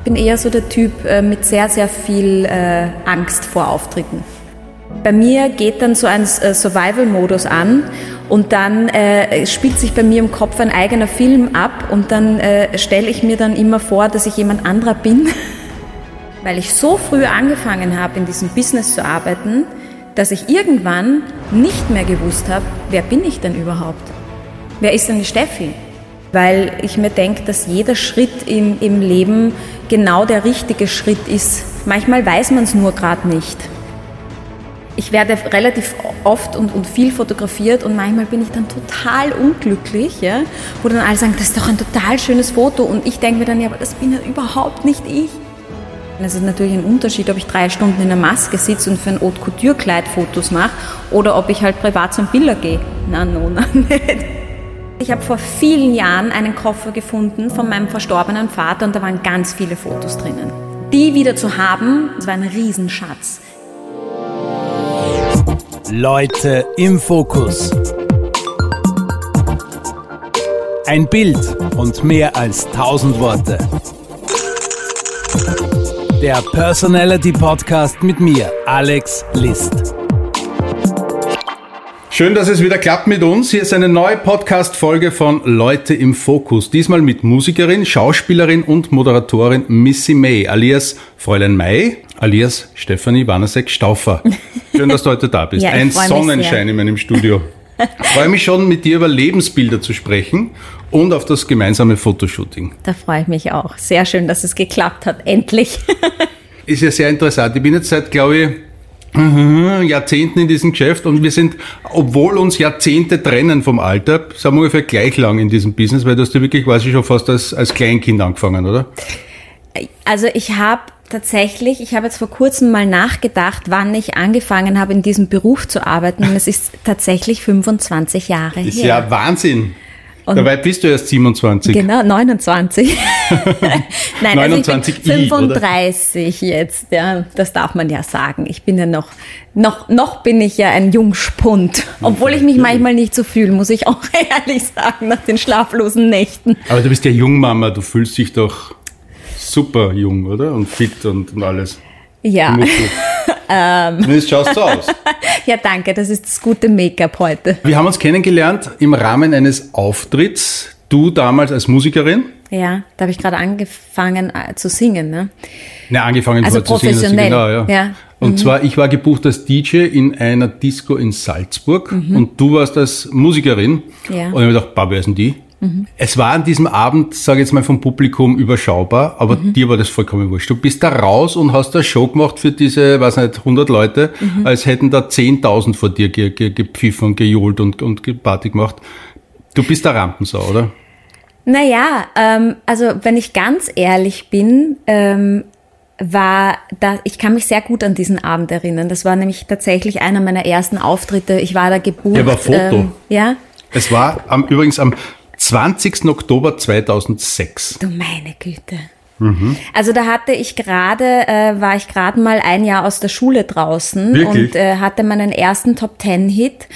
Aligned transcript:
Ich 0.00 0.04
bin 0.04 0.16
eher 0.16 0.38
so 0.38 0.48
der 0.48 0.66
Typ 0.66 1.04
äh, 1.04 1.20
mit 1.20 1.44
sehr, 1.44 1.68
sehr 1.68 1.86
viel 1.86 2.46
äh, 2.46 2.88
Angst 3.04 3.44
vor 3.44 3.68
Auftritten. 3.68 4.24
Bei 5.04 5.12
mir 5.12 5.50
geht 5.50 5.82
dann 5.82 5.94
so 5.94 6.06
ein 6.06 6.22
äh, 6.22 6.54
Survival-Modus 6.54 7.44
an 7.44 7.82
und 8.30 8.50
dann 8.54 8.88
äh, 8.88 9.46
spielt 9.46 9.78
sich 9.78 9.92
bei 9.92 10.02
mir 10.02 10.20
im 10.20 10.32
Kopf 10.32 10.58
ein 10.58 10.72
eigener 10.72 11.06
Film 11.06 11.54
ab 11.54 11.88
und 11.90 12.12
dann 12.12 12.40
äh, 12.40 12.78
stelle 12.78 13.08
ich 13.08 13.22
mir 13.22 13.36
dann 13.36 13.54
immer 13.54 13.78
vor, 13.78 14.08
dass 14.08 14.24
ich 14.24 14.38
jemand 14.38 14.64
anderer 14.64 14.94
bin. 14.94 15.28
Weil 16.44 16.56
ich 16.56 16.72
so 16.72 16.96
früh 16.96 17.26
angefangen 17.26 18.00
habe, 18.00 18.18
in 18.18 18.24
diesem 18.24 18.48
Business 18.48 18.94
zu 18.94 19.04
arbeiten, 19.04 19.66
dass 20.14 20.30
ich 20.30 20.48
irgendwann 20.48 21.24
nicht 21.50 21.90
mehr 21.90 22.04
gewusst 22.04 22.48
habe, 22.48 22.64
wer 22.88 23.02
bin 23.02 23.22
ich 23.22 23.40
denn 23.40 23.54
überhaupt? 23.54 24.10
Wer 24.80 24.94
ist 24.94 25.10
denn 25.10 25.18
die 25.18 25.26
Steffi? 25.26 25.74
Weil 26.32 26.72
ich 26.82 26.96
mir 26.96 27.10
denke, 27.10 27.42
dass 27.44 27.66
jeder 27.66 27.94
Schritt 27.94 28.46
im, 28.46 28.78
im 28.80 29.00
Leben 29.00 29.52
genau 29.88 30.24
der 30.24 30.44
richtige 30.44 30.86
Schritt 30.86 31.26
ist. 31.26 31.64
Manchmal 31.86 32.24
weiß 32.24 32.52
man 32.52 32.64
es 32.64 32.74
nur 32.74 32.92
gerade 32.92 33.26
nicht. 33.26 33.58
Ich 34.96 35.12
werde 35.12 35.36
relativ 35.52 35.94
oft 36.24 36.56
und, 36.56 36.74
und 36.74 36.86
viel 36.86 37.10
fotografiert 37.10 37.84
und 37.84 37.96
manchmal 37.96 38.26
bin 38.26 38.42
ich 38.42 38.50
dann 38.50 38.66
total 38.68 39.32
unglücklich, 39.32 40.20
ja, 40.20 40.40
wo 40.82 40.88
dann 40.88 40.98
alle 40.98 41.16
sagen, 41.16 41.34
das 41.38 41.48
ist 41.48 41.56
doch 41.56 41.68
ein 41.68 41.78
total 41.78 42.18
schönes 42.18 42.50
Foto 42.50 42.82
und 42.82 43.06
ich 43.06 43.18
denke 43.18 43.38
mir 43.38 43.44
dann, 43.46 43.60
ja, 43.60 43.68
aber 43.68 43.78
das 43.78 43.94
bin 43.94 44.12
ja 44.12 44.18
überhaupt 44.18 44.84
nicht 44.84 45.02
ich. 45.06 45.30
Es 46.22 46.34
ist 46.34 46.42
natürlich 46.42 46.74
ein 46.74 46.84
Unterschied, 46.84 47.30
ob 47.30 47.38
ich 47.38 47.46
drei 47.46 47.70
Stunden 47.70 48.02
in 48.02 48.08
der 48.08 48.16
Maske 48.16 48.58
sitze 48.58 48.90
und 48.90 49.00
für 49.00 49.10
ein 49.10 49.20
Haute 49.22 49.40
Couture 49.40 49.74
Kleid 49.74 50.06
Fotos 50.06 50.50
mache 50.50 50.70
oder 51.10 51.36
ob 51.36 51.48
ich 51.48 51.62
halt 51.62 51.80
privat 51.80 52.12
zum 52.12 52.26
Biller 52.26 52.56
gehe. 52.56 52.78
Na, 53.10 53.24
no, 53.24 53.48
na, 53.48 53.64
nicht. 53.72 54.49
Ich 55.00 55.10
habe 55.10 55.22
vor 55.22 55.38
vielen 55.38 55.94
Jahren 55.94 56.30
einen 56.30 56.54
Koffer 56.54 56.92
gefunden 56.92 57.48
von 57.48 57.70
meinem 57.70 57.88
verstorbenen 57.88 58.50
Vater 58.50 58.84
und 58.84 58.94
da 58.94 59.00
waren 59.00 59.22
ganz 59.22 59.54
viele 59.54 59.74
Fotos 59.74 60.18
drinnen. 60.18 60.52
Die 60.92 61.14
wieder 61.14 61.34
zu 61.34 61.56
haben, 61.56 62.10
das 62.16 62.26
war 62.26 62.34
ein 62.34 62.42
Riesenschatz. 62.42 63.40
Leute 65.90 66.66
im 66.76 67.00
Fokus. 67.00 67.70
Ein 70.86 71.08
Bild 71.08 71.56
und 71.78 72.04
mehr 72.04 72.36
als 72.36 72.70
tausend 72.70 73.18
Worte. 73.18 73.56
Der 76.20 76.42
Personality 76.52 77.32
Podcast 77.32 78.02
mit 78.02 78.20
mir, 78.20 78.52
Alex 78.66 79.24
List. 79.32 79.94
Schön, 82.12 82.34
dass 82.34 82.48
es 82.48 82.60
wieder 82.60 82.76
klappt 82.76 83.06
mit 83.06 83.22
uns. 83.22 83.52
Hier 83.52 83.62
ist 83.62 83.72
eine 83.72 83.88
neue 83.88 84.16
Podcast-Folge 84.16 85.12
von 85.12 85.42
Leute 85.44 85.94
im 85.94 86.12
Fokus. 86.12 86.68
Diesmal 86.68 87.02
mit 87.02 87.22
Musikerin, 87.22 87.86
Schauspielerin 87.86 88.64
und 88.64 88.90
Moderatorin 88.90 89.64
Missy 89.68 90.14
May, 90.14 90.48
alias 90.48 90.96
Fräulein 91.16 91.56
May, 91.56 91.98
alias 92.18 92.68
Stefanie 92.74 93.26
Wanasek-Stauffer. 93.26 94.24
Schön, 94.76 94.88
dass 94.88 95.04
du 95.04 95.10
heute 95.10 95.28
da 95.28 95.46
bist. 95.46 95.62
Ja, 95.62 95.70
Ein 95.70 95.92
Sonnenschein 95.92 96.68
in 96.68 96.76
meinem 96.76 96.96
Studio. 96.96 97.42
Ich 98.00 98.08
freue 98.08 98.28
mich 98.28 98.42
schon, 98.42 98.66
mit 98.66 98.84
dir 98.84 98.96
über 98.96 99.08
Lebensbilder 99.08 99.80
zu 99.80 99.94
sprechen 99.94 100.50
und 100.90 101.12
auf 101.12 101.24
das 101.24 101.46
gemeinsame 101.46 101.96
Fotoshooting. 101.96 102.74
Da 102.82 102.92
freue 102.92 103.22
ich 103.22 103.28
mich 103.28 103.52
auch. 103.52 103.78
Sehr 103.78 104.04
schön, 104.04 104.26
dass 104.26 104.42
es 104.42 104.56
geklappt 104.56 105.06
hat. 105.06 105.26
Endlich. 105.26 105.78
Ist 106.66 106.82
ja 106.82 106.90
sehr 106.90 107.08
interessant. 107.08 107.54
Ich 107.54 107.62
bin 107.62 107.72
jetzt 107.72 107.88
seit, 107.88 108.10
glaube 108.10 108.36
ich, 108.36 108.50
Jahrzehnten 109.14 110.40
in 110.40 110.48
diesem 110.48 110.70
Geschäft 110.70 111.06
und 111.06 111.22
wir 111.22 111.30
sind, 111.30 111.56
obwohl 111.92 112.38
uns 112.38 112.58
Jahrzehnte 112.58 113.22
trennen 113.22 113.62
vom 113.62 113.78
Alter, 113.80 114.26
sind 114.36 114.54
wir 114.54 114.58
ungefähr 114.58 114.82
gleich 114.82 115.16
lang 115.16 115.38
in 115.38 115.48
diesem 115.48 115.74
Business, 115.74 116.04
weil 116.04 116.16
du 116.16 116.22
hast 116.22 116.34
ja 116.34 116.40
wirklich 116.40 116.64
quasi 116.64 116.92
schon 116.92 117.04
fast 117.04 117.28
als, 117.28 117.52
als 117.52 117.74
Kleinkind 117.74 118.20
angefangen, 118.20 118.66
oder? 118.66 118.86
Also 120.04 120.28
ich 120.34 120.56
habe 120.56 120.82
tatsächlich, 121.10 121.80
ich 121.80 121.94
habe 121.94 122.06
jetzt 122.06 122.18
vor 122.18 122.30
kurzem 122.30 122.70
mal 122.70 122.86
nachgedacht, 122.86 123.64
wann 123.68 123.94
ich 123.94 124.16
angefangen 124.16 124.78
habe, 124.78 124.92
in 124.92 125.02
diesem 125.02 125.28
Beruf 125.28 125.68
zu 125.68 125.86
arbeiten. 125.86 126.24
Und 126.24 126.34
es 126.34 126.46
ist 126.46 126.72
tatsächlich 126.84 127.42
25 127.42 128.28
Jahre 128.28 128.60
Ist 128.60 128.78
her. 128.78 128.86
ja 128.86 129.10
Wahnsinn. 129.10 129.74
Und- 130.26 130.36
Dabei 130.36 130.56
bist 130.56 130.82
du 130.84 130.88
erst 130.88 131.08
27. 131.08 131.72
Genau, 131.74 132.02
29. 132.02 132.96
Nein, 134.22 134.36
29 134.36 134.68
also 134.74 134.88
ich 134.90 135.02
bin 135.02 135.18
I, 135.20 135.26
oder? 135.26 135.60
35 135.60 136.40
jetzt, 136.42 136.86
ja, 136.90 137.24
das 137.34 137.52
darf 137.52 137.74
man 137.74 137.88
ja 137.88 138.02
sagen. 138.02 138.46
Ich 138.48 138.62
bin 138.62 138.78
ja 138.78 138.86
noch, 138.86 139.08
noch, 139.54 139.88
noch 139.88 140.22
bin 140.22 140.40
ich 140.40 140.58
ja 140.58 140.70
ein 140.70 140.92
Jungspund, 140.92 141.84
obwohl 142.02 142.32
ich 142.34 142.42
mich 142.42 142.56
manchmal 142.56 142.94
nicht 142.94 143.14
so 143.14 143.24
fühle, 143.24 143.52
muss 143.52 143.70
ich 143.70 143.86
auch 143.86 144.00
ehrlich 144.46 144.64
sagen, 144.64 145.08
nach 145.08 145.24
den 145.24 145.38
schlaflosen 145.38 146.08
Nächten. 146.10 146.56
Aber 146.68 146.80
du 146.80 146.88
bist 146.88 147.04
ja 147.04 147.10
Jungmama, 147.10 147.70
du 147.70 147.80
fühlst 147.80 148.16
dich 148.18 148.32
doch 148.32 148.74
super 149.38 149.92
jung, 149.92 150.26
oder? 150.26 150.52
Und 150.52 150.68
fit 150.68 151.04
und, 151.04 151.32
und 151.34 151.42
alles. 151.42 151.78
Ja, 152.22 152.58
Ähm. 153.52 154.00
Zumindest 154.00 154.30
schaust 154.30 154.54
so 154.54 154.62
aus. 154.62 154.86
ja, 155.46 155.56
danke, 155.56 155.92
das 155.92 156.08
ist 156.08 156.24
das 156.24 156.40
gute 156.40 156.68
Make-up 156.68 157.18
heute. 157.18 157.58
Wir 157.64 157.76
haben 157.76 157.86
uns 157.86 157.98
kennengelernt 157.98 158.70
im 158.78 158.94
Rahmen 158.94 159.34
eines 159.34 159.74
Auftritts. 159.74 160.76
Du 160.88 161.10
damals 161.10 161.50
als 161.50 161.66
Musikerin. 161.66 162.26
Ja, 162.50 162.82
da 162.96 163.02
habe 163.04 163.10
ich 163.10 163.18
gerade 163.18 163.36
angefangen 163.36 164.30
äh, 164.30 164.54
zu 164.54 164.68
singen, 164.68 165.10
ne? 165.10 165.30
Ne, 165.88 166.02
angefangen 166.02 166.44
Also 166.44 166.60
zu 166.60 166.76
singen, 166.76 166.92
professionell, 166.94 167.28
Genau, 167.28 167.48
ja. 167.48 167.66
ja. 167.68 167.84
Mhm. 167.86 167.94
Und 168.20 168.38
zwar, 168.38 168.62
ich 168.62 168.76
war 168.76 168.88
gebucht 168.88 169.26
als 169.26 169.44
DJ 169.44 169.78
in 169.86 170.16
einer 170.16 170.46
Disco 170.46 170.96
in 170.96 171.10
Salzburg 171.10 171.90
und 171.92 172.40
du 172.40 172.52
warst 172.54 172.76
als 172.76 173.08
Musikerin. 173.10 173.82
Mhm. 174.08 174.14
Ja. 174.16 174.28
Mhm. 174.28 174.34
Und 174.34 174.42
ich 174.42 174.48
habe 174.48 174.54
gedacht, 174.54 174.74
bah, 174.74 174.90
wer 174.90 174.98
ist 175.00 175.06
denn 175.06 175.14
die? 175.60 175.86
Es 175.96 176.16
war 176.16 176.32
an 176.32 176.44
diesem 176.44 176.66
Abend, 176.66 177.14
sage 177.14 177.40
ich 177.40 177.46
jetzt 177.46 177.52
mal 177.52 177.62
vom 177.62 177.80
Publikum, 177.80 178.38
überschaubar, 178.38 179.16
aber 179.18 179.36
Mhm. 179.36 179.52
dir 179.52 179.68
war 179.68 179.76
das 179.76 179.88
vollkommen 179.88 180.30
wurscht. 180.30 180.48
Du 180.50 180.56
bist 180.56 180.82
da 180.82 180.88
raus 180.90 181.36
und 181.36 181.52
hast 181.52 181.74
eine 181.74 181.84
Show 181.84 182.06
gemacht 182.06 182.38
für 182.38 182.52
diese, 182.52 182.98
weiß 183.00 183.18
nicht, 183.18 183.44
100 183.44 183.68
Leute, 183.68 184.10
Mhm. 184.20 184.46
als 184.46 184.66
hätten 184.66 184.90
da 184.90 185.08
10.000 185.08 185.76
vor 185.76 185.90
dir 185.90 186.08
ge 186.08 186.30
ge 186.30 186.50
gepfiffen 186.50 187.08
und 187.08 187.16
gejohlt 187.16 187.60
und, 187.60 187.82
und 187.82 188.22
Party 188.22 188.50
gemacht. 188.50 188.76
Du 189.54 189.62
bist 189.62 189.84
der 189.84 189.94
Rampensau, 189.94 190.42
oder? 190.48 190.70
Naja, 191.44 192.04
ähm, 192.16 192.56
also 192.66 192.84
wenn 193.02 193.16
ich 193.16 193.32
ganz 193.32 193.70
ehrlich 193.74 194.28
bin, 194.30 194.76
ähm, 194.86 195.44
war 196.02 196.56
da, 196.80 196.98
ich 197.04 197.18
kann 197.18 197.34
mich 197.34 197.46
sehr 197.46 197.60
gut 197.60 197.84
an 197.84 197.94
diesen 197.94 198.18
Abend 198.22 198.50
erinnern. 198.50 198.88
Das 198.88 199.04
war 199.04 199.16
nämlich 199.16 199.46
tatsächlich 199.46 200.00
einer 200.00 200.20
meiner 200.20 200.46
ersten 200.46 200.78
Auftritte. 200.78 201.38
Ich 201.40 201.54
war 201.54 201.68
da 201.70 201.78
gebucht. 201.78 202.16
Der 202.16 202.24
war 202.26 202.38
Foto. 202.38 202.56
Ähm, 202.58 202.92
ja, 203.08 203.34
Es 203.72 203.92
war 203.92 204.24
am, 204.28 204.44
übrigens 204.48 204.78
am 204.78 204.94
20. 205.40 206.04
Oktober 206.04 206.56
2006. 206.58 207.78
du 207.80 207.88
meine 207.88 208.34
Güte. 208.38 208.78
Also 209.74 209.92
da 209.92 210.06
hatte 210.06 210.32
ich 210.32 210.56
gerade, 210.56 211.04
äh, 211.04 211.60
war 211.60 211.76
ich 211.76 211.88
gerade 211.88 212.18
mal 212.18 212.40
ein 212.42 212.64
Jahr 212.64 212.86
aus 212.86 213.00
der 213.00 213.08
Schule 213.08 213.44
draußen 213.44 214.14
Wirklich? 214.14 214.54
und 214.54 214.56
äh, 214.56 214.76
hatte 214.76 215.02
meinen 215.02 215.30
ersten 215.30 215.76
Top 215.76 215.98
Ten 215.98 216.28
Hit. 216.28 216.68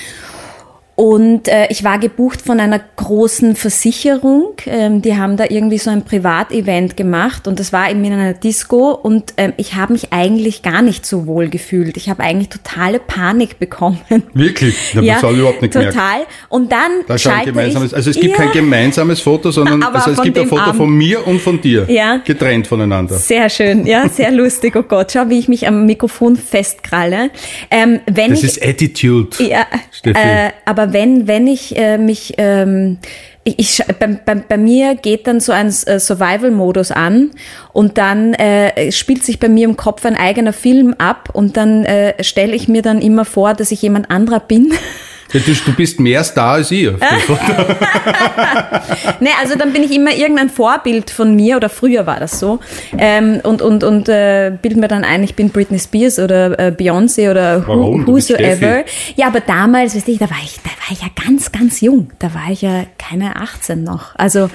Und 0.96 1.48
äh, 1.48 1.66
ich 1.70 1.82
war 1.82 1.98
gebucht 1.98 2.40
von 2.42 2.60
einer 2.60 2.80
großen 2.96 3.56
Versicherung. 3.56 4.52
Ähm, 4.66 5.02
die 5.02 5.16
haben 5.16 5.36
da 5.36 5.44
irgendwie 5.48 5.78
so 5.78 5.90
ein 5.90 6.04
Privatevent 6.04 6.96
gemacht 6.96 7.48
und 7.48 7.58
das 7.58 7.72
war 7.72 7.90
eben 7.90 8.04
in 8.04 8.12
einer 8.12 8.32
Disco 8.34 8.92
und 8.92 9.34
ähm, 9.36 9.52
ich 9.56 9.74
habe 9.74 9.92
mich 9.92 10.12
eigentlich 10.12 10.62
gar 10.62 10.82
nicht 10.82 11.04
so 11.04 11.26
wohl 11.26 11.48
gefühlt. 11.48 11.96
Ich 11.96 12.08
habe 12.08 12.22
eigentlich 12.22 12.48
totale 12.48 13.00
Panik 13.00 13.58
bekommen. 13.58 13.98
Wirklich? 14.34 14.76
Ich 14.90 14.96
habe 14.96 15.06
das 15.06 15.22
überhaupt 15.36 15.62
nicht 15.62 15.74
total. 15.74 15.90
gemerkt. 15.92 16.26
Und 16.48 16.70
dann 16.70 16.90
Da 17.08 17.18
schalte 17.18 17.46
gemeinsames, 17.50 17.90
ich, 17.90 17.96
also 17.96 18.10
es 18.10 18.16
gibt 18.16 18.38
ja, 18.38 18.44
kein 18.44 18.52
gemeinsames 18.52 19.20
Foto, 19.20 19.50
sondern 19.50 19.82
also 19.94 20.12
es 20.12 20.22
gibt 20.22 20.38
ein 20.38 20.46
Foto 20.46 20.62
Abend. 20.62 20.76
von 20.76 20.90
mir 20.90 21.26
und 21.26 21.40
von 21.40 21.60
dir. 21.60 21.86
Ja. 21.88 22.18
Getrennt 22.24 22.68
voneinander. 22.68 23.16
Sehr 23.16 23.48
schön, 23.48 23.84
ja, 23.84 24.08
sehr 24.08 24.30
lustig. 24.32 24.76
Oh 24.76 24.82
Gott, 24.84 25.10
schau, 25.12 25.28
wie 25.28 25.40
ich 25.40 25.48
mich 25.48 25.66
am 25.66 25.86
Mikrofon 25.86 26.36
festkralle. 26.36 27.30
Ähm, 27.70 27.98
wenn 28.06 28.30
Das 28.30 28.44
ich, 28.44 28.58
ist 28.58 28.64
Attitude. 28.64 29.42
ja, 29.42 29.66
Steffi. 29.90 30.18
äh, 30.20 30.50
aber 30.64 30.83
wenn, 30.92 31.26
wenn 31.26 31.46
ich 31.46 31.76
äh, 31.76 31.98
mich, 31.98 32.34
ähm, 32.38 32.98
ich, 33.44 33.58
ich, 33.58 33.82
bei, 33.98 34.06
bei, 34.06 34.34
bei 34.34 34.56
mir 34.56 34.94
geht 34.94 35.26
dann 35.26 35.40
so 35.40 35.52
ein 35.52 35.68
äh, 35.68 35.98
Survival-Modus 35.98 36.90
an 36.90 37.30
und 37.72 37.98
dann 37.98 38.34
äh, 38.34 38.90
spielt 38.92 39.24
sich 39.24 39.38
bei 39.38 39.48
mir 39.48 39.66
im 39.66 39.76
Kopf 39.76 40.04
ein 40.04 40.16
eigener 40.16 40.52
Film 40.52 40.94
ab 40.98 41.30
und 41.32 41.56
dann 41.56 41.84
äh, 41.84 42.22
stelle 42.22 42.54
ich 42.54 42.68
mir 42.68 42.82
dann 42.82 43.00
immer 43.00 43.24
vor, 43.24 43.54
dass 43.54 43.70
ich 43.70 43.82
jemand 43.82 44.10
anderer 44.10 44.40
bin. 44.40 44.72
Du, 45.32 45.40
bist 45.72 45.98
mehr 45.98 46.22
Star 46.22 46.54
als 46.54 46.70
ich. 46.70 46.88
auf 46.88 46.98
dem 46.98 47.20
Foto. 47.20 47.42
Ne, 49.20 49.30
also 49.40 49.56
dann 49.56 49.72
bin 49.72 49.82
ich 49.82 49.94
immer 49.94 50.12
irgendein 50.12 50.50
Vorbild 50.50 51.10
von 51.10 51.34
mir 51.34 51.56
oder 51.56 51.68
früher 51.68 52.06
war 52.06 52.20
das 52.20 52.38
so 52.38 52.60
ähm, 52.98 53.40
und 53.42 53.62
und 53.62 53.82
und 53.82 54.08
äh, 54.08 54.52
bild 54.60 54.76
mir 54.76 54.88
dann 54.88 55.04
ein, 55.04 55.22
ich 55.22 55.34
bin 55.34 55.50
Britney 55.50 55.78
Spears 55.78 56.18
oder 56.18 56.58
äh, 56.58 56.70
Beyoncé 56.70 57.30
oder 57.30 57.66
Warum? 57.66 58.06
whosoever. 58.06 58.84
Ja, 59.16 59.28
aber 59.28 59.40
damals, 59.40 59.94
weißt 59.94 60.08
du, 60.08 60.16
da 60.16 60.28
war 60.30 60.36
ich, 60.44 60.58
da 60.62 60.70
war 60.70 60.92
ich 60.92 61.00
ja 61.02 61.08
ganz, 61.24 61.52
ganz 61.52 61.80
jung. 61.80 62.10
Da 62.18 62.34
war 62.34 62.50
ich 62.50 62.62
ja 62.62 62.84
keine 62.98 63.36
18 63.36 63.82
noch. 63.82 64.14
Also 64.16 64.50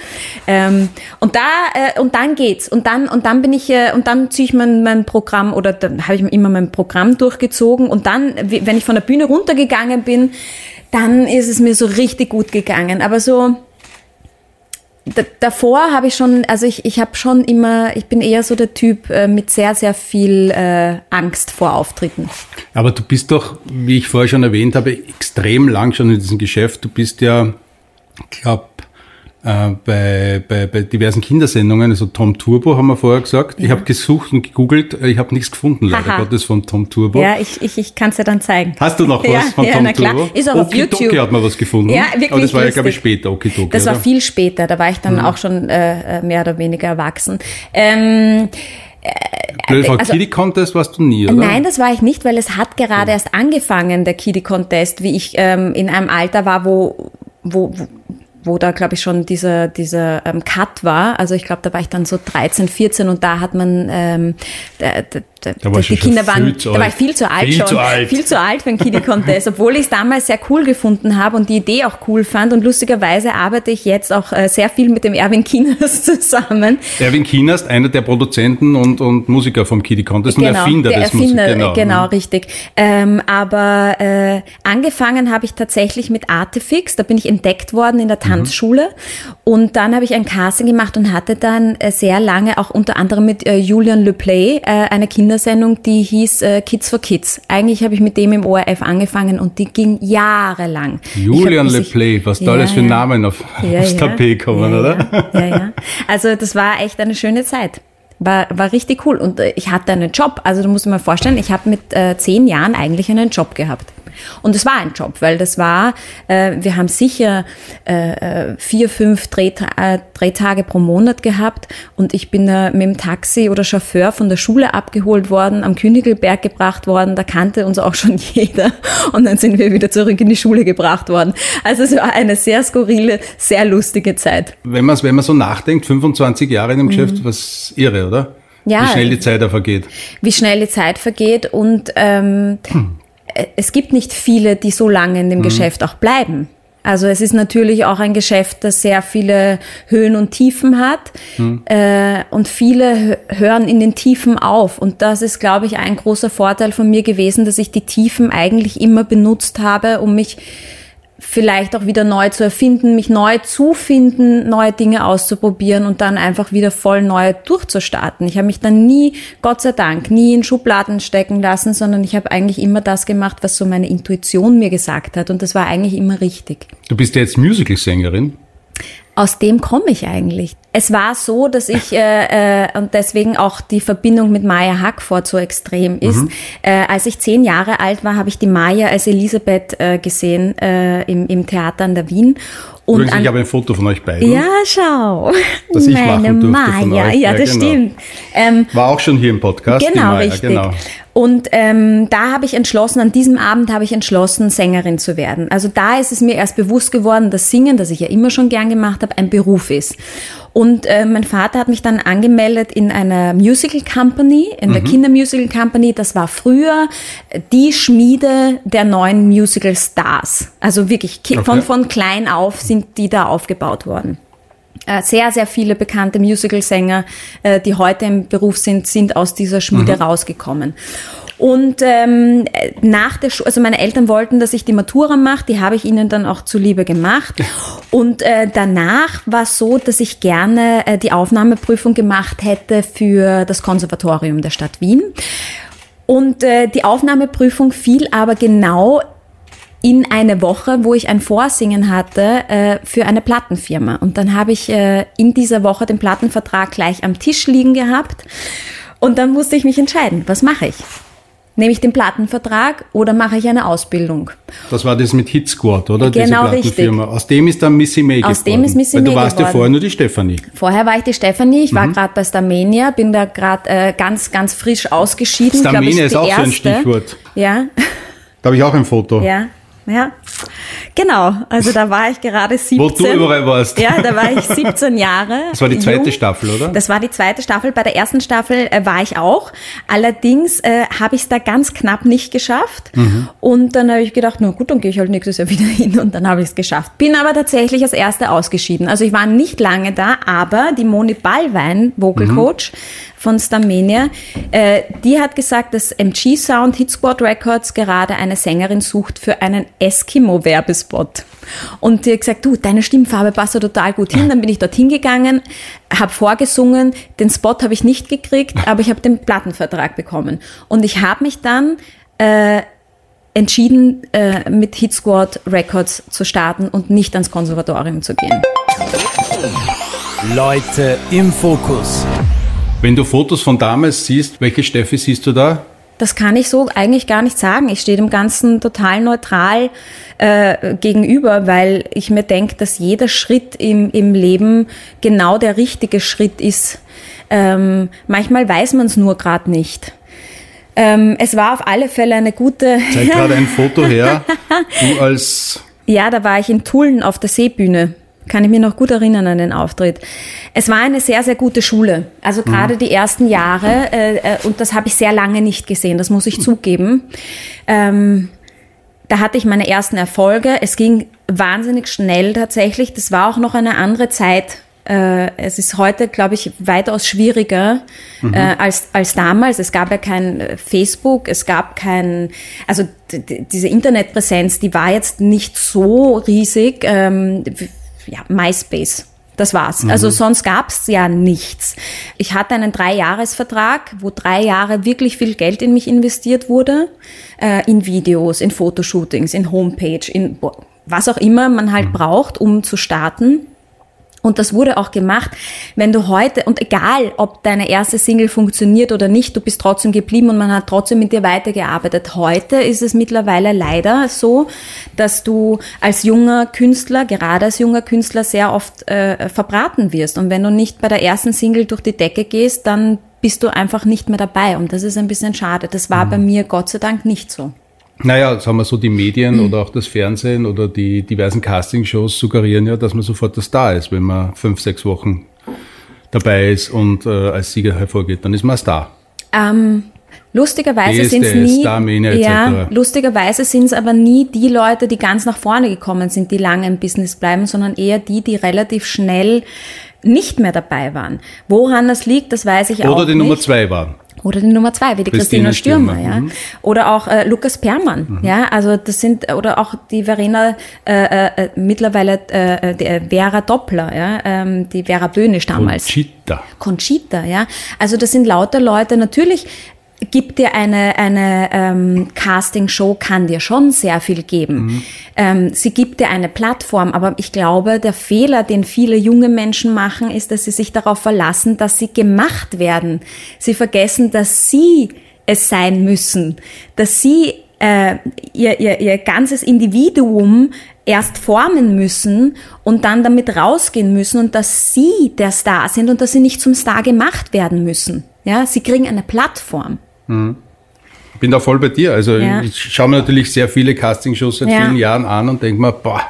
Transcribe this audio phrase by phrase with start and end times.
[0.48, 0.90] ähm,
[1.20, 1.40] und da
[1.74, 4.54] äh, und dann geht's und dann und dann bin ich äh, und dann ziehe ich
[4.54, 8.86] mein mein Programm oder dann habe ich immer mein Programm durchgezogen und dann, wenn ich
[8.86, 10.32] von der Bühne runtergegangen bin,
[10.92, 13.02] dann ist es mir so richtig gut gegangen.
[13.02, 13.58] Aber so
[15.40, 18.74] davor habe ich schon, also ich, ich habe schon immer, ich bin eher so der
[18.74, 22.30] Typ äh, mit sehr, sehr viel äh, Angst vor Auftritten.
[22.74, 26.38] Aber du bist doch, wie ich vorher schon erwähnt habe, extrem lang schon in diesem
[26.38, 26.84] Geschäft.
[26.84, 27.54] Du bist ja,
[28.32, 28.66] ich glaube,
[29.44, 33.58] äh, bei, bei, bei diversen Kindersendungen, also Tom Turbo haben wir vorher gesagt.
[33.60, 33.66] Ja.
[33.66, 36.18] Ich habe gesucht und gegoogelt, ich habe nichts gefunden, leider Aha.
[36.24, 37.22] Gottes, von Tom Turbo.
[37.22, 38.76] Ja, ich, ich, ich kann es dir dann zeigen.
[38.80, 40.12] Hast du noch was ja, von ja, Tom na klar.
[40.14, 40.30] Turbo?
[40.34, 41.18] Ist auch auf YouTube.
[41.18, 41.92] hat man was gefunden.
[41.92, 42.76] Ja, wirklich Aber das war lustig.
[42.76, 44.02] ja, glaube ich, später, Okidoki, Das war oder?
[44.02, 45.20] viel später, da war ich dann Mhm.
[45.26, 47.40] auch schon äh, mehr oder weniger erwachsen.
[47.74, 48.50] Ähm,
[49.68, 51.34] Blöd, Frau also- Kitty Contest warst du nie, oder?
[51.36, 55.16] Nein, das war ich nicht, weil es hat gerade erst angefangen, der Kiddie Contest, wie
[55.16, 57.12] ich ähm, in einem Alter war, wo,
[57.44, 57.88] wo, wo
[58.44, 61.20] wo da, glaube ich, schon dieser, dieser ähm, Cut war.
[61.20, 64.36] Also ich glaube, da war ich dann so 13, 14 und da hat man, ähm,
[64.80, 65.04] der,
[65.42, 67.68] Da warst die Kinder waren, da war ich viel zu alt Viel schon.
[67.68, 68.10] zu alt.
[68.10, 71.38] Viel zu alt für einen Kiddie Contest, obwohl ich es damals sehr cool gefunden habe
[71.38, 72.52] und die Idee auch cool fand.
[72.52, 76.80] Und lustigerweise arbeite ich jetzt auch äh, sehr viel mit dem Erwin Kieners zusammen.
[77.00, 81.14] Erwin Kienast, einer der Produzenten und, und Musiker vom Kiddie Contest und Erfinder der des
[81.14, 81.58] Erfinder, Musik.
[81.58, 82.48] genau, genau richtig.
[82.76, 86.96] Ähm, aber äh, angefangen habe ich tatsächlich mit Artefix.
[86.96, 88.90] Da bin ich entdeckt worden in der Tanzschule.
[89.44, 92.98] Und dann habe ich ein Casting gemacht und hatte dann äh, sehr lange auch unter
[92.98, 97.40] anderem mit äh, Julian Le Play äh, eine Kindersendung, die hieß äh, Kids for Kids.
[97.48, 101.00] Eigentlich habe ich mit dem im ORF angefangen und die ging jahrelang.
[101.14, 102.88] Julian Le Play, was da Ja, alles für ja.
[102.88, 103.98] Namen auf, ja, aufs ja.
[104.00, 105.30] Tapet kommen, ja, oder?
[105.34, 105.74] Ja, ja, ja.
[106.08, 107.80] Also das war echt eine schöne Zeit.
[108.18, 109.18] War, war richtig cool.
[109.18, 110.42] Und äh, ich hatte einen Job.
[110.46, 113.54] Also du musst dir mal vorstellen, ich habe mit äh, zehn Jahren eigentlich einen Job
[113.54, 113.86] gehabt.
[114.42, 115.94] Und es war ein Job, weil das war,
[116.28, 117.46] äh, wir haben sicher
[117.86, 122.82] äh, äh, vier, fünf Drehta äh, Drehtage pro Monat gehabt und ich bin äh, mit
[122.82, 127.66] dem Taxi oder Chauffeur von der Schule abgeholt worden, am Königelberg gebracht worden, da kannte
[127.66, 128.72] uns auch schon jeder
[129.14, 131.34] und dann sind wir wieder zurück in die Schule gebracht worden.
[131.64, 134.56] Also es war eine sehr skurrile, sehr lustige Zeit.
[134.64, 138.22] Wenn man wenn man so nachdenkt, 25 Jahre in dem Geschäft, was irre, oder?
[138.66, 138.72] Mhm.
[138.72, 138.84] Ja.
[138.84, 139.86] Wie schnell die Zeit da vergeht.
[140.22, 142.60] wie schnell die Zeit vergeht und ähm,
[143.56, 146.50] es gibt nicht viele, die so lange in dem Geschäft auch bleiben.
[146.82, 151.12] Also es ist natürlich auch ein Geschäft, das sehr viele Höhen und Tiefen hat.
[151.66, 154.80] Äh, und viele hö- hören in den Tiefen auf.
[154.80, 158.32] Und das ist, glaube ich, ein großer Vorteil von mir gewesen, dass ich die Tiefen
[158.32, 160.38] eigentlich immer benutzt habe, um mich
[161.20, 166.18] vielleicht auch wieder neu zu erfinden, mich neu zu finden, neue Dinge auszuprobieren und dann
[166.18, 168.28] einfach wieder voll neu durchzustarten.
[168.28, 172.16] Ich habe mich dann nie, Gott sei Dank, nie in Schubladen stecken lassen, sondern ich
[172.16, 175.68] habe eigentlich immer das gemacht, was so meine Intuition mir gesagt hat und das war
[175.68, 176.68] eigentlich immer richtig.
[176.88, 178.38] Du bist ja jetzt Musicalsängerin.
[179.16, 180.56] Aus dem komme ich eigentlich.
[180.72, 185.26] Es war so, dass ich äh, äh, und deswegen auch die Verbindung mit Maya Hackford
[185.26, 186.24] so extrem ist.
[186.62, 190.56] Äh, als ich zehn Jahre alt war, habe ich die Maya als Elisabeth äh, gesehen
[190.60, 192.36] äh, im, im Theater an der Wien.
[192.86, 194.32] Und Übrigens, an, ich habe ein Foto von euch beiden.
[194.32, 195.32] ja, schau.
[195.74, 197.08] Das ich Meine machen durfte von Maya.
[197.08, 197.14] euch.
[197.16, 197.66] Ja, Ja, das genau.
[197.66, 197.96] stimmt.
[198.36, 199.86] Ähm, War auch schon hier im Podcast.
[199.86, 200.42] Genau, Maya, richtig.
[200.50, 200.72] Genau.
[201.14, 205.52] Und ähm, da habe ich entschlossen, an diesem Abend habe ich entschlossen, Sängerin zu werden.
[205.52, 208.48] Also da ist es mir erst bewusst geworden, dass Singen, das ich ja immer schon
[208.50, 209.96] gern gemacht habe, ein Beruf ist.
[210.54, 214.74] Und äh, mein Vater hat mich dann angemeldet in einer Musical Company, in Mhm.
[214.74, 215.94] der Kindermusical Company.
[215.94, 216.88] Das war früher
[217.52, 220.52] die Schmiede der neuen Musical Stars.
[220.60, 221.44] Also wirklich Okay.
[221.44, 224.18] von, von klein auf sind die da aufgebaut worden.
[224.86, 227.06] Äh, sehr, sehr viele bekannte Musicalsänger,
[227.44, 230.02] äh, die heute im Beruf sind, sind aus dieser Schmiede Mhm.
[230.02, 230.74] rausgekommen.
[231.40, 235.46] Und ähm, äh, nach der Schule, also meine Eltern wollten, dass ich die Matura mache,
[235.48, 237.36] die habe ich ihnen dann auch zuliebe gemacht.
[237.92, 243.46] Und äh, danach war es so, dass ich gerne äh, die Aufnahmeprüfung gemacht hätte für
[243.46, 245.02] das Konservatorium der Stadt Wien.
[246.06, 249.02] Und äh, die Aufnahmeprüfung fiel aber genau
[249.82, 253.96] in eine Woche, wo ich ein Vorsingen hatte äh, für eine Plattenfirma.
[253.96, 258.26] Und dann habe ich äh, in dieser Woche den Plattenvertrag gleich am Tisch liegen gehabt.
[259.00, 260.76] Und dann musste ich mich entscheiden, was mache ich?
[261.60, 264.32] Nehme ich den Plattenvertrag oder mache ich eine Ausbildung?
[264.72, 266.10] Das war das mit Hit Squad, oder?
[266.10, 267.04] Genau, Diese Plattenfirma.
[267.04, 268.62] Aus dem ist dann Missy May Aus geworden.
[268.62, 269.52] dem ist Missy Weil du May warst ja geworden.
[269.52, 270.38] vorher nur die Stefanie.
[270.54, 271.94] Vorher war ich die Stefanie, ich war Mhm.
[271.94, 275.60] gerade bei Starmania, bin da gerade äh, ganz, ganz frisch ausgeschieden.
[275.60, 276.54] Starmania ich, ist auch so ein erste.
[276.54, 277.18] Stichwort.
[277.36, 277.66] Ja,
[278.42, 279.22] Da habe ich auch ein Foto.
[279.22, 279.48] ja,
[279.90, 280.12] ja.
[280.96, 282.80] Genau, also da war ich gerade 17.
[282.80, 283.80] Wo du überall warst.
[283.80, 285.44] Ja, da war ich 17 Jahre.
[285.52, 286.12] Das war die zweite jung.
[286.12, 286.68] Staffel, oder?
[286.70, 287.72] Das war die zweite Staffel.
[287.72, 289.52] Bei der ersten Staffel äh, war ich auch.
[289.88, 292.96] Allerdings äh, habe ich es da ganz knapp nicht geschafft.
[292.96, 293.30] Mhm.
[293.40, 296.00] Und dann habe ich gedacht, na gut, dann gehe ich halt nächstes Jahr wieder hin.
[296.00, 296.98] Und dann habe ich es geschafft.
[296.98, 298.88] Bin aber tatsächlich als Erste ausgeschieden.
[298.88, 302.36] Also ich war nicht lange da, aber die Moni Ballwein, Vocal Mhm.
[302.36, 302.72] Coach
[303.18, 304.10] von Starmania,
[304.52, 309.42] äh, die hat gesagt, dass MG Sound Hit Squad Records gerade eine Sängerin sucht für
[309.42, 311.24] einen Eskimo-Werbespot.
[311.80, 314.30] Und die hat gesagt, du, deine Stimmfarbe passt da total gut hin.
[314.30, 315.42] Dann bin ich dorthin gegangen,
[315.94, 320.40] habe vorgesungen, den Spot habe ich nicht gekriegt, aber ich habe den Plattenvertrag bekommen.
[320.68, 321.78] Und ich habe mich dann
[322.18, 322.62] äh,
[323.34, 328.42] entschieden, äh, mit Hit Squad Records zu starten und nicht ans Konservatorium zu gehen.
[330.36, 332.06] Leute im Fokus.
[332.82, 335.66] Wenn du Fotos von damals siehst, welche Steffi siehst du da?
[336.00, 337.70] Das kann ich so eigentlich gar nicht sagen.
[337.70, 339.70] Ich stehe dem Ganzen total neutral
[340.18, 344.68] äh, gegenüber, weil ich mir denke, dass jeder Schritt im, im Leben
[345.02, 346.80] genau der richtige Schritt ist.
[347.30, 349.92] Ähm, manchmal weiß man es nur gerade nicht.
[350.76, 352.80] Ähm, es war auf alle Fälle eine gute.
[352.94, 354.24] Zeig gerade ein Foto her.
[354.82, 355.62] Du als.
[355.86, 357.96] Ja, da war ich in Tulln auf der Seebühne.
[358.30, 360.00] Kann ich mir noch gut erinnern an den Auftritt.
[360.54, 362.06] Es war eine sehr, sehr gute Schule.
[362.22, 365.98] Also gerade die ersten Jahre, äh, äh, und das habe ich sehr lange nicht gesehen,
[365.98, 367.04] das muss ich zugeben.
[367.68, 368.30] Ähm,
[369.10, 370.62] da hatte ich meine ersten Erfolge.
[370.62, 372.94] Es ging wahnsinnig schnell tatsächlich.
[372.94, 374.62] Das war auch noch eine andere Zeit.
[374.86, 377.82] Äh, es ist heute, glaube ich, weitaus schwieriger
[378.24, 379.60] äh, als, als damals.
[379.60, 382.30] Es gab ja kein Facebook, es gab kein,
[382.66, 386.84] also diese Internetpräsenz, die war jetzt nicht so riesig.
[386.84, 387.44] Ähm,
[388.08, 389.06] ja, MySpace.
[389.40, 389.88] Das war's.
[389.88, 391.78] Also sonst gab's ja nichts.
[392.18, 396.90] Ich hatte einen Dreijahresvertrag, wo drei Jahre wirklich viel Geld in mich investiert wurde.
[397.42, 400.38] Äh, in Videos, in Fotoshootings, in Homepage, in
[400.86, 403.48] was auch immer man halt braucht, um zu starten.
[404.22, 405.32] Und das wurde auch gemacht.
[405.76, 409.92] Wenn du heute, und egal, ob deine erste Single funktioniert oder nicht, du bist trotzdem
[409.92, 412.16] geblieben und man hat trotzdem mit dir weitergearbeitet.
[412.16, 414.48] Heute ist es mittlerweile leider so,
[414.96, 420.18] dass du als junger Künstler, gerade als junger Künstler, sehr oft äh, verbraten wirst.
[420.18, 423.48] Und wenn du nicht bei der ersten Single durch die Decke gehst, dann bist du
[423.48, 424.58] einfach nicht mehr dabei.
[424.58, 425.68] Und das ist ein bisschen schade.
[425.70, 427.52] Das war bei mir Gott sei Dank nicht so.
[428.04, 429.46] Naja, sagen wir so, die Medien Mhm.
[429.48, 433.76] oder auch das Fernsehen oder die diversen Castingshows suggerieren ja, dass man sofort das Star
[433.76, 435.26] ist, wenn man fünf, sechs Wochen
[436.12, 438.92] dabei ist und äh, als Sieger hervorgeht, dann ist man Star.
[439.34, 439.84] Ähm,
[440.34, 445.26] lustigerweise sind es nie, Starmania ja, lustigerweise sind es aber nie die Leute, die ganz
[445.26, 449.44] nach vorne gekommen sind, die lange im Business bleiben, sondern eher die, die relativ schnell
[450.02, 451.20] nicht mehr dabei waren.
[451.50, 453.24] Woran das liegt, das weiß ich auch Oder die nicht.
[453.24, 453.96] Nummer zwei waren.
[454.24, 456.20] Oder die Nummer zwei, wie die Christina, Christina Stürmer, Stürmer, ja.
[456.22, 456.32] mhm.
[456.62, 458.46] Oder auch äh, Lukas Permann, ja.
[458.52, 464.20] Also das sind, oder auch die Verena, äh, äh, mittlerweile äh, die Vera Doppler, ja,
[464.26, 465.86] ähm, die Vera Böhnisch damals.
[465.86, 466.44] Conchita.
[466.58, 467.48] Conchita, ja.
[467.78, 468.98] Also das sind lauter Leute.
[468.98, 469.48] Natürlich
[470.12, 474.84] gibt dir eine, eine ähm, Casting-Show, kann dir schon sehr viel geben.
[475.16, 479.74] Ähm, sie gibt dir eine Plattform, aber ich glaube, der Fehler, den viele junge Menschen
[479.74, 483.02] machen, ist, dass sie sich darauf verlassen, dass sie gemacht werden.
[483.38, 484.90] Sie vergessen, dass sie
[485.26, 486.38] es sein müssen,
[486.76, 487.98] dass sie äh,
[488.34, 490.52] ihr, ihr, ihr ganzes Individuum
[490.86, 496.02] erst formen müssen und dann damit rausgehen müssen und dass sie der Star sind und
[496.02, 498.06] dass sie nicht zum Star gemacht werden müssen.
[498.24, 499.78] Ja, sie kriegen eine Plattform.
[501.20, 501.94] Bin da voll bei dir.
[501.94, 502.42] Also Ja.
[502.42, 504.62] ich schaue mir natürlich sehr viele Castingshows seit Ja.
[504.62, 506.02] vielen Jahren an und denke mir, boah,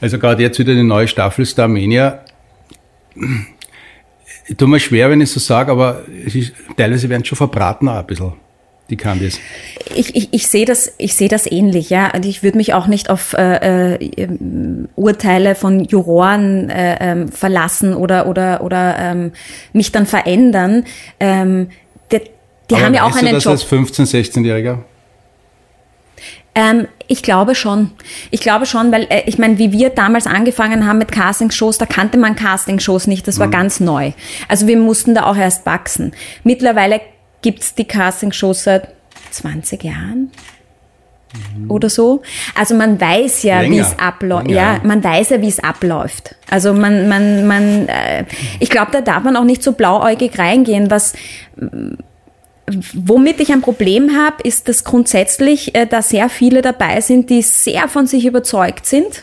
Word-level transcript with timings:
also 0.00 0.18
gerade 0.18 0.42
jetzt 0.42 0.58
wieder 0.58 0.72
eine 0.72 0.84
neue 0.84 1.06
Staffel 1.08 1.46
Starmania. 1.46 2.20
Ich 4.48 4.56
tue 4.56 4.68
mir 4.68 4.80
schwer, 4.80 5.10
wenn 5.10 5.20
ich 5.20 5.30
so 5.30 5.40
sage, 5.40 5.72
aber 5.72 6.02
es 6.24 6.34
ist, 6.34 6.52
teilweise 6.76 7.08
werden 7.08 7.24
schon 7.24 7.36
verbraten 7.36 7.88
auch 7.88 7.96
ein 7.98 8.06
bisschen, 8.06 8.32
die 8.90 8.96
Candies. 8.96 9.40
Ich, 9.94 10.14
ich, 10.14 10.28
ich 10.32 10.46
sehe 10.46 10.64
das, 10.64 10.92
ich 10.98 11.14
sehe 11.14 11.28
das 11.28 11.50
ähnlich, 11.50 11.90
ja. 11.90 12.12
Und 12.14 12.24
ich 12.24 12.42
würde 12.42 12.56
mich 12.56 12.72
auch 12.74 12.86
nicht 12.86 13.10
auf 13.10 13.32
äh, 13.32 13.94
äh, 13.94 14.10
ähm, 14.16 14.88
Urteile 14.94 15.54
von 15.54 15.84
Juroren 15.84 16.70
äh, 16.70 16.96
ähm, 17.00 17.28
verlassen 17.28 17.94
oder 17.94 18.26
oder 18.28 18.62
oder 18.62 18.96
ähm, 18.98 19.32
mich 19.72 19.92
dann 19.92 20.06
verändern. 20.06 20.84
Ähm, 21.20 21.68
die 22.12 22.20
die 22.70 22.74
aber 22.74 22.84
haben 22.84 22.94
ja 22.94 23.02
auch 23.02 23.08
weißt 23.08 23.22
du 23.22 23.26
einen 23.26 23.34
das 23.34 23.44
Job. 23.44 23.52
als 23.52 23.66
15-, 23.66 24.32
16-Jähriger? 24.32 24.78
Ähm, 26.54 26.88
ich 27.06 27.22
glaube 27.22 27.54
schon. 27.54 27.90
Ich 28.30 28.40
glaube 28.40 28.64
schon, 28.64 28.90
weil 28.90 29.06
äh, 29.10 29.24
ich 29.26 29.38
meine, 29.38 29.58
wie 29.58 29.72
wir 29.72 29.90
damals 29.90 30.26
angefangen 30.26 30.86
haben 30.86 30.98
mit 30.98 31.12
Castingshows, 31.12 31.76
da 31.76 31.84
kannte 31.84 32.16
man 32.16 32.34
Castingshows 32.34 33.06
nicht, 33.06 33.28
das 33.28 33.38
war 33.38 33.48
ganz 33.48 33.78
neu. 33.78 34.12
Also 34.48 34.66
wir 34.66 34.78
mussten 34.78 35.14
da 35.14 35.24
auch 35.24 35.36
erst 35.36 35.66
wachsen. 35.66 36.12
Mittlerweile 36.44 37.02
gibt's 37.42 37.74
die 37.74 37.84
Castingshows 37.84 38.64
seit 38.64 38.88
20 39.32 39.84
Jahren 39.84 40.30
oder 41.68 41.90
so. 41.90 42.22
Also 42.54 42.74
man 42.74 42.98
weiß 42.98 43.42
ja, 43.42 43.62
wie 43.62 43.78
es 43.78 43.98
abläuft. 43.98 44.50
Ja. 44.50 44.80
man 44.82 45.04
weiß 45.04 45.30
ja, 45.30 45.42
wie 45.42 45.48
es 45.48 45.60
abläuft. 45.62 46.34
Also 46.48 46.72
man, 46.72 47.08
man, 47.08 47.46
man, 47.46 47.88
äh, 47.88 48.24
ich 48.60 48.70
glaube, 48.70 48.92
da 48.92 49.02
darf 49.02 49.22
man 49.24 49.36
auch 49.36 49.44
nicht 49.44 49.62
so 49.62 49.72
blauäugig 49.72 50.38
reingehen, 50.38 50.90
was 50.90 51.12
Womit 52.94 53.40
ich 53.40 53.52
ein 53.52 53.60
Problem 53.60 54.16
habe, 54.16 54.42
ist, 54.42 54.66
dass 54.68 54.82
grundsätzlich 54.84 55.74
äh, 55.74 55.86
da 55.86 56.02
sehr 56.02 56.28
viele 56.28 56.62
dabei 56.62 57.00
sind, 57.00 57.30
die 57.30 57.42
sehr 57.42 57.88
von 57.88 58.06
sich 58.06 58.26
überzeugt 58.26 58.86
sind, 58.86 59.22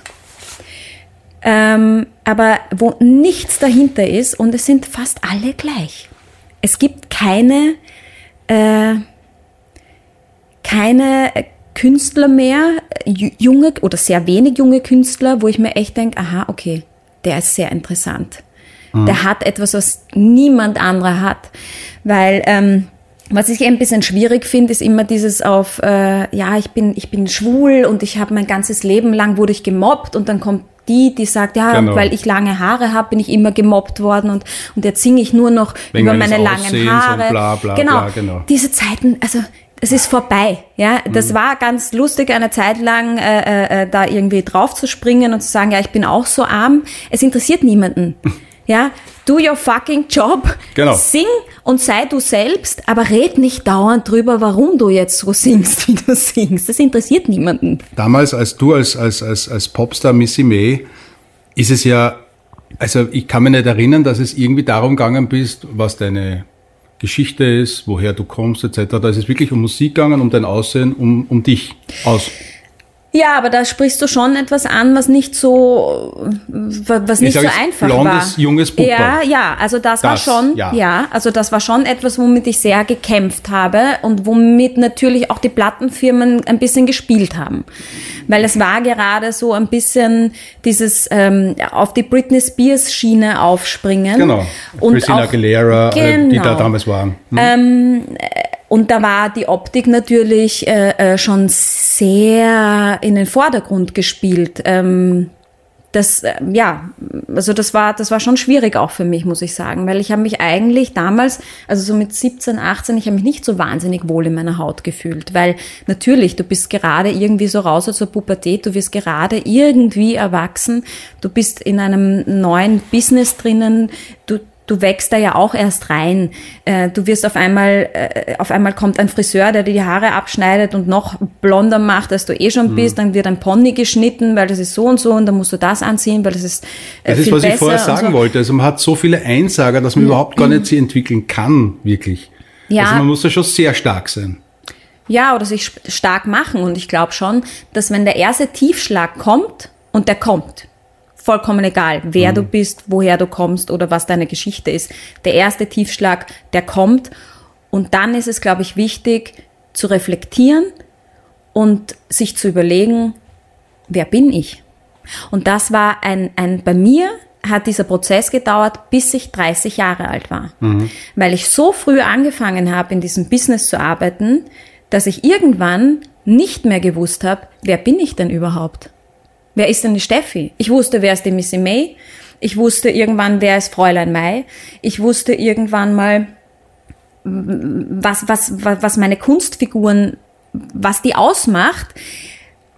ähm, 1.41 2.07
aber 2.23 2.59
wo 2.75 2.95
nichts 2.99 3.59
dahinter 3.59 4.07
ist 4.07 4.39
und 4.39 4.55
es 4.55 4.65
sind 4.65 4.85
fast 4.85 5.19
alle 5.29 5.53
gleich. 5.53 6.07
Es 6.61 6.79
gibt 6.79 7.09
keine, 7.09 7.73
äh, 8.47 8.95
keine 10.63 11.31
Künstler 11.75 12.27
mehr, 12.29 12.63
ju- 13.05 13.33
junge 13.37 13.73
oder 13.81 13.97
sehr 13.97 14.25
wenig 14.25 14.57
junge 14.57 14.79
Künstler, 14.79 15.41
wo 15.41 15.47
ich 15.49 15.59
mir 15.59 15.75
echt 15.75 15.97
denke, 15.97 16.17
aha, 16.17 16.45
okay, 16.47 16.83
der 17.25 17.39
ist 17.39 17.55
sehr 17.55 17.71
interessant. 17.71 18.41
Der 18.95 19.23
hat 19.23 19.43
etwas, 19.43 19.73
was 19.73 20.05
niemand 20.13 20.79
anderer 20.79 21.19
hat. 21.19 21.49
Weil 22.03 22.43
ähm, 22.45 22.89
was 23.33 23.49
ich 23.49 23.65
ein 23.65 23.77
bisschen 23.79 24.01
schwierig 24.01 24.45
finde, 24.45 24.71
ist 24.71 24.81
immer 24.81 25.03
dieses 25.03 25.41
auf, 25.41 25.79
äh, 25.83 26.33
ja, 26.35 26.57
ich 26.57 26.71
bin, 26.71 26.93
ich 26.95 27.09
bin 27.11 27.27
schwul 27.27 27.85
und 27.85 28.03
ich 28.03 28.17
habe 28.17 28.33
mein 28.33 28.47
ganzes 28.47 28.83
Leben 28.83 29.13
lang 29.13 29.37
wurde 29.37 29.51
ich 29.51 29.63
gemobbt 29.63 30.15
und 30.15 30.29
dann 30.29 30.39
kommt 30.39 30.63
die, 30.87 31.15
die 31.15 31.25
sagt, 31.25 31.55
ja, 31.55 31.79
Genau. 31.79 31.95
weil 31.95 32.13
ich 32.13 32.25
lange 32.25 32.59
Haare 32.59 32.91
habe, 32.93 33.09
bin 33.11 33.19
ich 33.19 33.29
immer 33.29 33.51
gemobbt 33.51 34.01
worden 34.01 34.29
und, 34.29 34.43
und 34.75 34.83
jetzt 34.85 35.01
singe 35.01 35.21
ich 35.21 35.31
nur 35.33 35.49
noch 35.49 35.73
Wegen 35.93 36.05
über 36.07 36.13
meine 36.17 36.37
langen 36.37 36.89
Haare. 36.91 37.29
bla, 37.29 37.55
bla, 37.55 37.73
genau. 37.75 37.91
bla, 38.01 38.09
genau. 38.13 38.41
Diese 38.49 38.69
Zeiten, 38.71 39.17
also 39.21 39.39
es 39.79 39.91
ist 39.91 40.07
vorbei. 40.07 40.59
Ja, 40.77 40.99
das 41.11 41.29
Mhm. 41.29 41.33
war 41.35 41.55
ganz 41.57 41.91
lustig, 41.93 42.31
eine 42.31 42.49
Zeit 42.51 42.79
lang 42.81 43.17
äh, 43.17 43.83
äh, 43.83 43.89
da 43.89 44.05
irgendwie 44.05 44.43
drauf 44.43 44.73
zu 44.75 44.87
springen 44.87 45.33
und 45.33 45.41
zu 45.41 45.49
sagen, 45.49 45.71
ja, 45.71 45.79
ich 45.79 45.89
bin 45.89 46.03
auch 46.05 46.25
so 46.25 46.43
arm. 46.43 46.83
Es 47.09 47.21
interessiert 47.21 47.63
niemanden. 47.63 48.15
Ja, 48.65 48.91
do 49.25 49.35
your 49.35 49.55
fucking 49.55 50.05
job. 50.09 50.55
Genau. 50.73 50.95
Sing 50.95 51.25
und 51.63 51.81
sei 51.81 52.05
du 52.05 52.19
selbst, 52.19 52.87
aber 52.87 53.09
red 53.09 53.37
nicht 53.37 53.67
dauernd 53.67 54.09
drüber, 54.09 54.39
warum 54.39 54.77
du 54.77 54.89
jetzt 54.89 55.17
so 55.17 55.33
singst, 55.33 55.87
wie 55.87 55.95
du 55.95 56.15
singst. 56.15 56.69
Das 56.69 56.79
interessiert 56.79 57.27
niemanden. 57.27 57.79
Damals, 57.95 58.33
als 58.33 58.55
du 58.55 58.73
als, 58.73 58.95
als, 58.95 59.21
als, 59.21 59.49
als 59.49 59.67
Popstar 59.67 60.13
Missy 60.13 60.43
May, 60.43 60.85
ist 61.55 61.71
es 61.71 61.83
ja, 61.83 62.19
also 62.79 63.07
ich 63.11 63.27
kann 63.27 63.43
mich 63.43 63.51
nicht 63.51 63.65
erinnern, 63.65 64.03
dass 64.03 64.19
es 64.19 64.33
irgendwie 64.33 64.63
darum 64.63 64.95
gegangen 64.95 65.27
bist, 65.27 65.67
was 65.71 65.97
deine 65.97 66.45
Geschichte 66.99 67.43
ist, 67.43 67.85
woher 67.85 68.13
du 68.13 68.23
kommst, 68.23 68.63
etc. 68.63 68.95
Da 69.01 69.09
ist 69.09 69.17
es 69.17 69.27
wirklich 69.27 69.51
um 69.51 69.59
Musik 69.59 69.95
gegangen, 69.95 70.21
um 70.21 70.29
dein 70.29 70.45
Aussehen, 70.45 70.93
um, 70.93 71.25
um 71.27 71.43
dich 71.43 71.75
aus. 72.05 72.31
Ja, 73.15 73.37
aber 73.37 73.51
da 73.51 73.63
sprichst 73.63 74.01
du 74.01 74.07
schon 74.07 74.35
etwas 74.35 74.65
an, 74.65 74.95
was 74.95 75.07
nicht 75.07 75.35
so, 75.35 76.31
was 76.47 77.21
nicht 77.21 77.33
so 77.33 77.41
einfach 77.41 77.85
blondes, 77.85 78.37
war. 78.37 78.39
junges 78.39 78.71
Puppe. 78.71 78.89
Ja, 78.89 79.21
ja, 79.21 79.55
also 79.59 79.77
das, 79.77 80.01
war 80.03 80.13
Das, 80.13 80.23
schon, 80.23 80.55
ja. 80.57 80.73
ja. 80.73 81.05
also 81.11 81.29
das 81.29 81.51
war 81.51 81.59
schon 81.59 81.85
etwas, 81.85 82.17
womit 82.17 82.47
ich 82.47 82.57
sehr 82.57 82.83
gekämpft 82.85 83.49
habe 83.49 83.81
und 84.01 84.25
womit 84.25 84.77
natürlich 84.79 85.29
auch 85.29 85.37
die 85.37 85.49
Plattenfirmen 85.49 86.43
ein 86.47 86.57
bisschen 86.57 86.87
gespielt 86.87 87.37
haben. 87.37 87.65
Weil 88.27 88.43
es 88.45 88.57
war 88.59 88.81
gerade 88.81 89.31
so 89.31 89.53
ein 89.53 89.67
bisschen 89.67 90.33
dieses 90.65 91.07
ähm, 91.11 91.55
auf 91.71 91.93
die 91.93 92.01
Britney 92.03 92.41
Spears 92.41 92.91
Schiene 92.91 93.41
aufspringen. 93.43 94.17
Genau. 94.17 94.43
Und 94.79 94.93
Christina 94.93 95.17
auch- 95.19 95.23
Aguilera, 95.23 95.89
äh, 95.95 96.29
die 96.29 96.37
da 96.37 96.43
Genau. 96.43 96.55
damals 96.57 96.87
waren. 96.87 97.15
Hm? 97.29 98.03
Und 98.73 98.89
da 98.89 99.03
war 99.03 99.29
die 99.29 99.47
Optik 99.47 99.85
natürlich 99.85 100.67
äh, 100.67 100.97
äh, 100.97 101.17
schon 101.19 101.47
sehr 101.47 102.97
in 103.01 103.13
den 103.13 103.27
Vordergrund 103.27 103.93
gespielt. 103.93 104.63
Ähm, 104.65 105.29
das, 105.91 106.23
äh, 106.23 106.33
ja, 106.51 106.89
also 107.27 107.53
das 107.53 107.75
war, 107.75 107.93
das 107.93 108.09
war 108.09 108.19
schon 108.19 108.35
schwierig 108.35 108.75
auch 108.75 108.89
für 108.89 109.05
mich, 109.05 109.25
muss 109.25 109.43
ich 109.43 109.53
sagen, 109.53 109.85
weil 109.85 109.99
ich 109.99 110.11
habe 110.11 110.23
mich 110.23 110.41
eigentlich 110.41 110.93
damals, 110.93 111.39
also 111.67 111.83
so 111.83 111.93
mit 111.93 112.15
17, 112.15 112.57
18, 112.57 112.97
ich 112.97 113.05
habe 113.05 113.13
mich 113.13 113.23
nicht 113.23 113.45
so 113.45 113.59
wahnsinnig 113.59 114.09
wohl 114.09 114.25
in 114.25 114.33
meiner 114.33 114.57
Haut 114.57 114.83
gefühlt, 114.83 115.35
weil 115.35 115.55
natürlich, 115.85 116.35
du 116.35 116.43
bist 116.43 116.71
gerade 116.71 117.11
irgendwie 117.11 117.49
so 117.49 117.59
raus 117.59 117.87
aus 117.87 117.99
der 117.99 118.07
Pubertät, 118.07 118.65
du 118.65 118.73
wirst 118.73 118.91
gerade 118.91 119.37
irgendwie 119.45 120.15
erwachsen, 120.15 120.83
du 121.21 121.29
bist 121.29 121.61
in 121.61 121.79
einem 121.79 122.23
neuen 122.25 122.81
Business 122.91 123.37
drinnen, 123.37 123.91
du, 124.25 124.39
du 124.67 124.81
wächst 124.81 125.11
da 125.11 125.17
ja 125.17 125.35
auch 125.35 125.53
erst 125.55 125.89
rein. 125.89 126.31
Äh, 126.65 126.89
Du 126.89 127.05
wirst 127.07 127.25
auf 127.25 127.35
einmal, 127.35 127.89
äh, 127.93 128.35
auf 128.39 128.49
einmal 128.51 128.73
kommt 128.73 128.99
ein 128.99 129.09
Friseur, 129.09 129.51
der 129.51 129.63
dir 129.63 129.73
die 129.73 129.83
Haare 129.83 130.13
abschneidet 130.13 130.73
und 130.75 130.87
noch 130.87 131.15
blonder 131.41 131.79
macht, 131.79 132.11
als 132.11 132.25
du 132.25 132.33
eh 132.33 132.45
Mhm. 132.45 132.49
schon 132.51 132.75
bist. 132.75 132.97
Dann 132.97 133.13
wird 133.13 133.27
ein 133.27 133.39
Pony 133.39 133.73
geschnitten, 133.73 134.35
weil 134.35 134.47
das 134.47 134.59
ist 134.59 134.73
so 134.73 134.85
und 134.85 134.99
so 134.99 135.11
und 135.13 135.25
dann 135.25 135.35
musst 135.35 135.51
du 135.53 135.57
das 135.57 135.81
anziehen, 135.83 136.23
weil 136.23 136.31
das 136.33 136.43
ist 136.43 136.63
äh, 137.03 137.11
Das 137.11 137.19
ist, 137.19 137.31
was 137.31 137.43
ich 137.43 137.55
vorher 137.55 137.79
sagen 137.79 138.07
so. 138.07 138.13
wollte. 138.13 138.37
Also 138.39 138.53
man 138.53 138.65
hat 138.65 138.79
so 138.79 138.95
viele 138.95 139.21
Einsager, 139.21 139.81
dass 139.81 139.95
man 139.95 140.05
überhaupt 140.05 140.37
gar 140.37 140.47
nicht 140.47 140.65
sie 140.65 140.77
entwickeln 140.77 141.27
kann, 141.27 141.73
wirklich. 141.83 142.31
Ja. 142.69 142.83
Also 142.83 142.95
man 142.95 143.07
muss 143.07 143.23
ja 143.23 143.29
schon 143.29 143.43
sehr 143.43 143.73
stark 143.73 144.07
sein. 144.09 144.37
Ja, 145.09 145.35
oder 145.35 145.43
sich 145.45 145.69
stark 145.89 146.25
machen. 146.27 146.61
Und 146.61 146.77
ich 146.77 146.87
glaube 146.87 147.11
schon, 147.11 147.43
dass 147.73 147.91
wenn 147.91 148.05
der 148.05 148.15
erste 148.15 148.47
Tiefschlag 148.47 149.17
kommt, 149.17 149.69
und 149.91 150.07
der 150.07 150.15
kommt, 150.15 150.67
vollkommen 151.23 151.63
egal, 151.63 152.01
wer 152.03 152.31
Mhm. 152.31 152.35
du 152.35 152.43
bist, 152.43 152.83
woher 152.87 153.17
du 153.17 153.27
kommst 153.27 153.71
oder 153.71 153.89
was 153.89 154.05
deine 154.05 154.27
Geschichte 154.27 154.71
ist, 154.71 154.91
der 155.23 155.33
erste 155.35 155.67
Tiefschlag, 155.67 156.25
der 156.51 156.61
kommt. 156.63 157.11
Und 157.71 157.93
dann 157.93 158.13
ist 158.13 158.27
es, 158.27 158.41
glaube 158.41 158.61
ich, 158.61 158.75
wichtig 158.75 159.33
zu 159.71 159.87
reflektieren 159.87 160.65
und 161.53 161.95
sich 162.09 162.35
zu 162.35 162.49
überlegen, 162.49 163.15
wer 163.87 164.05
bin 164.05 164.33
ich? 164.33 164.63
Und 165.31 165.47
das 165.47 165.71
war 165.71 166.03
ein, 166.03 166.31
ein 166.35 166.61
bei 166.63 166.73
mir 166.73 167.09
hat 167.47 167.67
dieser 167.67 167.83
Prozess 167.85 168.29
gedauert, 168.31 168.89
bis 168.89 169.13
ich 169.13 169.31
30 169.31 169.77
Jahre 169.77 170.07
alt 170.09 170.29
war. 170.29 170.51
Weil 171.15 171.33
ich 171.33 171.49
so 171.49 171.71
früh 171.71 171.99
angefangen 172.01 172.73
habe, 172.75 172.93
in 172.93 173.01
diesem 173.01 173.29
Business 173.29 173.67
zu 173.67 173.79
arbeiten, 173.79 174.45
dass 174.89 175.07
ich 175.07 175.23
irgendwann 175.23 175.99
nicht 176.25 176.63
mehr 176.65 176.79
gewusst 176.79 177.23
habe, 177.23 177.47
wer 177.61 177.77
bin 177.77 177.99
ich 177.99 178.15
denn 178.15 178.29
überhaupt? 178.29 178.91
Wer 179.55 179.67
ist 179.67 179.83
denn 179.83 179.93
die 179.93 179.99
Steffi? 179.99 180.53
Ich 180.57 180.69
wusste, 180.69 181.01
wer 181.01 181.13
ist 181.13 181.23
die 181.23 181.31
Missy 181.31 181.57
May. 181.57 181.95
Ich 182.39 182.57
wusste 182.57 182.89
irgendwann, 182.89 183.39
wer 183.39 183.57
ist 183.57 183.73
Fräulein 183.73 184.11
Mai. 184.11 184.45
Ich 184.81 184.99
wusste 184.99 185.33
irgendwann 185.33 185.93
mal, 185.93 186.27
was, 187.23 188.27
was, 188.27 188.63
was 188.63 188.83
was 188.83 188.97
meine 188.97 189.17
Kunstfiguren, 189.17 190.17
was 190.51 191.01
die 191.01 191.15
ausmacht. 191.15 191.87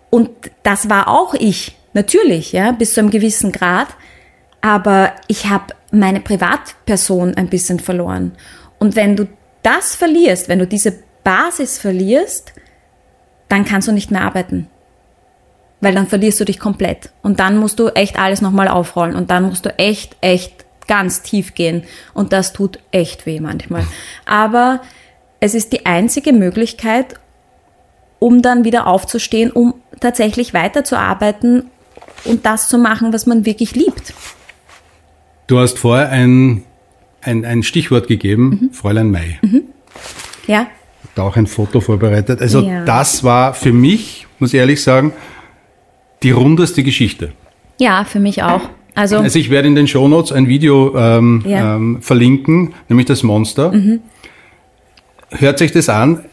Und 0.09 0.29
das 0.63 0.89
war 0.89 1.07
auch 1.07 1.33
ich, 1.33 1.75
natürlich, 1.93 2.51
ja, 2.51 2.71
bis 2.71 2.93
zu 2.93 2.99
einem 2.99 3.09
gewissen 3.09 3.51
Grad. 3.51 3.87
Aber 4.61 5.13
ich 5.27 5.47
habe 5.47 5.73
meine 5.91 6.19
Privatperson 6.19 7.35
ein 7.35 7.49
bisschen 7.49 7.79
verloren. 7.79 8.33
Und 8.77 8.95
wenn 8.95 9.15
du 9.15 9.27
das 9.63 9.95
verlierst, 9.95 10.47
wenn 10.47 10.59
du 10.59 10.67
diese 10.67 10.93
Basis 11.23 11.79
verlierst, 11.79 12.53
dann 13.49 13.65
kannst 13.65 13.87
du 13.87 13.91
nicht 13.91 14.11
mehr 14.11 14.21
arbeiten. 14.21 14.69
Weil 15.81 15.93
dann 15.93 16.07
verlierst 16.07 16.39
du 16.39 16.45
dich 16.45 16.59
komplett. 16.59 17.09
Und 17.21 17.39
dann 17.39 17.57
musst 17.57 17.79
du 17.79 17.89
echt 17.89 18.17
alles 18.17 18.41
nochmal 18.41 18.67
aufrollen. 18.67 19.15
Und 19.15 19.29
dann 19.29 19.43
musst 19.43 19.65
du 19.65 19.77
echt, 19.77 20.15
echt 20.21 20.65
ganz 20.87 21.21
tief 21.21 21.53
gehen. 21.53 21.83
Und 22.13 22.31
das 22.33 22.53
tut 22.53 22.79
echt 22.91 23.25
weh 23.25 23.39
manchmal. 23.39 23.85
Aber 24.25 24.81
es 25.39 25.53
ist 25.53 25.73
die 25.73 25.85
einzige 25.85 26.31
Möglichkeit, 26.33 27.15
um 28.19 28.41
dann 28.41 28.63
wieder 28.63 28.87
aufzustehen, 28.87 29.51
um 29.51 29.73
tatsächlich 29.99 30.53
weiterzuarbeiten 30.53 31.69
und 32.23 32.45
das 32.45 32.69
zu 32.69 32.77
machen, 32.77 33.13
was 33.13 33.25
man 33.25 33.45
wirklich 33.45 33.75
liebt. 33.75 34.13
Du 35.47 35.59
hast 35.59 35.77
vorher 35.77 36.09
ein, 36.09 36.63
ein, 37.21 37.45
ein 37.45 37.61
Stichwort 37.63 38.07
gegeben, 38.07 38.69
Fräulein 38.71 39.11
Mai. 39.11 39.39
Ja, 40.47 40.67
Da 41.15 41.23
auch 41.23 41.35
ein 41.37 41.47
Foto 41.47 41.81
vorbereitet. 41.81 42.41
Also 42.41 42.61
Ja. 42.61 42.83
das 42.85 43.23
war 43.23 43.53
für 43.53 43.71
mich, 43.71 44.25
muss 44.39 44.53
ich 44.53 44.59
ehrlich 44.59 44.81
sagen, 44.83 45.13
die 46.23 46.31
rundeste 46.31 46.83
Geschichte. 46.83 47.31
ja, 47.79 48.03
für 48.05 48.19
mich 48.19 48.41
auch. 48.43 48.61
Also, 48.93 49.17
Also 49.17 49.37
ich 49.37 49.49
werde 49.49 49.67
in 49.67 49.75
den 49.75 49.87
Shownotes 49.87 50.31
ein 50.31 50.47
Video 50.47 50.95
ähm, 50.97 51.43
Ja. 51.45 51.75
ähm, 51.75 52.01
verlinken, 52.01 52.73
nämlich 52.87 53.05
das 53.07 53.23
Monster. 53.23 53.73
Hört 55.31 55.59
sich 55.59 55.71
das 55.73 55.89
an, 55.89 56.23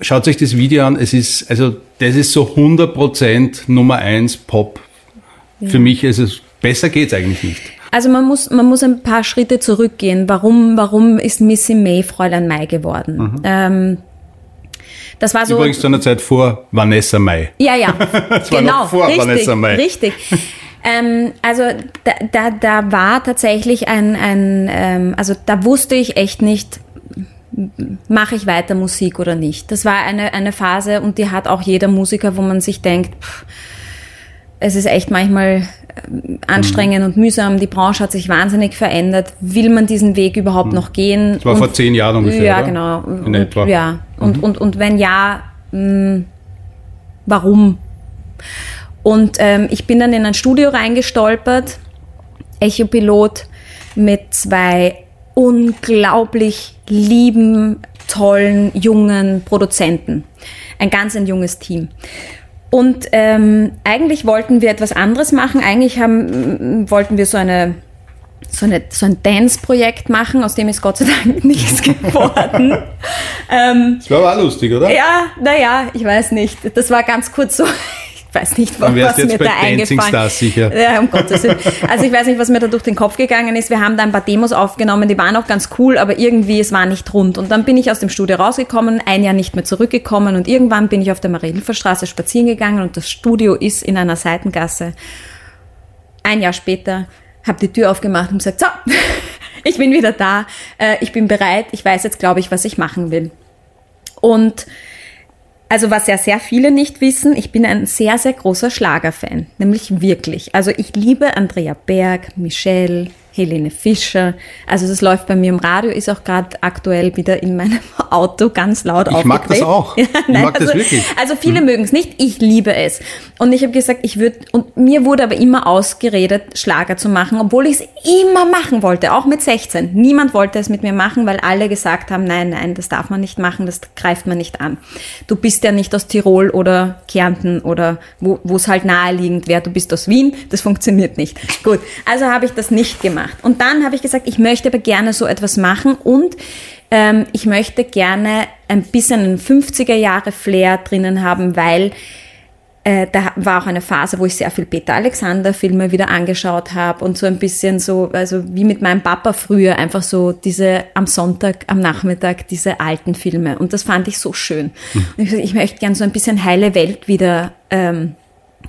schaut 0.00 0.24
sich 0.24 0.36
das 0.38 0.56
Video 0.56 0.86
an. 0.86 0.96
Es 0.96 1.12
ist, 1.12 1.50
also 1.50 1.76
das 1.98 2.14
ist 2.16 2.32
so 2.32 2.44
100% 2.56 3.64
Nummer 3.66 3.96
1 3.96 4.36
Pop. 4.38 4.80
Für 5.64 5.78
mich 5.78 6.04
ist 6.04 6.18
es, 6.18 6.40
besser 6.60 6.88
geht's 6.88 7.12
eigentlich 7.14 7.42
nicht. 7.42 7.62
also 7.90 8.08
man 8.08 8.24
muss, 8.26 8.50
man 8.50 8.66
muss 8.66 8.82
ein 8.82 9.02
paar 9.02 9.24
Schritte 9.24 9.58
zurückgehen. 9.58 10.28
Warum, 10.28 10.76
warum 10.76 11.18
ist 11.18 11.40
Missy 11.40 11.74
May 11.74 12.02
Fräulein 12.02 12.46
Mai 12.48 12.66
geworden? 12.66 13.40
Ähm, 13.44 13.98
das 15.18 15.34
war 15.34 15.46
so. 15.46 15.56
Übrigens 15.56 15.80
zu 15.80 15.86
einer 15.86 16.00
Zeit 16.00 16.20
vor 16.20 16.66
Vanessa 16.72 17.18
Mai. 17.18 17.52
Ja, 17.58 17.74
ja, 17.74 17.92
Das 18.28 18.52
war 18.52 18.60
genau, 18.60 18.82
noch 18.82 18.90
vor 18.90 19.06
richtig, 19.06 19.26
Vanessa 19.26 19.56
Mai. 19.56 19.74
richtig. 19.76 20.12
ähm, 20.84 21.32
also 21.42 21.62
da, 22.04 22.12
da, 22.32 22.50
da 22.50 22.92
war 22.92 23.22
tatsächlich 23.22 23.88
ein, 23.88 24.16
ein 24.16 24.68
ähm, 24.70 25.14
also 25.16 25.34
da 25.46 25.64
wusste 25.64 25.94
ich 25.94 26.16
echt 26.16 26.42
nicht, 26.42 26.80
mache 28.08 28.34
ich 28.34 28.46
weiter 28.46 28.74
Musik 28.74 29.18
oder 29.18 29.34
nicht. 29.34 29.72
Das 29.72 29.84
war 29.84 30.04
eine, 30.04 30.34
eine 30.34 30.52
Phase 30.52 31.00
und 31.00 31.18
die 31.18 31.30
hat 31.30 31.48
auch 31.48 31.62
jeder 31.62 31.88
Musiker, 31.88 32.36
wo 32.36 32.42
man 32.42 32.60
sich 32.60 32.82
denkt, 32.82 33.22
pff, 33.22 33.44
es 34.60 34.74
ist 34.74 34.86
echt 34.86 35.10
manchmal 35.10 35.68
anstrengend 36.46 37.04
und 37.04 37.16
mühsam. 37.16 37.58
Die 37.58 37.66
Branche 37.66 38.02
hat 38.04 38.12
sich 38.12 38.28
wahnsinnig 38.28 38.76
verändert. 38.76 39.32
Will 39.40 39.70
man 39.70 39.86
diesen 39.86 40.16
Weg 40.16 40.36
überhaupt 40.36 40.72
noch 40.72 40.92
gehen? 40.92 41.34
Das 41.34 41.44
war 41.44 41.52
Und- 41.52 41.58
vor 41.58 41.72
zehn 41.72 41.94
Jahren 41.94 42.16
ungefähr, 42.16 42.42
Ja, 42.44 42.56
oder? 42.58 42.66
genau. 42.66 43.00
In 43.02 43.24
und, 43.24 43.34
etwa. 43.34 43.64
Mhm. 43.64 43.70
Ja, 43.70 43.98
und, 44.18 44.42
und, 44.42 44.58
und 44.58 44.78
wenn 44.78 44.98
ja, 44.98 45.42
mh, 45.72 46.22
warum? 47.26 47.78
Und 49.02 49.36
ähm, 49.38 49.68
ich 49.70 49.86
bin 49.86 50.00
dann 50.00 50.12
in 50.12 50.26
ein 50.26 50.34
Studio 50.34 50.68
reingestolpert, 50.70 51.78
Echopilot, 52.60 53.46
mit 53.94 54.20
zwei 54.34 54.96
unglaublich 55.34 56.76
lieben, 56.88 57.80
tollen, 58.08 58.70
jungen 58.74 59.42
Produzenten. 59.44 60.24
Ein 60.78 60.90
ganz 60.90 61.16
ein 61.16 61.26
junges 61.26 61.58
Team. 61.58 61.88
Und 62.70 63.06
ähm, 63.12 63.72
eigentlich 63.84 64.26
wollten 64.26 64.60
wir 64.60 64.70
etwas 64.70 64.92
anderes 64.92 65.32
machen. 65.32 65.62
Eigentlich 65.62 65.98
haben, 66.00 66.90
wollten 66.90 67.16
wir 67.16 67.26
so 67.26 67.36
eine 67.38 67.74
so, 68.48 68.66
eine, 68.66 68.82
so 68.88 69.06
ein 69.06 69.22
Dance-Projekt 69.22 70.08
machen, 70.08 70.42
aus 70.44 70.54
dem 70.54 70.68
ist 70.68 70.80
Gott 70.80 70.98
sei 70.98 71.06
Dank 71.06 71.44
nichts 71.44 71.82
geworden. 71.82 72.76
ähm, 73.50 73.96
Das 73.98 74.10
war 74.10 74.18
aber 74.18 74.32
auch 74.34 74.44
lustig, 74.44 74.72
oder? 74.72 74.90
ja, 74.90 75.26
naja, 75.42 75.86
ich 75.94 76.04
weiß 76.04 76.32
nicht. 76.32 76.58
Das 76.76 76.90
war 76.90 77.02
ganz 77.02 77.32
kurz 77.32 77.56
so. 77.56 77.64
Weiß 78.36 78.58
nicht, 78.58 78.80
was 78.80 79.16
jetzt 79.16 79.26
mir 79.26 79.38
da 79.38 79.50
eingefallen 79.60 80.08
Stars 80.08 80.38
sicher. 80.38 80.76
Ja, 80.76 81.00
um 81.00 81.10
Gottes 81.10 81.42
Willen. 81.42 81.58
Also 81.88 82.04
ich 82.04 82.12
weiß 82.12 82.26
nicht, 82.26 82.38
was 82.38 82.48
mir 82.48 82.60
da 82.60 82.68
durch 82.68 82.82
den 82.82 82.94
Kopf 82.94 83.16
gegangen 83.16 83.56
ist. 83.56 83.70
Wir 83.70 83.80
haben 83.80 83.96
da 83.96 84.02
ein 84.02 84.12
paar 84.12 84.20
Demos 84.20 84.52
aufgenommen, 84.52 85.08
die 85.08 85.18
waren 85.18 85.36
auch 85.36 85.46
ganz 85.46 85.70
cool, 85.78 85.98
aber 85.98 86.18
irgendwie, 86.18 86.60
es 86.60 86.72
war 86.72 86.86
nicht 86.86 87.12
rund. 87.12 87.38
Und 87.38 87.50
dann 87.50 87.64
bin 87.64 87.76
ich 87.76 87.90
aus 87.90 88.00
dem 88.00 88.08
Studio 88.08 88.36
rausgekommen, 88.36 89.02
ein 89.04 89.24
Jahr 89.24 89.32
nicht 89.32 89.54
mehr 89.54 89.64
zurückgekommen 89.64 90.36
und 90.36 90.48
irgendwann 90.48 90.88
bin 90.88 91.00
ich 91.02 91.10
auf 91.10 91.20
der 91.20 91.30
Marie-Hilfer-Straße 91.30 92.06
spazieren 92.06 92.46
gegangen 92.46 92.82
und 92.82 92.96
das 92.96 93.10
Studio 93.10 93.54
ist 93.54 93.82
in 93.82 93.96
einer 93.96 94.16
Seitengasse. 94.16 94.92
Ein 96.22 96.42
Jahr 96.42 96.52
später 96.52 97.06
habe 97.46 97.58
die 97.60 97.72
Tür 97.72 97.90
aufgemacht 97.90 98.32
und 98.32 98.38
gesagt, 98.38 98.60
so, 98.60 98.66
ich 99.64 99.78
bin 99.78 99.92
wieder 99.92 100.12
da, 100.12 100.46
äh, 100.78 100.96
ich 101.00 101.12
bin 101.12 101.28
bereit, 101.28 101.66
ich 101.72 101.84
weiß 101.84 102.02
jetzt, 102.02 102.18
glaube 102.18 102.40
ich, 102.40 102.50
was 102.50 102.64
ich 102.64 102.78
machen 102.78 103.10
will. 103.10 103.30
Und 104.20 104.66
also 105.68 105.90
was 105.90 106.06
ja 106.06 106.16
sehr 106.18 106.38
viele 106.40 106.70
nicht 106.70 107.00
wissen, 107.00 107.36
ich 107.36 107.52
bin 107.52 107.66
ein 107.66 107.86
sehr, 107.86 108.18
sehr 108.18 108.32
großer 108.32 108.70
Schlagerfan, 108.70 109.46
nämlich 109.58 110.00
wirklich. 110.00 110.54
Also 110.54 110.70
ich 110.76 110.94
liebe 110.94 111.36
Andrea 111.36 111.74
Berg, 111.86 112.36
Michelle, 112.36 113.08
Helene 113.36 113.70
Fischer. 113.70 114.34
Also 114.66 114.86
das 114.86 115.00
läuft 115.00 115.26
bei 115.26 115.36
mir 115.36 115.50
im 115.50 115.58
Radio, 115.58 115.90
ist 115.90 116.08
auch 116.08 116.24
gerade 116.24 116.56
aktuell 116.60 117.16
wieder 117.16 117.42
in 117.42 117.56
meinem 117.56 117.80
Auto 118.10 118.50
ganz 118.50 118.84
laut 118.84 119.08
Ich 119.10 119.24
mag 119.24 119.46
das 119.48 119.62
auch. 119.62 119.96
Ich 120.28 120.28
mag 120.28 120.54
das 120.58 120.68
also, 120.68 120.74
wirklich. 120.74 121.04
Also 121.18 121.34
viele 121.36 121.60
mögen 121.60 121.84
es 121.84 121.92
nicht, 121.92 122.14
ich 122.18 122.38
liebe 122.38 122.74
es. 122.74 123.00
Und 123.38 123.52
ich 123.52 123.62
habe 123.62 123.72
gesagt, 123.72 124.00
ich 124.02 124.18
würde, 124.18 124.38
und 124.52 124.76
mir 124.76 125.04
wurde 125.04 125.24
aber 125.24 125.36
immer 125.36 125.66
ausgeredet, 125.66 126.58
Schlager 126.58 126.96
zu 126.96 127.08
machen, 127.08 127.38
obwohl 127.40 127.66
ich 127.66 127.80
es 127.80 127.88
immer 128.22 128.44
machen 128.46 128.82
wollte, 128.82 129.12
auch 129.12 129.26
mit 129.26 129.42
16. 129.42 129.90
Niemand 129.94 130.34
wollte 130.34 130.58
es 130.58 130.68
mit 130.68 130.82
mir 130.82 130.92
machen, 130.92 131.26
weil 131.26 131.38
alle 131.40 131.68
gesagt 131.68 132.10
haben, 132.10 132.24
nein, 132.24 132.50
nein, 132.50 132.74
das 132.74 132.88
darf 132.88 133.10
man 133.10 133.20
nicht 133.20 133.38
machen, 133.38 133.66
das 133.66 133.80
greift 133.94 134.26
man 134.26 134.38
nicht 134.38 134.60
an. 134.60 134.78
Du 135.26 135.36
bist 135.36 135.64
ja 135.64 135.72
nicht 135.72 135.94
aus 135.94 136.06
Tirol 136.06 136.50
oder 136.50 137.02
Kärnten 137.08 137.60
oder 137.60 137.98
wo 138.20 138.40
wo 138.44 138.56
es 138.56 138.68
halt 138.68 138.84
naheliegend 138.84 139.48
wäre, 139.48 139.60
du 139.60 139.70
bist 139.70 139.92
aus 139.92 140.08
Wien, 140.08 140.34
das 140.50 140.60
funktioniert 140.60 141.16
nicht. 141.16 141.38
Gut, 141.62 141.80
also 142.04 142.26
habe 142.26 142.46
ich 142.46 142.52
das 142.52 142.70
nicht 142.70 143.00
gemacht. 143.00 143.25
Und 143.42 143.60
dann 143.60 143.84
habe 143.84 143.94
ich 143.94 144.02
gesagt, 144.02 144.28
ich 144.28 144.38
möchte 144.38 144.68
aber 144.68 144.78
gerne 144.78 145.12
so 145.12 145.26
etwas 145.26 145.56
machen 145.56 145.94
und 145.94 146.36
ähm, 146.90 147.26
ich 147.32 147.46
möchte 147.46 147.84
gerne 147.84 148.46
ein 148.68 148.82
bisschen 148.82 149.20
einen 149.20 149.38
50er 149.38 149.94
Jahre 149.94 150.32
Flair 150.32 150.78
drinnen 150.78 151.22
haben, 151.22 151.56
weil 151.56 151.92
äh, 152.86 153.08
da 153.10 153.32
war 153.34 153.62
auch 153.62 153.66
eine 153.66 153.80
Phase, 153.80 154.20
wo 154.20 154.26
ich 154.26 154.36
sehr 154.36 154.50
viel 154.52 154.64
Peter 154.64 154.94
Alexander 154.94 155.52
Filme 155.52 155.90
wieder 155.90 156.08
angeschaut 156.08 156.72
habe 156.72 157.04
und 157.04 157.18
so 157.18 157.26
ein 157.26 157.38
bisschen 157.38 157.80
so, 157.80 158.10
also 158.12 158.44
wie 158.54 158.62
mit 158.62 158.80
meinem 158.80 159.00
Papa 159.00 159.32
früher, 159.32 159.76
einfach 159.76 160.04
so 160.04 160.30
diese 160.30 160.84
am 160.94 161.08
Sonntag, 161.08 161.64
am 161.66 161.80
Nachmittag, 161.80 162.46
diese 162.46 162.78
alten 162.78 163.16
Filme. 163.16 163.58
Und 163.58 163.72
das 163.72 163.82
fand 163.82 164.06
ich 164.06 164.18
so 164.18 164.32
schön. 164.32 164.70
Und 165.16 165.24
ich, 165.24 165.32
ich 165.32 165.54
möchte 165.54 165.80
gerne 165.80 165.96
so 165.96 166.04
ein 166.04 166.12
bisschen 166.12 166.44
heile 166.44 166.76
Welt 166.76 167.08
wieder 167.08 167.54
ähm, 167.70 168.14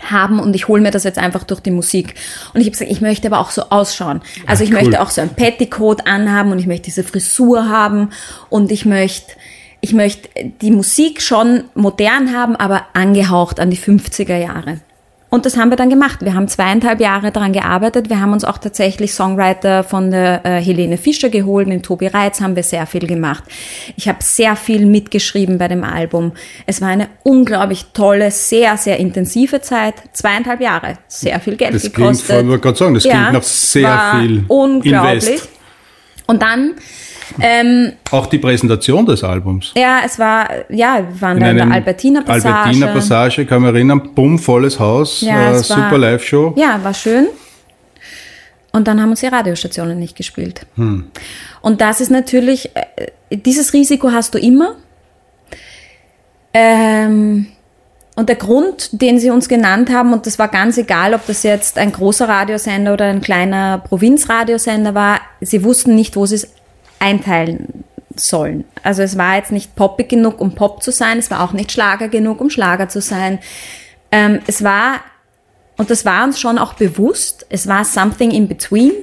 haben 0.01 0.39
und 0.39 0.55
ich 0.55 0.67
hole 0.67 0.81
mir 0.81 0.91
das 0.91 1.03
jetzt 1.03 1.17
einfach 1.17 1.43
durch 1.43 1.59
die 1.59 1.71
Musik. 1.71 2.15
Und 2.53 2.61
ich 2.61 2.67
habe 2.67 2.71
gesagt, 2.71 2.91
ich 2.91 3.01
möchte 3.01 3.27
aber 3.27 3.39
auch 3.39 3.51
so 3.51 3.63
ausschauen. 3.69 4.21
Also 4.45 4.63
ich 4.63 4.71
cool. 4.71 4.81
möchte 4.81 5.01
auch 5.01 5.09
so 5.09 5.21
ein 5.21 5.29
Petticoat 5.29 6.05
anhaben 6.05 6.51
und 6.51 6.59
ich 6.59 6.67
möchte 6.67 6.85
diese 6.85 7.03
Frisur 7.03 7.69
haben 7.69 8.11
und 8.49 8.71
ich 8.71 8.85
möchte 8.85 9.33
ich 9.79 9.93
möchte 9.93 10.29
die 10.61 10.71
Musik 10.71 11.21
schon 11.21 11.65
modern 11.75 12.35
haben, 12.35 12.55
aber 12.55 12.87
angehaucht 12.93 13.59
an 13.59 13.69
die 13.69 13.77
50er 13.77 14.37
Jahre. 14.37 14.79
Und 15.29 15.45
das 15.45 15.57
haben 15.57 15.69
wir 15.69 15.75
dann 15.75 15.89
gemacht. 15.89 16.19
Wir 16.21 16.33
haben 16.35 16.47
zweieinhalb 16.47 17.01
Jahre 17.01 17.31
daran 17.33 17.51
gearbeitet. 17.51 18.09
Wir 18.09 18.21
haben 18.21 18.31
uns 18.31 18.45
auch 18.45 18.57
tatsächlich 18.57 19.13
Songwriter 19.13 19.83
von 19.83 20.09
der 20.09 20.45
äh, 20.45 20.61
Helene 20.61 20.97
Fischer 20.97 21.27
geholt. 21.29 21.67
Den 21.67 21.83
Tobi 21.83 22.07
Reitz 22.07 22.39
haben 22.39 22.55
wir 22.55 22.63
sehr 22.63 22.85
viel 22.87 23.05
gemacht. 23.05 23.43
Ich 23.97 24.07
habe 24.07 24.19
sehr 24.21 24.55
viel 24.55 24.85
mitgeschrieben 24.85 25.57
bei 25.57 25.67
dem 25.67 25.83
Album. 25.83 26.31
Es 26.65 26.79
war 26.79 26.87
eine 26.87 27.09
unglaublich 27.23 27.87
tolle, 27.93 28.31
sehr, 28.31 28.77
sehr 28.77 28.97
intensive 28.99 29.59
Zeit. 29.59 29.95
Zweieinhalb 30.13 30.61
Jahre. 30.61 30.93
Sehr 31.09 31.41
viel 31.41 31.57
Geld 31.57 31.73
Das 31.73 31.81
klingt, 31.81 31.95
gekostet. 31.95 32.25
vor- 32.27 32.39
ich 32.39 32.47
wollte 32.47 32.61
gerade 32.61 32.77
sagen, 32.77 32.93
das 32.93 33.03
klingt 33.03 33.33
nach 33.33 33.43
sehr 33.43 34.13
viel 34.21 34.45
Unglaublich. 34.47 35.23
Invest. 35.27 35.49
Und 36.27 36.41
dann, 36.41 36.73
ähm, 37.41 37.93
Auch 38.11 38.27
die 38.27 38.37
Präsentation 38.39 39.05
des 39.05 39.23
Albums. 39.23 39.71
ja, 39.75 40.01
es 40.05 40.17
war, 40.19 40.49
ja, 40.69 40.99
wir 41.09 41.21
waren 41.21 41.37
In 41.37 41.43
da 41.43 41.49
in 41.49 41.55
der 41.57 41.63
einem 41.65 41.71
Albertiner 41.73 42.21
Passage. 42.23 42.53
Albertiner 42.55 42.87
Passage, 42.87 43.45
kann 43.45 43.61
man 43.61 43.75
erinnern, 43.75 44.11
bumm, 44.15 44.39
volles 44.39 44.79
Haus, 44.79 45.21
Ja, 45.21 45.49
äh, 45.49 45.53
war- 45.53 45.63
super 45.63 45.97
Live-Show. 45.97 46.53
Ja, 46.57 46.79
war 46.83 46.93
schön. 46.93 47.27
Und 48.71 48.87
dann 48.87 49.01
haben 49.01 49.09
uns 49.09 49.21
die 49.21 49.27
Radiostationen 49.27 49.97
nicht 49.97 50.15
gespielt. 50.15 50.65
Hm. 50.75 51.05
Und 51.61 51.81
das 51.81 51.99
ist 52.01 52.11
natürlich, 52.11 52.69
äh, 52.75 53.07
dieses 53.31 53.73
Risiko 53.73 54.11
hast 54.11 54.33
du 54.35 54.37
immer. 54.37 54.75
Ähm, 56.53 57.47
und 58.15 58.29
der 58.29 58.35
Grund, 58.35 58.89
den 58.93 59.19
sie 59.19 59.29
uns 59.29 59.47
genannt 59.47 59.91
haben, 59.91 60.11
und 60.13 60.25
das 60.25 60.39
war 60.39 60.47
ganz 60.47 60.77
egal, 60.77 61.13
ob 61.13 61.25
das 61.27 61.43
jetzt 61.43 61.77
ein 61.77 61.91
großer 61.91 62.27
Radiosender 62.27 62.93
oder 62.93 63.05
ein 63.05 63.21
kleiner 63.21 63.77
Provinzradiosender 63.79 64.95
war, 64.95 65.21
sie 65.41 65.63
wussten 65.63 65.93
nicht, 65.95 66.15
wo 66.15 66.25
sie 66.25 66.35
es 66.35 66.47
einteilen 66.99 67.83
sollen. 68.15 68.65
Also 68.83 69.01
es 69.01 69.17
war 69.17 69.35
jetzt 69.35 69.51
nicht 69.51 69.75
poppig 69.75 70.09
genug, 70.09 70.41
um 70.41 70.55
Pop 70.55 70.81
zu 70.81 70.91
sein, 70.91 71.17
es 71.17 71.29
war 71.29 71.43
auch 71.43 71.53
nicht 71.53 71.71
Schlager 71.71 72.07
genug, 72.07 72.41
um 72.41 72.49
Schlager 72.49 72.89
zu 72.89 73.01
sein. 73.01 73.39
Ähm, 74.11 74.39
es 74.47 74.63
war, 74.63 75.01
und 75.77 75.89
das 75.89 76.05
war 76.05 76.23
uns 76.23 76.39
schon 76.39 76.57
auch 76.57 76.73
bewusst, 76.73 77.45
es 77.49 77.67
war 77.67 77.85
something 77.85 78.31
in 78.31 78.47
between 78.47 78.93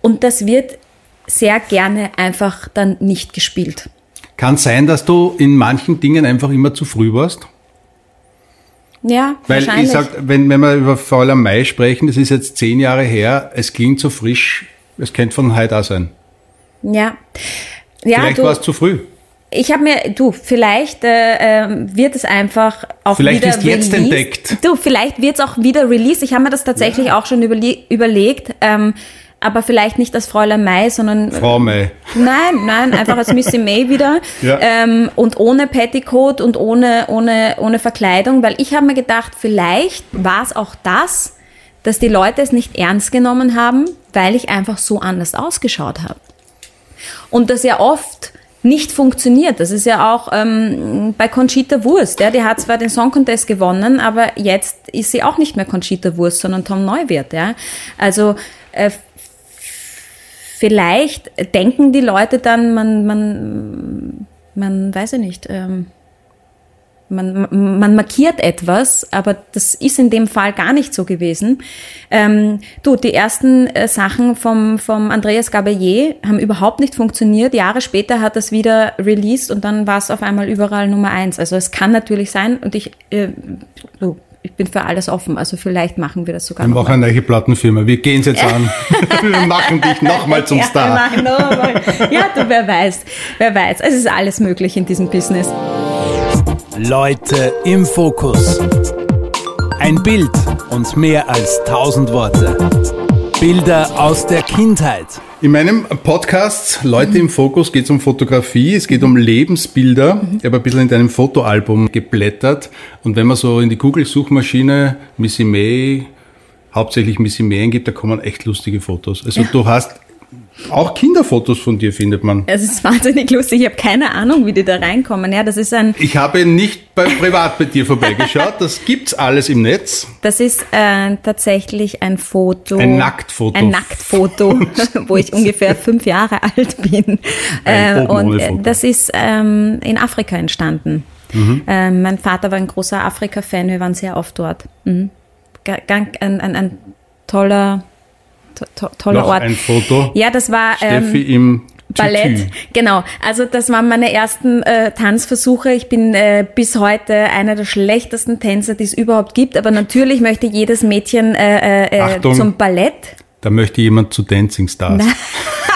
und 0.00 0.24
das 0.24 0.46
wird 0.46 0.78
sehr 1.26 1.60
gerne 1.60 2.10
einfach 2.16 2.68
dann 2.68 2.96
nicht 3.00 3.32
gespielt. 3.32 3.88
Kann 4.36 4.56
sein, 4.56 4.86
dass 4.86 5.04
du 5.04 5.34
in 5.38 5.56
manchen 5.56 6.00
Dingen 6.00 6.26
einfach 6.26 6.50
immer 6.50 6.74
zu 6.74 6.84
früh 6.84 7.12
warst? 7.12 7.40
Ja, 9.04 9.36
Weil 9.48 9.68
ich 9.82 9.90
sag, 9.90 10.08
wenn, 10.20 10.48
wenn 10.48 10.60
wir 10.60 10.74
über 10.74 10.96
Faul 10.96 11.30
am 11.30 11.42
Mai 11.42 11.64
sprechen, 11.64 12.06
das 12.06 12.16
ist 12.16 12.28
jetzt 12.28 12.56
zehn 12.56 12.78
Jahre 12.78 13.02
her, 13.02 13.50
es 13.54 13.72
klingt 13.72 13.98
so 13.98 14.10
frisch, 14.10 14.66
es 14.98 15.12
könnte 15.12 15.34
von 15.34 15.56
heute 15.56 15.76
auch 15.76 15.84
sein. 15.84 16.10
Ja. 16.82 17.16
Ja, 18.04 18.20
Vielleicht 18.20 18.42
war 18.42 18.52
es 18.52 18.60
zu 18.60 18.72
früh. 18.72 18.98
ich 19.50 19.70
habe 19.70 19.82
mir, 19.84 19.96
du, 20.14 20.32
vielleicht 20.32 21.04
äh, 21.04 21.36
ähm, 21.64 21.96
wird 21.96 22.16
es 22.16 22.24
einfach 22.24 22.84
auch 23.04 23.16
Vielleicht 23.16 23.42
wieder 23.42 23.50
ist 23.56 23.62
jetzt 23.62 23.92
released. 23.92 23.94
entdeckt. 23.94 24.56
Du, 24.64 24.74
vielleicht 24.76 25.20
wird 25.22 25.38
es 25.38 25.40
auch 25.40 25.56
wieder 25.58 25.88
released. 25.88 26.22
Ich 26.22 26.32
habe 26.32 26.42
mir 26.44 26.50
das 26.50 26.64
tatsächlich 26.64 27.12
auch 27.12 27.26
schon 27.26 27.42
überle 27.42 27.76
überlegt, 27.88 28.54
ähm, 28.60 28.94
aber 29.38 29.62
vielleicht 29.62 29.98
nicht 29.98 30.14
als 30.14 30.26
Fräulein 30.26 30.64
Mai, 30.64 30.88
sondern 30.90 31.30
Frau 31.32 31.58
Mai. 31.58 31.90
Nein, 32.14 32.64
nein, 32.64 32.92
einfach 32.94 33.16
als 33.16 33.32
Missy 33.32 33.58
May 33.58 33.88
wieder. 33.88 34.20
Ja. 34.40 34.58
Ähm, 34.60 35.10
und 35.16 35.38
ohne 35.38 35.66
Petticoat 35.68 36.40
und 36.40 36.56
ohne, 36.56 37.04
ohne, 37.08 37.56
ohne 37.58 37.78
Verkleidung, 37.78 38.42
weil 38.42 38.54
ich 38.58 38.74
habe 38.74 38.86
mir 38.86 38.94
gedacht, 38.94 39.32
vielleicht 39.38 40.04
war 40.12 40.42
es 40.42 40.54
auch 40.56 40.74
das, 40.82 41.36
dass 41.84 41.98
die 41.98 42.08
Leute 42.08 42.42
es 42.42 42.52
nicht 42.52 42.76
ernst 42.76 43.12
genommen 43.12 43.54
haben, 43.56 43.84
weil 44.12 44.34
ich 44.34 44.48
einfach 44.48 44.78
so 44.78 45.00
anders 45.00 45.34
ausgeschaut 45.34 46.02
habe. 46.02 46.16
Und 47.32 47.50
das 47.50 47.64
ja 47.64 47.80
oft 47.80 48.32
nicht 48.62 48.92
funktioniert. 48.92 49.58
Das 49.58 49.72
ist 49.72 49.86
ja 49.86 50.14
auch 50.14 50.28
ähm, 50.32 51.14
bei 51.18 51.26
Conchita 51.26 51.82
Wurst. 51.82 52.20
Ja, 52.20 52.30
die 52.30 52.42
hat 52.42 52.60
zwar 52.60 52.78
den 52.78 52.88
Song 52.88 53.10
Contest 53.10 53.48
gewonnen, 53.48 53.98
aber 53.98 54.38
jetzt 54.38 54.88
ist 54.90 55.10
sie 55.10 55.22
auch 55.22 55.38
nicht 55.38 55.56
mehr 55.56 55.64
Conchita 55.64 56.16
Wurst, 56.16 56.38
sondern 56.38 56.64
Tom 56.64 56.84
Neuwirth. 56.84 57.32
Ja, 57.32 57.54
also 57.98 58.36
äh, 58.70 58.90
vielleicht 60.58 61.32
denken 61.54 61.92
die 61.92 62.00
Leute 62.00 62.38
dann, 62.38 62.72
man, 62.72 63.04
man, 63.04 64.26
man 64.54 64.94
weiß 64.94 65.12
ja 65.12 65.18
nicht, 65.18 65.48
ähm, 65.50 65.86
man, 67.12 67.78
man 67.78 67.94
markiert 67.94 68.40
etwas, 68.40 69.06
aber 69.12 69.36
das 69.52 69.74
ist 69.74 69.98
in 69.98 70.10
dem 70.10 70.26
Fall 70.26 70.52
gar 70.52 70.72
nicht 70.72 70.94
so 70.94 71.04
gewesen. 71.04 71.62
Ähm, 72.10 72.60
du, 72.82 72.96
die 72.96 73.14
ersten 73.14 73.66
äh, 73.68 73.86
Sachen 73.86 74.34
vom, 74.36 74.78
vom 74.78 75.10
Andreas 75.10 75.50
Gabalier 75.50 76.16
haben 76.26 76.38
überhaupt 76.38 76.80
nicht 76.80 76.94
funktioniert. 76.94 77.54
Jahre 77.54 77.80
später 77.80 78.20
hat 78.20 78.36
das 78.36 78.50
wieder 78.50 78.94
released 78.98 79.50
und 79.50 79.64
dann 79.64 79.86
war 79.86 79.98
es 79.98 80.10
auf 80.10 80.22
einmal 80.22 80.48
überall 80.48 80.88
Nummer 80.88 81.10
eins. 81.10 81.38
Also 81.38 81.56
es 81.56 81.70
kann 81.70 81.92
natürlich 81.92 82.30
sein 82.30 82.56
und 82.58 82.74
ich, 82.74 82.92
äh, 83.10 83.28
du, 84.00 84.16
ich 84.42 84.52
bin 84.52 84.66
für 84.66 84.82
alles 84.82 85.08
offen. 85.08 85.38
Also 85.38 85.56
vielleicht 85.56 85.98
machen 85.98 86.26
wir 86.26 86.34
das 86.34 86.46
sogar 86.46 86.66
Wir 86.66 86.74
noch 86.74 86.82
machen 86.82 86.94
eine 86.94 87.12
neue 87.12 87.22
Plattenfirma. 87.22 87.86
Wir 87.86 87.98
gehen 87.98 88.20
es 88.20 88.26
jetzt 88.26 88.42
an. 88.42 88.68
wir 89.22 89.46
machen 89.46 89.80
dich 89.80 90.02
nochmal 90.02 90.46
zum 90.46 90.58
ja, 90.58 90.64
Star. 90.64 90.88
Wir 90.88 90.94
machen 90.94 91.24
nochmal. 91.24 92.10
Ja, 92.10 92.26
du, 92.34 92.48
wer 92.48 92.66
weiß, 92.66 93.00
wer 93.38 93.54
weiß. 93.54 93.78
Es 93.80 93.94
ist 93.94 94.10
alles 94.10 94.40
möglich 94.40 94.76
in 94.76 94.86
diesem 94.86 95.08
Business. 95.08 95.48
Leute 96.78 97.52
im 97.64 97.84
Fokus. 97.84 98.58
Ein 99.78 100.02
Bild 100.02 100.30
und 100.70 100.96
mehr 100.96 101.28
als 101.28 101.60
tausend 101.66 102.10
Worte. 102.12 102.56
Bilder 103.38 103.90
aus 104.00 104.26
der 104.26 104.42
Kindheit. 104.42 105.06
In 105.42 105.50
meinem 105.50 105.84
Podcast 106.02 106.82
Leute 106.82 107.18
im 107.18 107.28
Fokus 107.28 107.72
geht 107.72 107.84
es 107.84 107.90
um 107.90 108.00
Fotografie, 108.00 108.74
es 108.74 108.88
geht 108.88 109.02
um 109.02 109.16
Lebensbilder. 109.16 110.22
Ich 110.38 110.44
habe 110.46 110.56
ein 110.56 110.62
bisschen 110.62 110.80
in 110.80 110.88
deinem 110.88 111.10
Fotoalbum 111.10 111.92
geblättert 111.92 112.70
und 113.02 113.16
wenn 113.16 113.26
man 113.26 113.36
so 113.36 113.60
in 113.60 113.68
die 113.68 113.76
Google-Suchmaschine 113.76 114.96
Missy 115.18 115.44
May, 115.44 116.06
hauptsächlich 116.74 117.18
Missy 117.18 117.42
May 117.42 117.64
eingibt, 117.64 117.86
da 117.86 117.92
kommen 117.92 118.20
echt 118.20 118.46
lustige 118.46 118.80
Fotos. 118.80 119.26
Also 119.26 119.44
du 119.52 119.66
hast 119.66 120.00
Auch 120.70 120.94
Kinderfotos 120.94 121.58
von 121.58 121.78
dir 121.78 121.92
findet 121.92 122.24
man. 122.24 122.44
Es 122.46 122.62
ist 122.62 122.84
wahnsinnig 122.84 123.30
lustig. 123.30 123.60
Ich 123.60 123.66
habe 123.66 123.76
keine 123.76 124.12
Ahnung, 124.12 124.46
wie 124.46 124.52
die 124.52 124.64
da 124.64 124.76
reinkommen. 124.76 125.32
Ja, 125.32 125.42
das 125.42 125.56
ist 125.56 125.72
ein. 125.72 125.94
Ich 125.98 126.16
habe 126.16 126.44
nicht 126.44 126.94
bei, 126.94 127.04
privat 127.04 127.58
bei 127.58 127.64
dir 127.64 127.86
vorbeigeschaut. 127.86 128.54
Das 128.58 128.84
gibt's 128.84 129.14
alles 129.14 129.48
im 129.48 129.62
Netz. 129.62 130.06
Das 130.20 130.40
ist 130.40 130.64
äh, 130.70 131.16
tatsächlich 131.22 132.02
ein 132.02 132.18
Foto. 132.18 132.76
Ein 132.76 132.96
Nacktfoto. 132.96 133.58
Ein 133.58 133.70
Nacktfoto, 133.70 134.60
wo 135.06 135.16
ich 135.16 135.32
ungefähr 135.32 135.74
fünf 135.74 136.06
Jahre 136.06 136.42
alt 136.42 136.76
bin. 136.82 137.18
Ein 137.64 138.06
Äh, 138.06 138.06
und 138.06 138.38
äh, 138.38 138.50
das 138.62 138.84
ist 138.84 139.10
ähm, 139.14 139.80
in 139.82 139.98
Afrika 139.98 140.36
entstanden. 140.36 141.04
Mhm. 141.32 141.62
Ähm, 141.66 142.02
mein 142.02 142.18
Vater 142.18 142.50
war 142.50 142.58
ein 142.58 142.66
großer 142.66 143.02
Afrika-Fan. 143.02 143.68
Wir 143.68 143.80
waren 143.80 143.94
sehr 143.94 144.16
oft 144.16 144.38
dort. 144.38 144.64
Mhm. 144.84 145.10
Ein, 145.64 146.40
ein, 146.40 146.56
ein 146.56 146.78
toller, 147.26 147.84
to, 148.74 148.86
to, 148.86 148.94
toller 148.98 149.20
Noch 149.20 149.28
Ort. 149.28 149.42
ein 149.42 149.54
Foto. 149.54 150.10
Ja, 150.14 150.30
das 150.30 150.50
war 150.50 150.76
Steffi 150.76 151.22
ähm, 151.22 151.34
im 151.34 151.62
Ballett. 151.96 152.38
Tütü. 152.38 152.50
Genau. 152.72 153.04
Also 153.24 153.44
das 153.44 153.70
waren 153.70 153.88
meine 153.88 154.12
ersten 154.12 154.62
äh, 154.62 154.92
Tanzversuche. 154.92 155.72
Ich 155.72 155.88
bin 155.88 156.14
äh, 156.14 156.46
bis 156.54 156.76
heute 156.76 157.14
einer 157.14 157.54
der 157.54 157.64
schlechtesten 157.64 158.40
Tänzer, 158.40 158.74
die 158.74 158.84
es 158.84 158.94
überhaupt 158.94 159.34
gibt. 159.34 159.56
Aber 159.56 159.70
natürlich 159.70 160.20
möchte 160.20 160.46
jedes 160.46 160.82
Mädchen 160.82 161.34
äh, 161.34 161.86
äh, 161.86 162.00
Achtung. 162.00 162.32
äh, 162.32 162.36
zum 162.36 162.56
Ballett. 162.56 163.16
Da 163.40 163.50
möchte 163.50 163.80
jemand 163.80 164.14
zu 164.14 164.22
Dancing 164.22 164.68
Stars. 164.68 165.04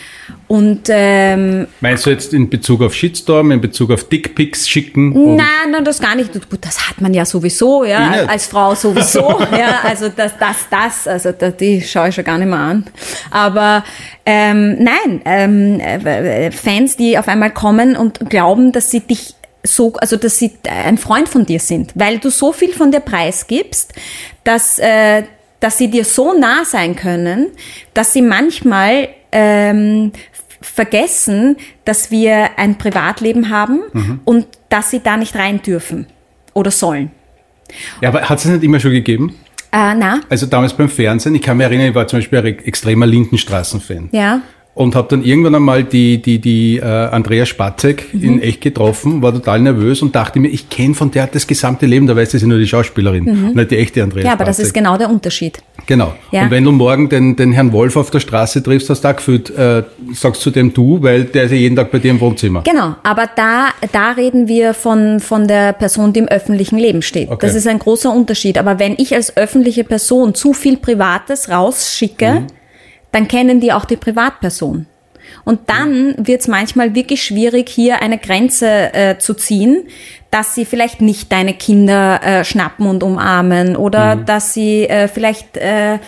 Und 0.48 0.88
ähm, 0.88 1.68
meinst 1.80 2.06
du 2.06 2.10
jetzt 2.10 2.34
in 2.34 2.50
Bezug 2.50 2.82
auf 2.82 2.94
Shitstorm, 2.94 3.52
in 3.52 3.60
Bezug 3.60 3.90
auf 3.92 4.08
Dickpics 4.08 4.68
schicken? 4.68 5.36
Nein, 5.36 5.70
nein, 5.70 5.84
das 5.84 6.00
gar 6.00 6.16
nicht. 6.16 6.32
Gut, 6.32 6.58
das 6.60 6.88
hat 6.88 7.00
man 7.00 7.14
ja 7.14 7.24
sowieso, 7.24 7.84
ja, 7.84 8.10
als, 8.10 8.28
als 8.28 8.46
Frau 8.46 8.74
sowieso, 8.74 9.20
ja. 9.52 9.80
Also 9.84 10.08
das, 10.08 10.32
das, 10.38 10.56
das, 10.68 11.06
also 11.06 11.32
das, 11.32 11.56
die 11.56 11.80
schaue 11.80 12.08
ich 12.08 12.14
schon 12.14 12.24
gar 12.24 12.38
nicht 12.38 12.48
mehr 12.48 12.58
an. 12.58 12.84
Aber 13.30 13.84
ähm, 14.26 14.76
nein, 14.82 15.20
ähm, 15.24 15.80
äh, 15.80 16.50
Fans, 16.50 16.96
die 16.96 17.16
auf 17.16 17.28
einmal 17.28 17.52
kommen 17.52 17.96
und 17.96 18.28
glauben, 18.28 18.72
dass 18.72 18.90
sie 18.90 19.00
dich 19.00 19.34
so, 19.62 19.92
also 19.94 20.16
dass 20.16 20.38
sie 20.38 20.52
ein 20.64 20.98
Freund 20.98 21.28
von 21.28 21.46
dir 21.46 21.60
sind, 21.60 21.92
weil 21.94 22.18
du 22.18 22.30
so 22.30 22.52
viel 22.52 22.72
von 22.72 22.90
dir 22.90 23.00
preisgibst, 23.00 23.92
dass 24.42 24.78
äh, 24.78 25.22
dass 25.60 25.76
sie 25.76 25.88
dir 25.88 26.04
so 26.04 26.32
nah 26.32 26.64
sein 26.64 26.96
können, 26.96 27.48
dass 27.94 28.12
sie 28.14 28.22
manchmal 28.22 29.08
ähm, 29.32 30.12
vergessen, 30.60 31.56
dass 31.84 32.10
wir 32.10 32.58
ein 32.58 32.76
Privatleben 32.78 33.50
haben 33.50 33.80
mhm. 33.92 34.20
und 34.24 34.46
dass 34.68 34.90
sie 34.90 35.00
da 35.00 35.16
nicht 35.16 35.34
rein 35.34 35.62
dürfen 35.62 36.06
oder 36.54 36.70
sollen. 36.70 37.10
Ja, 38.00 38.08
aber 38.08 38.28
hat 38.28 38.38
es 38.38 38.44
nicht 38.44 38.62
immer 38.62 38.80
schon 38.80 38.90
gegeben? 38.90 39.36
Äh, 39.72 39.94
na, 39.94 40.20
Also 40.28 40.46
damals 40.46 40.74
beim 40.74 40.88
Fernsehen, 40.88 41.34
ich 41.34 41.42
kann 41.42 41.56
mich 41.56 41.66
erinnern, 41.66 41.88
ich 41.88 41.94
war 41.94 42.06
zum 42.06 42.18
Beispiel 42.18 42.38
ein 42.40 42.58
extremer 42.58 43.06
Lindenstraßen-Fan. 43.06 44.08
ja. 44.12 44.42
Und 44.72 44.94
habe 44.94 45.08
dann 45.10 45.24
irgendwann 45.24 45.56
einmal 45.56 45.82
die, 45.84 46.22
die, 46.22 46.38
die 46.38 46.76
äh, 46.78 46.82
Andrea 46.84 47.44
Spatzek 47.44 48.14
Mhm. 48.14 48.22
in 48.24 48.40
echt 48.42 48.60
getroffen, 48.60 49.20
war 49.20 49.32
total 49.32 49.60
nervös 49.60 50.00
und 50.00 50.14
dachte 50.14 50.38
mir, 50.38 50.48
ich 50.48 50.70
kenne 50.70 50.94
von 50.94 51.10
der 51.10 51.26
das 51.26 51.46
gesamte 51.46 51.86
Leben, 51.86 52.06
da 52.06 52.14
weiß 52.16 52.30
sie 52.30 52.46
nur 52.46 52.58
die 52.58 52.66
Schauspielerin 52.68 53.28
und 53.28 53.56
nicht 53.56 53.70
die 53.72 53.76
echte 53.78 54.02
Andrea 54.02 54.22
Mhm. 54.22 54.26
Ja, 54.28 54.32
aber 54.34 54.44
das 54.44 54.56
Spatzek. 54.56 54.66
ist 54.66 54.72
genau 54.74 54.96
der 54.96 55.10
Unterschied. 55.10 55.58
Genau. 55.86 56.14
Ja. 56.30 56.44
Und 56.44 56.50
wenn 56.52 56.64
du 56.64 56.70
morgen 56.72 57.08
den, 57.08 57.34
den 57.36 57.52
Herrn 57.52 57.72
Wolf 57.72 57.96
auf 57.96 58.10
der 58.10 58.20
Straße 58.20 58.62
triffst, 58.62 58.88
hast 58.90 59.02
du 59.02 59.08
auch 59.08 59.16
gefühlt, 59.16 59.50
äh, 59.50 59.82
sagst 60.14 60.40
zu 60.40 60.50
dem 60.50 60.72
du, 60.72 61.02
weil 61.02 61.24
der 61.24 61.44
ist 61.44 61.50
ja 61.50 61.56
jeden 61.56 61.74
Tag 61.74 61.90
bei 61.90 61.98
dir 61.98 62.12
im 62.12 62.20
Wohnzimmer. 62.20 62.62
Genau, 62.62 62.94
aber 63.02 63.28
da, 63.34 63.68
da 63.92 64.12
reden 64.12 64.46
wir 64.46 64.72
von, 64.72 65.18
von 65.20 65.48
der 65.48 65.72
Person, 65.72 66.12
die 66.12 66.20
im 66.20 66.28
öffentlichen 66.28 66.78
Leben 66.78 67.02
steht. 67.02 67.28
Okay. 67.28 67.44
Das 67.44 67.54
ist 67.56 67.66
ein 67.66 67.80
großer 67.80 68.14
Unterschied. 68.14 68.56
Aber 68.56 68.78
wenn 68.78 68.94
ich 68.98 69.14
als 69.14 69.36
öffentliche 69.36 69.82
Person 69.84 70.34
zu 70.34 70.52
viel 70.52 70.76
Privates 70.76 71.48
rausschicke, 71.50 72.30
Mhm. 72.40 72.46
Dann 73.12 73.28
kennen 73.28 73.60
die 73.60 73.72
auch 73.72 73.84
die 73.84 73.96
Privatperson. 73.96 74.86
Und 75.44 75.60
dann 75.68 76.14
wird 76.18 76.40
es 76.40 76.48
manchmal 76.48 76.94
wirklich 76.94 77.22
schwierig, 77.22 77.68
hier 77.68 78.02
eine 78.02 78.18
Grenze 78.18 78.92
äh, 78.92 79.18
zu 79.18 79.34
ziehen, 79.34 79.84
dass 80.30 80.54
sie 80.54 80.64
vielleicht 80.64 81.00
nicht 81.00 81.30
deine 81.30 81.54
Kinder 81.54 82.20
äh, 82.22 82.44
schnappen 82.44 82.86
und 82.86 83.02
umarmen 83.02 83.76
oder 83.76 84.16
dass 84.16 84.54
sie 84.54 84.88
äh, 84.88 85.08
vielleicht 85.08 85.56
äh, 85.56 85.98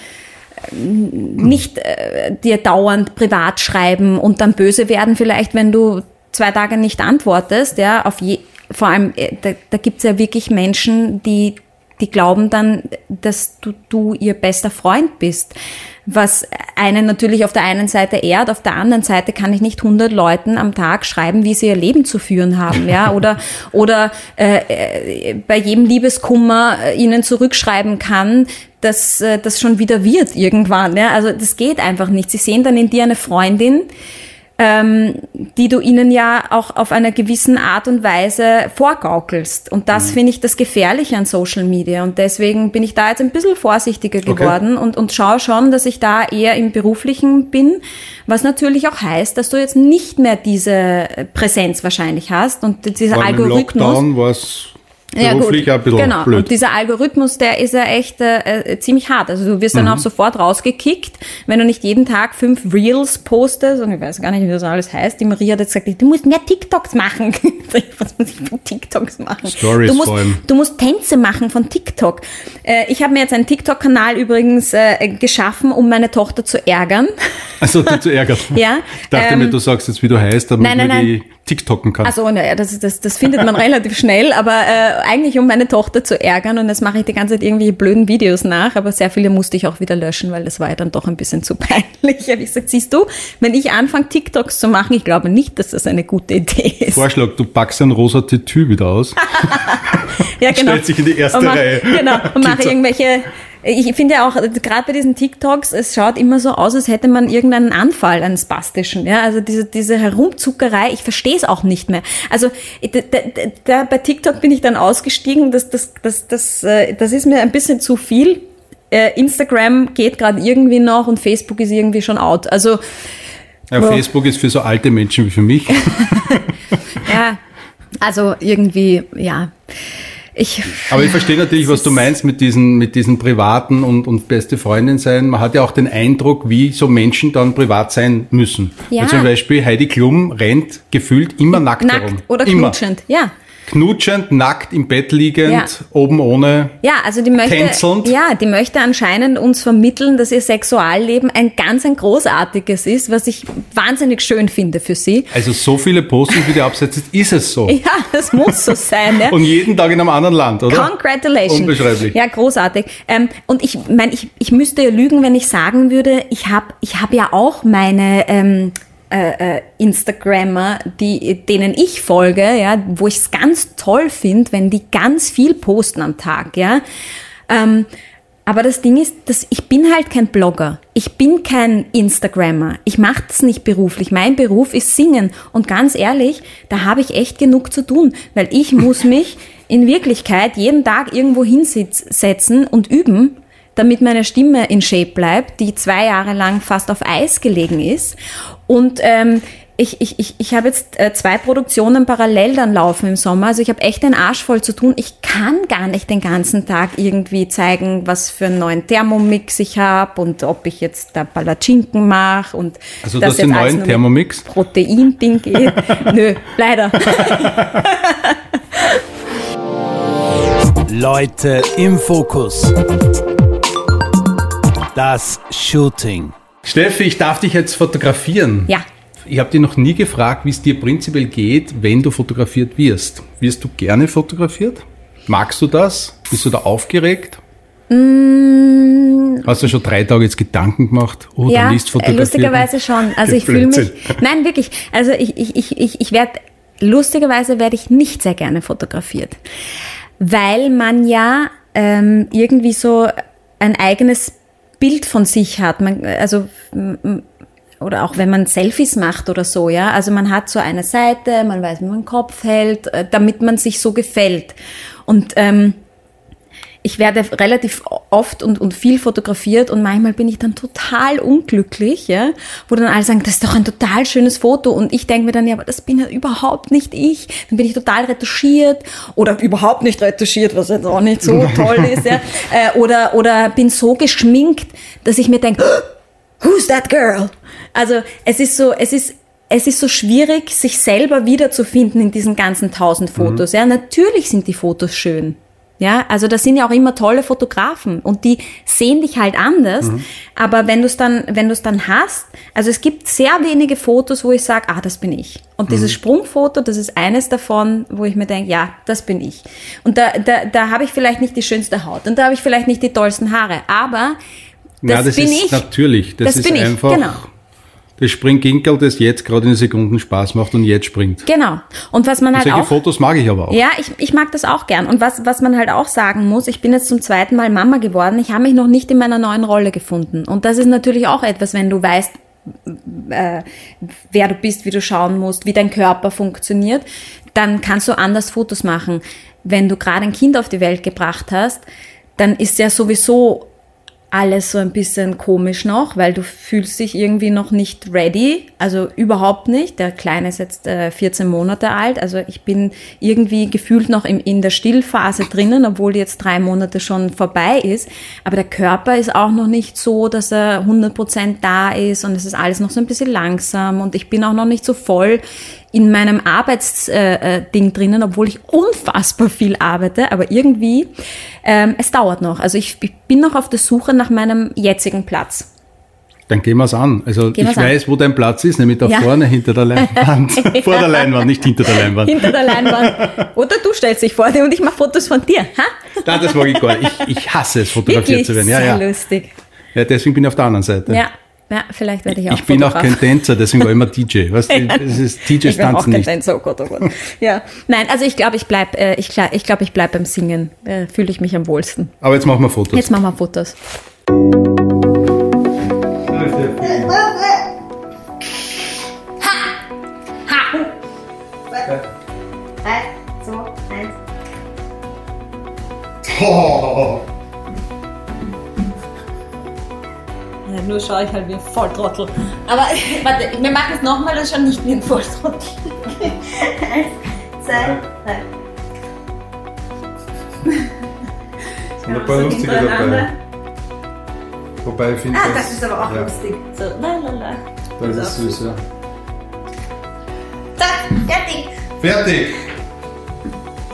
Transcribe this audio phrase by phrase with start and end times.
[0.70, 6.76] nicht äh, dir dauernd privat schreiben und dann böse werden vielleicht, wenn du zwei Tage
[6.76, 8.38] nicht antwortest, ja, auf je,
[8.70, 11.56] vor allem, äh, da, da gibt's ja wirklich Menschen, die,
[12.02, 15.54] die glauben dann, dass du, du ihr bester Freund bist.
[16.04, 16.44] Was
[16.74, 20.10] einen natürlich auf der einen Seite ehrt, auf der anderen Seite kann ich nicht 100
[20.10, 23.38] Leuten am Tag schreiben, wie sie ihr Leben zu führen haben, ja, oder,
[23.70, 28.48] oder äh, äh, bei jedem Liebeskummer äh, ihnen zurückschreiben kann,
[28.80, 32.32] dass äh, das schon wieder wird irgendwann, ja, also das geht einfach nicht.
[32.32, 33.82] Sie sehen dann in dir eine Freundin,
[34.58, 35.14] ähm,
[35.56, 39.72] die du ihnen ja auch auf einer gewissen Art und Weise vorgaukelst.
[39.72, 42.02] Und das finde ich das Gefährliche an Social Media.
[42.02, 45.86] Und deswegen bin ich da jetzt ein bisschen vorsichtiger geworden und, und schaue schon, dass
[45.86, 47.80] ich da eher im Beruflichen bin,
[48.26, 53.16] was natürlich auch heißt, dass du jetzt nicht mehr diese Präsenz wahrscheinlich hast und dieser
[53.16, 53.84] Vor allem im Algorithmus.
[53.84, 54.16] Lockdown
[55.14, 55.74] es Ja, beruflich gut.
[55.74, 56.24] ein bisschen genau.
[56.24, 56.38] blöd.
[56.44, 58.38] Und dieser Algorithmus, der ist ja echt äh,
[58.72, 59.30] äh, ziemlich hart.
[59.30, 59.92] Also du wirst dann Mhm.
[59.92, 61.12] auch sofort rausgekickt,
[61.46, 63.82] wenn du nicht jeden Tag fünf Reels postest.
[63.82, 65.20] Und ich weiß gar nicht, wie das alles heißt.
[65.20, 67.34] Die Maria hat jetzt gesagt, du musst mehr TikToks machen.
[67.98, 69.48] Was muss ich von TikToks machen?
[69.48, 70.38] Stories du musst, vor allem.
[70.46, 72.20] Du musst Tänze machen von TikTok.
[72.62, 77.08] Äh, ich habe mir jetzt einen TikTok-Kanal übrigens äh, geschaffen, um meine Tochter zu ärgern.
[77.60, 78.38] Also dazu ärgert.
[78.54, 81.06] Ja, Ich dachte ähm, mir, du sagst jetzt, wie du heißt, damit nein, nein, nein.
[81.06, 82.06] die TikToken kann.
[82.06, 86.04] Also, naja, das, das, das findet man relativ schnell, aber äh, eigentlich um meine Tochter
[86.04, 89.10] zu ärgern und jetzt mache ich die ganze Zeit irgendwelche blöden Videos nach, aber sehr
[89.10, 91.54] viele musste ich auch wieder löschen, weil das war ja dann doch ein bisschen zu
[91.56, 92.28] peinlich.
[92.28, 93.06] Habe ich gesagt, siehst du,
[93.40, 96.94] wenn ich anfange TikToks zu machen, ich glaube nicht, dass das eine gute Idee ist.
[96.94, 99.14] Vorschlag, du packst ein rosa Tütü wieder aus.
[100.40, 100.72] ja, genau.
[100.72, 101.80] stellt sich in die erste und mach, Reihe.
[101.80, 103.22] Genau, und mache irgendwelche.
[103.64, 107.06] Ich finde ja auch, gerade bei diesen TikToks, es schaut immer so aus, als hätte
[107.06, 109.06] man irgendeinen Anfall, einen spastischen.
[109.06, 109.22] Ja?
[109.22, 112.02] Also diese, diese Herumzuckerei, ich verstehe es auch nicht mehr.
[112.28, 112.50] Also
[112.82, 113.18] da, da,
[113.64, 117.40] da, bei TikTok bin ich dann ausgestiegen, das, das, das, das, äh, das ist mir
[117.40, 118.42] ein bisschen zu viel.
[118.90, 122.50] Äh, Instagram geht gerade irgendwie noch und Facebook ist irgendwie schon out.
[122.50, 122.78] Also
[123.70, 123.88] Ja, Ja.
[123.92, 125.68] Facebook ist für so alte Menschen wie für mich.
[127.12, 127.38] ja,
[128.00, 129.52] also irgendwie, ja.
[130.34, 134.28] Ich, Aber ich verstehe natürlich, was du meinst mit diesen, mit diesen privaten und, und
[134.28, 135.28] beste Freundin sein.
[135.28, 138.70] Man hat ja auch den Eindruck, wie so Menschen dann privat sein müssen.
[138.88, 139.02] Ja.
[139.02, 142.14] Weil zum Beispiel Heidi Klum rennt gefühlt immer nackt, herum.
[142.14, 142.70] nackt oder immer.
[142.70, 143.30] knutschend, ja.
[143.72, 145.64] Knutschend, nackt im Bett liegend, Ja.
[145.92, 146.68] oben ohne.
[146.82, 148.06] Ja, also die möchte, Tänzelnd.
[148.06, 153.26] ja, die möchte anscheinend uns vermitteln, dass ihr Sexualleben ein ganz ein großartiges ist, was
[153.26, 153.44] ich
[153.74, 155.24] wahnsinnig schön finde für sie.
[155.32, 157.68] Also so viele Postings, wie die absetzt, ist es so.
[157.82, 159.18] Ja, das muss so sein.
[159.18, 159.30] Ja.
[159.30, 160.76] Und jeden Tag in einem anderen Land, oder?
[160.88, 161.60] Congratulations.
[161.60, 162.14] Unbeschreiblich.
[162.14, 162.84] Ja, großartig.
[163.08, 166.66] Ähm, und ich meine, ich, ich müsste ja lügen, wenn ich sagen würde, ich habe
[166.80, 168.72] ich hab ja auch meine ähm,
[169.12, 174.70] äh, äh, Instagrammer, die, denen ich folge, ja, wo ich es ganz toll finde, wenn
[174.70, 176.80] die ganz viel posten am Tag, ja.
[177.48, 177.84] Ähm,
[178.44, 180.80] aber das Ding ist, dass ich bin halt kein Blogger.
[180.94, 182.78] Ich bin kein Instagrammer.
[182.84, 184.10] Ich mache das nicht beruflich.
[184.10, 185.30] Mein Beruf ist Singen.
[185.52, 189.36] Und ganz ehrlich, da habe ich echt genug zu tun, weil ich muss mich
[189.68, 193.36] in Wirklichkeit jeden Tag irgendwo hinsetzen und üben,
[193.74, 198.16] damit meine Stimme in Shape bleibt, die zwei Jahre lang fast auf Eis gelegen ist.
[198.66, 199.42] Und ähm,
[199.78, 203.48] ich, ich, ich, ich habe jetzt äh, zwei Produktionen parallel dann laufen im Sommer.
[203.48, 204.92] Also ich habe echt den Arsch voll zu tun.
[204.96, 209.78] Ich kann gar nicht den ganzen Tag irgendwie zeigen, was für einen neuen Thermomix ich
[209.78, 213.76] habe und ob ich jetzt da Palatschinken mache und Also du das jetzt alles neuen
[213.78, 214.42] mit Thermomix?
[214.42, 215.72] Protein-Ding geht.
[216.12, 216.92] Nö, leider.
[220.90, 222.72] Leute im Fokus.
[224.94, 226.32] Das Shooting.
[226.62, 228.64] Steffi, ich darf dich jetzt fotografieren.
[228.68, 228.84] Ja.
[229.24, 233.22] Ich habe dich noch nie gefragt, wie es dir prinzipiell geht, wenn du fotografiert wirst.
[233.40, 234.84] Wirst du gerne fotografiert?
[235.28, 236.20] Magst du das?
[236.30, 237.38] Bist du da aufgeregt?
[239.46, 241.28] Hast du schon drei Tage jetzt Gedanken gemacht?
[241.36, 242.20] Oh, ja, dann ist fotografiert.
[242.20, 243.12] lustigerweise schon.
[243.16, 243.92] Also ich fühle mich.
[244.20, 244.70] Nein, wirklich.
[244.92, 246.32] Also ich, ich, ich, ich, ich werde,
[246.80, 249.36] lustigerweise werde ich nicht sehr gerne fotografiert.
[250.18, 253.08] weil man ja ähm, irgendwie so
[253.58, 254.32] ein eigenes
[254.82, 255.80] Bild von sich hat.
[255.80, 256.48] Man, also
[257.78, 259.92] oder auch wenn man Selfies macht oder so, ja.
[259.92, 263.42] Also man hat so eine Seite, man weiß, wie man den Kopf hält, äh, damit
[263.42, 264.56] man sich so gefällt.
[265.06, 265.74] Und ähm,
[266.82, 272.08] ich werde relativ oft und, und viel fotografiert und manchmal bin ich dann total unglücklich,
[272.08, 272.30] ja,
[272.68, 275.32] wo dann alle sagen, das ist doch ein total schönes Foto und ich denke mir
[275.32, 277.28] dann, ja, aber das bin ja überhaupt nicht ich.
[277.48, 278.82] Dann bin ich total retuschiert
[279.14, 282.20] oder überhaupt nicht retuschiert, was jetzt auch nicht so toll ist, ja,
[282.50, 284.66] äh, oder, oder bin so geschminkt,
[285.04, 285.64] dass ich mir denke,
[286.40, 287.30] who's that girl?
[287.72, 289.14] Also es ist so, es ist
[289.54, 293.52] es ist so schwierig, sich selber wiederzufinden in diesen ganzen tausend Fotos.
[293.52, 293.58] Mhm.
[293.58, 295.36] Ja, natürlich sind die Fotos schön.
[295.82, 299.86] Ja, also das sind ja auch immer tolle Fotografen und die sehen dich halt anders.
[299.86, 300.04] Mhm.
[300.36, 303.74] Aber wenn du es dann, wenn du es dann hast, also es gibt sehr wenige
[303.74, 305.42] Fotos, wo ich sage, ah, das bin ich.
[305.56, 305.74] Und mhm.
[305.74, 309.42] dieses Sprungfoto, das ist eines davon, wo ich mir denke, ja, das bin ich.
[309.82, 312.40] Und da, da, da habe ich vielleicht nicht die schönste Haut und da habe ich
[312.40, 314.14] vielleicht nicht die tollsten Haare, aber
[314.82, 315.50] das, ja, das bin ist ich.
[315.50, 316.90] Natürlich, das, das ist bin einfach.
[316.92, 317.31] ich, genau
[318.02, 321.24] das Springginkel, das jetzt gerade in Sekunden Spaß macht und jetzt springt.
[321.26, 321.60] Genau.
[321.90, 322.66] Und was man und halt solche auch.
[322.66, 323.52] Fotos mag ich aber auch.
[323.52, 324.86] Ja, ich, ich mag das auch gern.
[324.86, 327.78] Und was, was man halt auch sagen muss, ich bin jetzt zum zweiten Mal Mama
[327.78, 328.18] geworden.
[328.18, 330.24] Ich habe mich noch nicht in meiner neuen Rolle gefunden.
[330.26, 332.12] Und das ist natürlich auch etwas, wenn du weißt,
[333.10, 333.42] äh,
[334.10, 336.82] wer du bist, wie du schauen musst, wie dein Körper funktioniert,
[337.34, 339.00] dann kannst du anders Fotos machen.
[339.44, 341.62] Wenn du gerade ein Kind auf die Welt gebracht hast,
[342.16, 343.46] dann ist ja sowieso
[344.12, 348.88] alles so ein bisschen komisch noch, weil du fühlst dich irgendwie noch nicht ready, also
[348.94, 349.78] überhaupt nicht.
[349.78, 354.20] Der Kleine ist jetzt äh, 14 Monate alt, also ich bin irgendwie gefühlt noch im,
[354.20, 357.88] in der Stillphase drinnen, obwohl jetzt drei Monate schon vorbei ist.
[358.22, 362.26] Aber der Körper ist auch noch nicht so, dass er 100% da ist und es
[362.26, 365.20] ist alles noch so ein bisschen langsam und ich bin auch noch nicht so voll
[365.72, 370.86] in meinem Arbeitsding äh, äh, drinnen, obwohl ich unfassbar viel arbeite, aber irgendwie,
[371.44, 372.40] ähm, es dauert noch.
[372.40, 375.48] Also ich, ich bin noch auf der Suche nach meinem jetzigen Platz.
[376.28, 377.02] Dann gehen wir es an.
[377.04, 377.64] Also Gehen ich wir's an.
[377.64, 379.00] weiß, wo dein Platz ist, nämlich da Ja.
[379.00, 380.32] vorne hinter der Leinwand.
[380.64, 382.08] Vor der Leinwand, nicht hinter der Leinwand.
[382.08, 382.94] Hinter der Leinwand.
[383.34, 385.40] Oder du stellst dich vor dir und ich mache Fotos von dir.
[385.40, 385.64] Ha?
[386.06, 386.90] Nein, das mag ich gar nicht.
[387.06, 388.48] Ich, ich hasse es, fotografiert Wirklich zu werden.
[388.48, 388.88] Ja, sehr ja.
[388.88, 389.30] lustig.
[389.74, 390.94] ja, deswegen bin ich auf der anderen Seite.
[390.94, 391.10] Ja.
[391.52, 394.32] Ja, vielleicht werde ich auch ich bin auch kein Tänzer, deswegen war ich immer DJ.
[394.32, 396.06] Weißt du, das ist, DJs ich bin auch kein nicht.
[396.06, 396.90] Tänzer, oh Gott, oh Gott.
[397.20, 400.48] Ja, nein, also ich glaube, ich bleib, äh, ich, ich glaube, ich bleib beim Singen.
[400.64, 401.90] Äh, Fühle ich mich am wohlsten.
[402.00, 402.74] Aber jetzt machen wir Fotos.
[402.74, 403.54] Jetzt machen wir Fotos.
[404.06, 404.14] Drei,
[413.22, 413.92] zwei, eins.
[416.22, 417.11] Oh.
[420.62, 422.06] Ja, nur schaue ich halt wie ein Volltrottel.
[422.46, 422.62] Aber
[423.02, 425.38] warte, wir machen es nochmal, das schaut nicht wie ein Volltrottel.
[426.02, 428.22] Eins, zwei, drei.
[431.84, 433.08] sind ein paar lustige dabei.
[434.64, 436.34] Wobei ich finde, Ah, das ist aber auch ja, lustig.
[436.56, 437.36] So, la la la.
[437.80, 438.54] das ist süß, ja.
[440.56, 441.48] Zack, fertig.
[441.80, 442.34] Fertig!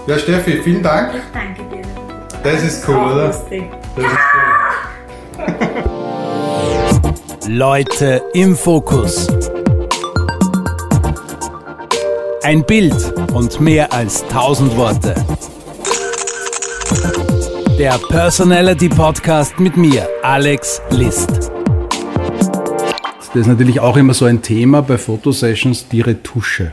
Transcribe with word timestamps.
Ja, 0.07 0.19
Steffi, 0.19 0.63
vielen 0.63 0.83
Dank. 0.83 1.13
Ich 1.15 1.23
danke 1.35 1.63
dir. 1.65 1.83
Das 2.43 2.63
ist 2.63 2.89
cool, 2.89 2.97
oder? 2.97 3.27
Lustig. 3.27 3.71
Das 3.97 4.05
ist 4.07 4.19
cool. 4.35 6.05
Leute 7.49 8.23
im 8.35 8.55
Fokus. 8.55 9.27
Ein 12.43 12.63
Bild 12.67 12.95
und 13.33 13.59
mehr 13.59 13.91
als 13.91 14.23
1000 14.25 14.77
Worte. 14.77 15.15
Der 17.79 17.99
Personality 18.11 18.91
Podcast 18.91 19.59
mit 19.59 19.79
mir, 19.79 20.07
Alex 20.23 20.83
List. 20.91 21.51
Das 23.33 23.35
ist 23.35 23.47
natürlich 23.47 23.81
auch 23.81 23.97
immer 23.97 24.13
so 24.13 24.27
ein 24.27 24.43
Thema 24.43 24.83
bei 24.83 24.99
Fotosessions, 24.99 25.89
die 25.89 26.03
Retusche. 26.03 26.73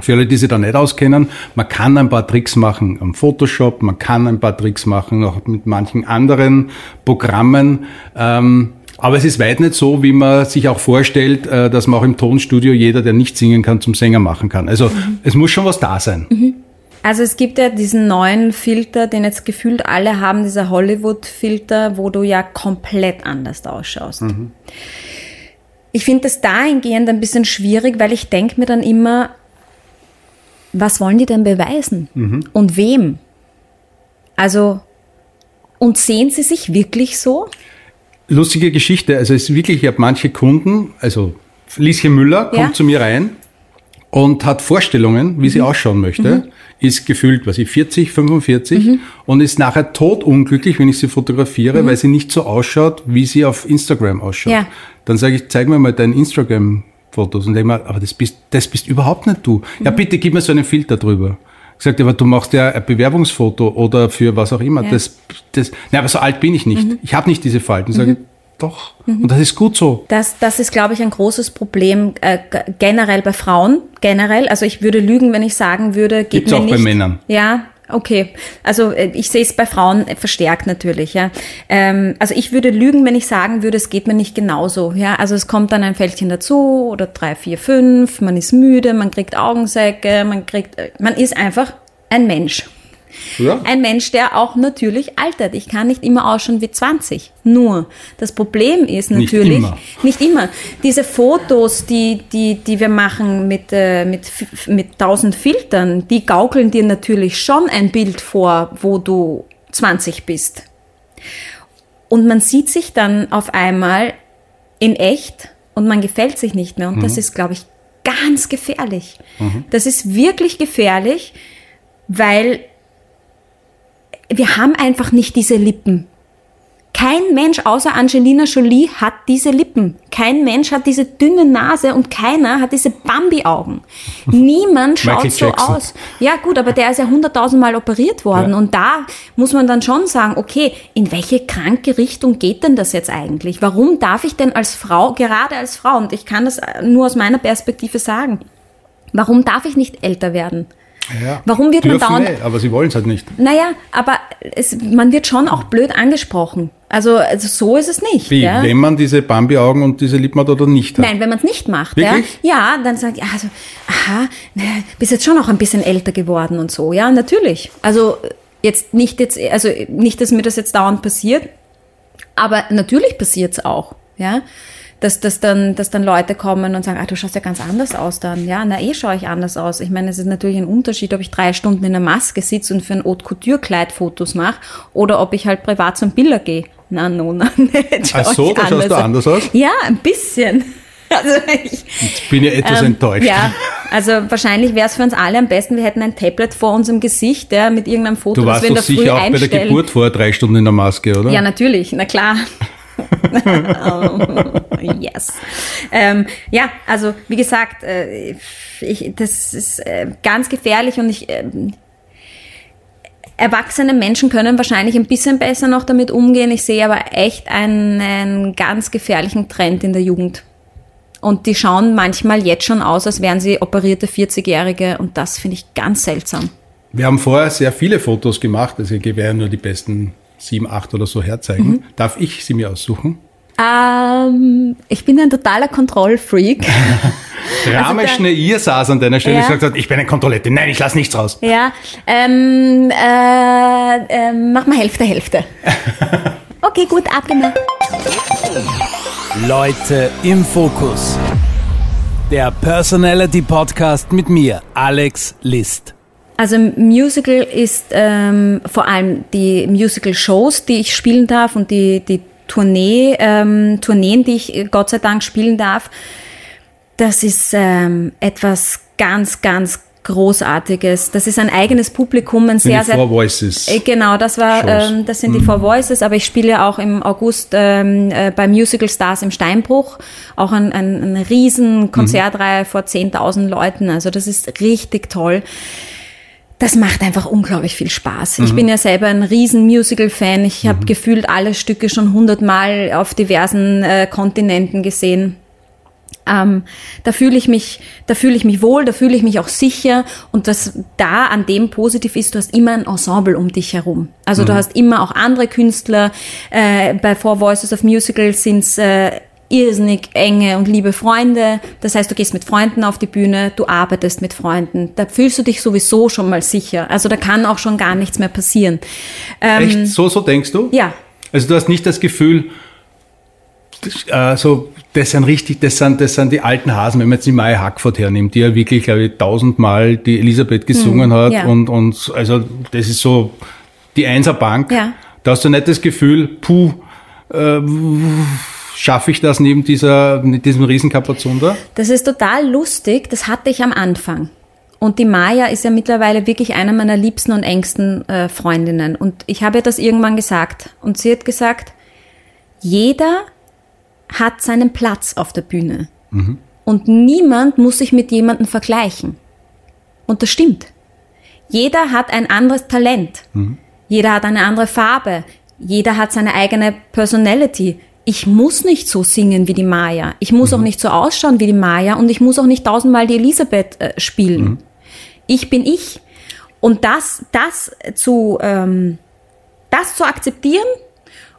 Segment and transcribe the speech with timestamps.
[0.00, 3.82] Für alle, die sich da nicht auskennen, man kann ein paar Tricks machen am Photoshop,
[3.82, 6.70] man kann ein paar Tricks machen auch mit manchen anderen
[7.04, 7.86] Programmen.
[8.14, 12.00] Ähm, aber es ist weit nicht so, wie man sich auch vorstellt, äh, dass man
[12.00, 14.68] auch im Tonstudio jeder, der nicht singen kann, zum Sänger machen kann.
[14.68, 14.90] Also
[15.22, 16.26] es muss schon was da sein.
[17.02, 22.10] Also es gibt ja diesen neuen Filter, den jetzt gefühlt alle haben, dieser Hollywood-Filter, wo
[22.10, 24.24] du ja komplett anders ausschaust.
[25.92, 29.30] Ich finde das dahingehend ein bisschen schwierig, weil ich denke mir dann immer,
[30.72, 32.08] was wollen die denn beweisen?
[32.52, 33.18] Und wem?
[34.36, 34.80] Also,
[35.78, 37.48] und sehen sie sich wirklich so?
[38.28, 39.16] Lustige Geschichte.
[39.16, 41.34] Also es ist wirklich, ich habe manche Kunden, also
[41.76, 42.72] Lieschen Müller kommt Ja.
[42.72, 43.30] zu mir rein
[44.10, 46.48] und hat Vorstellungen, wie sie ausschauen möchte,
[46.80, 51.96] ist gefühlt, was ich, 40, 45 und ist nachher totunglücklich, wenn ich sie fotografiere, weil
[51.96, 54.52] sie nicht so ausschaut, wie sie auf Instagram ausschaut.
[54.52, 54.66] Ja.
[55.04, 58.68] Dann sage ich, zeig mir mal dein Instagram-Fotos und denke mir, aber das bist, das
[58.68, 59.62] bist überhaupt nicht du.
[59.82, 61.38] Ja, bitte gib mir so einen Filter drüber.
[61.78, 64.82] Gesagt, aber du machst ja ein Bewerbungsfoto oder für was auch immer.
[64.82, 64.90] Ja.
[64.90, 65.16] Das,
[65.52, 66.98] das, na, aber so alt bin ich nicht.
[67.02, 67.92] Ich habe nicht diese Falten.
[67.92, 68.18] Sage ich,
[68.58, 68.94] doch.
[69.06, 70.04] Und das ist gut so.
[70.08, 72.38] Das, das ist, glaube ich, ein großes Problem äh,
[72.80, 73.82] generell bei Frauen.
[74.00, 76.84] Generell, also ich würde lügen, wenn ich sagen würde, geht Gibt's mir auch bei nicht.
[76.84, 77.20] Männern.
[77.28, 81.30] Ja, Okay, also äh, ich sehe es bei Frauen verstärkt natürlich, ja.
[81.68, 85.14] Ähm, also ich würde lügen, wenn ich sagen würde, es geht mir nicht genauso, ja.
[85.14, 89.10] Also es kommt dann ein Fältchen dazu oder drei, vier, fünf, man ist müde, man
[89.10, 91.72] kriegt Augensäcke, man kriegt, äh, man ist einfach
[92.10, 92.64] ein Mensch.
[93.38, 93.60] Ja?
[93.64, 95.54] Ein Mensch, der auch natürlich altert.
[95.54, 97.32] Ich kann nicht immer ausschauen wie 20.
[97.44, 97.88] Nur,
[98.18, 99.78] das Problem ist Nicht natürlich, immer.
[100.02, 100.48] nicht immer.
[100.82, 104.30] Diese Fotos, die, die, die wir machen mit, äh, mit,
[104.66, 110.64] mit tausend Filtern, die gaukeln dir natürlich schon ein Bild vor, wo du 20 bist.
[112.08, 114.14] Und man sieht sich dann auf einmal
[114.78, 116.88] in echt und man gefällt sich nicht mehr.
[116.88, 117.66] Und das ist, glaube ich,
[118.04, 119.18] ganz gefährlich.
[119.70, 121.34] Das ist wirklich gefährlich,
[122.08, 122.60] weil
[124.28, 126.06] wir haben einfach nicht diese Lippen.
[126.98, 129.94] Kein Mensch außer Angelina Jolie hat diese Lippen.
[130.10, 133.82] Kein Mensch hat diese dünne Nase und keiner hat diese Bambi-Augen.
[134.26, 135.76] Niemand schaut so Jackson.
[135.76, 135.94] aus.
[136.18, 138.50] Ja gut, aber der ist ja hunderttausendmal operiert worden.
[138.50, 138.58] Ja.
[138.58, 139.06] Und da
[139.36, 143.62] muss man dann schon sagen, okay, in welche kranke Richtung geht denn das jetzt eigentlich?
[143.62, 147.14] Warum darf ich denn als Frau, gerade als Frau, und ich kann das nur aus
[147.14, 148.40] meiner Perspektive sagen,
[149.12, 150.66] warum darf ich nicht älter werden?
[151.22, 151.42] Ja.
[151.44, 153.38] Warum wird man dauernd- eh, aber sie wollen es halt nicht.
[153.38, 156.70] Naja, aber es, man wird schon auch blöd angesprochen.
[156.88, 158.30] Also, also so ist es nicht.
[158.30, 158.62] Wie, ja?
[158.62, 161.04] wenn man diese Bambi-Augen und diese Lippen oder nicht hat?
[161.04, 162.38] Nein, wenn man es nicht macht, ja, Wirklich?
[162.42, 163.48] ja, dann sagt, also,
[163.86, 164.28] aha,
[164.98, 167.70] bist jetzt schon auch ein bisschen älter geworden und so, ja, natürlich.
[167.82, 168.16] Also
[168.62, 171.48] jetzt nicht jetzt, also nicht, dass mir das jetzt dauernd passiert,
[172.36, 174.42] aber natürlich passiert's auch, ja.
[175.00, 177.94] Dass, dass, dann, dass dann Leute kommen und sagen, ah, du schaust ja ganz anders
[177.94, 178.48] aus dann.
[178.48, 179.78] Ja, na eh schaue ich anders aus.
[179.78, 182.74] Ich meine, es ist natürlich ein Unterschied, ob ich drei Stunden in der Maske sitze
[182.74, 184.56] und für ein Haute Couture Kleid Fotos mache
[184.94, 186.64] oder ob ich halt privat zum Biller gehe.
[186.90, 188.12] Na, no, na, nicht.
[188.12, 189.42] Ach so, da schaust du anders aus?
[189.52, 190.64] Ja, ein bisschen.
[191.10, 193.26] Also ich, Jetzt bin ich etwas ähm, enttäuscht.
[193.26, 193.50] Ja,
[193.90, 197.00] also wahrscheinlich wäre es für uns alle am besten, wir hätten ein Tablet vor unserem
[197.00, 199.18] Gesicht, ja, mit irgendeinem Foto, Du das warst wir in doch der Früh sicher auch
[199.20, 199.68] bei der einstellen.
[199.68, 201.30] Geburt vorher drei Stunden in der Maske, oder?
[201.30, 202.36] Ja, natürlich, na klar.
[203.44, 204.18] Oh,
[205.00, 205.32] yes.
[205.92, 208.34] Ähm, ja, also wie gesagt, äh,
[208.80, 211.28] ich, das ist äh, ganz gefährlich und ich.
[211.28, 211.72] ähm,
[213.40, 216.50] Erwachsene Menschen können wahrscheinlich ein bisschen besser noch damit umgehen.
[216.50, 220.42] Ich sehe aber echt einen ganz gefährlichen Trend in der Jugend.
[221.20, 225.54] Und die schauen manchmal jetzt schon aus, als wären sie operierte 40-Jährige und das finde
[225.54, 226.50] ich ganz seltsam.
[226.92, 230.66] Wir haben vorher sehr viele Fotos gemacht, also ich werde ja nur die besten sieben,
[230.70, 231.68] acht oder so herzeigen.
[231.68, 231.82] Mhm.
[231.96, 233.18] Darf ich sie mir aussuchen?
[233.60, 236.64] Ähm, ich bin ein totaler Kontrollfreak.
[237.66, 239.42] Ramesh da- Neir saß an deiner Stelle Ja.
[239.42, 240.50] und gesagt hat, ich bin ein Kontrollette.
[240.50, 241.38] Nein, ich lasse nichts raus.
[241.40, 241.72] Ja,
[242.06, 245.44] ähm, äh, ähm, mach mal Hälfte, Hälfte.
[246.60, 247.54] Okay, gut, abgemacht.
[249.46, 251.16] Leute im Fokus.
[252.32, 255.94] Der Personality Podcast mit mir, Alex List.
[256.38, 262.20] Also Musical ist ähm, vor allem die Musical-Shows, die ich spielen darf und die, die
[262.46, 265.90] Tournee, ähm, Tourneen, die ich äh, Gott sei Dank spielen darf.
[266.96, 271.10] Das ist ähm, etwas ganz, ganz Großartiges.
[271.10, 273.66] Das ist ein eigenes Publikum, ein sehr, die sehr Four Voices.
[273.66, 276.78] Äh, Genau, das war, ähm, das sind die Four Voices, aber ich spiele ja auch
[276.78, 279.98] im August ähm, äh, bei Musical Stars im Steinbruch,
[280.36, 285.42] auch ein, ein, eine riesen Konzertreihe vor 10.000 Leuten, also das ist richtig toll.
[286.58, 288.40] Das macht einfach unglaublich viel Spaß.
[288.40, 290.44] Ich bin ja selber ein riesen Musical-Fan.
[290.44, 295.36] Ich habe gefühlt alle Stücke schon hundertmal auf diversen äh, Kontinenten gesehen.
[296.28, 296.62] Ähm,
[297.04, 300.04] da fühle ich mich, da fühle ich mich wohl, da fühle ich mich auch sicher.
[300.32, 304.08] Und was da an dem positiv ist, du hast immer ein Ensemble um dich herum.
[304.24, 306.12] Also du hast immer auch andere Künstler.
[306.50, 309.12] Äh, bei Four Voices of Musical sind's äh,
[309.50, 311.60] irrsinnig enge und liebe Freunde.
[311.80, 314.90] Das heißt, du gehst mit Freunden auf die Bühne, du arbeitest mit Freunden.
[314.96, 316.90] Da fühlst du dich sowieso schon mal sicher.
[316.90, 318.78] Also da kann auch schon gar nichts mehr passieren.
[319.40, 319.86] Ähm, Echt?
[319.88, 320.68] So, so denkst du?
[320.72, 320.92] Ja,
[321.32, 322.50] Also du hast nicht das Gefühl,
[324.08, 327.26] äh, so, das sind richtig, das sind, das sind die alten Hasen, wenn man jetzt
[327.26, 331.38] die Maya Hackford hernimmt, die ja wirklich, glaube ich, tausendmal die Elisabeth gesungen hat Hm,
[331.38, 331.46] ja.
[331.46, 332.40] und, und also
[332.70, 333.30] das ist so
[333.96, 334.72] die Einserbank.
[334.72, 334.92] Ja.
[335.22, 336.72] Da hast du nicht das Gefühl, puh,
[337.32, 337.60] äh,
[338.78, 341.56] schaffe ich das neben dieser, mit diesem Riesenkapazunder?
[341.74, 343.10] Das ist total lustig.
[343.10, 344.30] Das hatte ich am Anfang.
[344.78, 348.94] Und die Maya ist ja mittlerweile wirklich eine meiner liebsten und engsten äh, Freundinnen.
[348.94, 350.70] Und ich habe ihr das irgendwann gesagt.
[350.80, 351.72] Und sie hat gesagt,
[352.60, 353.22] jeder
[354.12, 355.88] hat seinen Platz auf der Bühne.
[356.64, 359.16] Und niemand muss sich mit jemandem vergleichen.
[360.06, 360.66] Und das stimmt.
[361.48, 363.24] Jeder hat ein anderes Talent.
[363.88, 365.24] Jeder hat eine andere Farbe.
[365.58, 367.80] Jeder hat seine eigene Personality.
[368.04, 370.14] Ich muss nicht so singen wie die Maya.
[370.18, 373.06] Ich muss auch nicht so ausschauen wie die Maya und ich muss auch nicht tausendmal
[373.06, 374.58] die Elisabeth äh, spielen.
[375.26, 376.00] Ich bin ich.
[376.60, 378.98] Und das, das zu, ähm,
[379.70, 380.66] das zu akzeptieren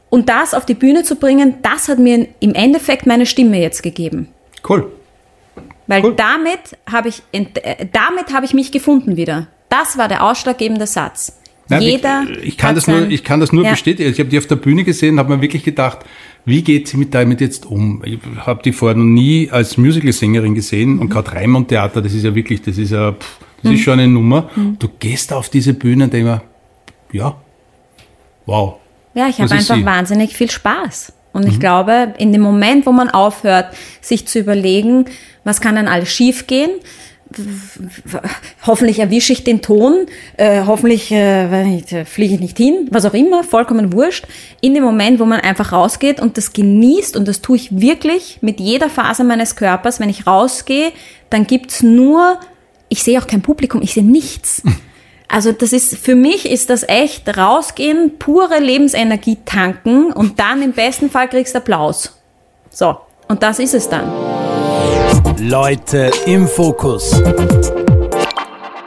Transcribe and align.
und 0.10 0.30
das 0.30 0.53
auf 0.53 0.66
die 0.66 0.76
Bühne 0.76 1.03
zu 1.03 1.16
bringen, 1.16 1.55
das 1.64 1.88
hat 1.89 1.97
mir 1.99 2.28
im 2.39 2.53
Endeffekt 2.53 3.05
meine 3.07 3.26
Stimme 3.26 3.60
jetzt 3.60 3.82
gegeben. 3.82 4.30
Cool. 4.68 4.91
Weil 5.88 6.05
Cool. 6.05 6.14
damit 6.16 6.78
habe 6.89 7.10
ich, 7.10 7.24
äh, 7.32 7.45
damit 7.91 8.32
habe 8.32 8.45
ich 8.45 8.53
mich 8.53 8.72
gefunden 8.72 9.18
wieder. 9.18 9.47
Das 9.70 9.97
war 9.97 10.07
der 10.07 10.24
ausschlaggebende 10.24 10.86
Satz. 10.86 11.36
Nein, 11.68 11.82
Jeder 11.82 12.24
ich, 12.32 12.47
ich 12.49 12.57
kann 12.57 12.74
das 12.76 12.88
nur, 12.88 13.07
ich 13.10 13.24
kann 13.24 13.39
das 13.39 13.51
nur 13.51 13.64
Ja. 13.64 13.72
bestätigen. 13.72 14.10
Ich 14.12 14.20
habe 14.20 14.30
die 14.30 14.38
auf 14.38 14.47
der 14.47 14.55
Bühne 14.55 14.84
gesehen, 14.84 15.20
habe 15.20 15.36
mir 15.36 15.41
wirklich 15.41 15.64
gedacht, 15.64 15.99
wie 16.45 16.61
geht 16.63 16.87
sie 16.87 16.97
mit 16.97 17.13
damit 17.13 17.41
jetzt 17.41 17.65
um? 17.65 18.01
Ich 18.05 18.19
habe 18.37 18.61
die 18.63 18.71
vorher 18.71 18.97
noch 18.97 19.03
nie 19.03 19.49
als 19.51 19.77
Musicalsängerin 19.77 20.55
gesehen 20.55 20.93
Mhm. 20.95 20.99
und 21.01 21.09
gerade 21.09 21.31
Raimund 21.33 21.67
Theater, 21.69 22.01
das 22.01 22.13
ist 22.13 22.23
ja 22.23 22.33
wirklich, 22.33 22.61
das 22.61 22.77
ist 22.77 22.91
ja, 22.91 23.11
pff, 23.13 23.39
das 23.63 23.73
ist 23.73 23.81
schon 23.81 23.99
eine 23.99 24.07
Nummer. 24.07 24.49
Mhm. 24.55 24.77
Du 24.79 24.87
gehst 24.99 25.33
auf 25.33 25.49
diese 25.49 25.73
Bühne 25.73 26.05
und 26.05 26.13
denkst 26.13 26.41
ja, 27.11 27.35
wow. 28.45 28.75
Ja, 29.13 29.27
ich 29.27 29.39
habe 29.41 29.51
einfach. 29.53 29.75
Mhm. 29.75 29.85
wahnsinnig 29.85 30.35
viel 30.35 30.49
Spaß. 30.49 31.13
Und 31.31 31.47
ich 31.47 31.59
glaube, 31.59 32.13
in 32.17 32.31
dem 32.33 32.41
Moment, 32.41 32.85
wo 32.87 32.91
man 32.91 33.09
aufhört, 33.09 33.67
sich 34.01 34.27
zu 34.27 34.39
überlegen, 34.39 35.05
was 35.43 35.61
kann 35.61 35.75
denn 35.75 35.87
alles 35.87 36.09
schiefgehen, 36.11 36.71
hoffentlich 38.65 38.99
erwische 38.99 39.34
ich 39.34 39.43
den 39.43 39.61
Ton, 39.61 40.07
äh, 40.38 40.63
hoffentlich 40.65 41.11
äh, 41.11 41.80
äh, 41.80 42.05
fliege 42.05 42.36
ich 42.36 42.39
nicht 42.39 42.57
hin, 42.57 42.88
was 42.91 43.05
auch 43.05 43.13
immer, 43.13 43.43
vollkommen 43.43 43.93
wurscht. 43.93 44.25
In 44.61 44.73
dem 44.73 44.84
Moment, 44.84 45.19
wo 45.19 45.25
man 45.25 45.39
einfach 45.39 45.71
rausgeht 45.71 46.19
und 46.19 46.38
das 46.38 46.53
genießt, 46.53 47.15
und 47.15 47.27
das 47.27 47.41
tue 47.41 47.57
ich 47.57 47.80
wirklich 47.80 48.39
mit 48.41 48.59
jeder 48.59 48.89
Faser 48.89 49.23
meines 49.23 49.55
Körpers, 49.55 49.99
wenn 49.99 50.09
ich 50.09 50.25
rausgehe, 50.25 50.91
dann 51.30 51.45
gibt's 51.45 51.84
nur, 51.84 52.39
ich 52.89 53.03
sehe 53.03 53.19
auch 53.19 53.27
kein 53.27 53.41
Publikum, 53.41 53.82
ich 53.82 53.93
sehe 53.93 54.05
nichts. 54.05 54.61
Also 55.32 55.51
das 55.51 55.73
ist, 55.73 55.95
für 55.95 56.15
mich 56.15 56.49
ist 56.49 56.71
das 56.71 56.82
echt 56.89 57.38
rausgehen, 57.38 58.17
pure 58.17 58.57
Lebensenergie 58.57 59.38
tanken 59.45 60.11
und 60.11 60.39
dann 60.39 60.63
im 60.63 60.71
besten 60.71 61.11
Fall 61.11 61.30
kriegst 61.30 61.53
du 61.53 61.59
Applaus. 61.59 62.19
So. 62.71 62.97
Und 63.32 63.43
das 63.43 63.59
ist 63.59 63.75
es 63.75 63.88
dann. 63.88 64.11
Leute 65.39 66.09
im 66.25 66.47
Fokus. 66.47 67.21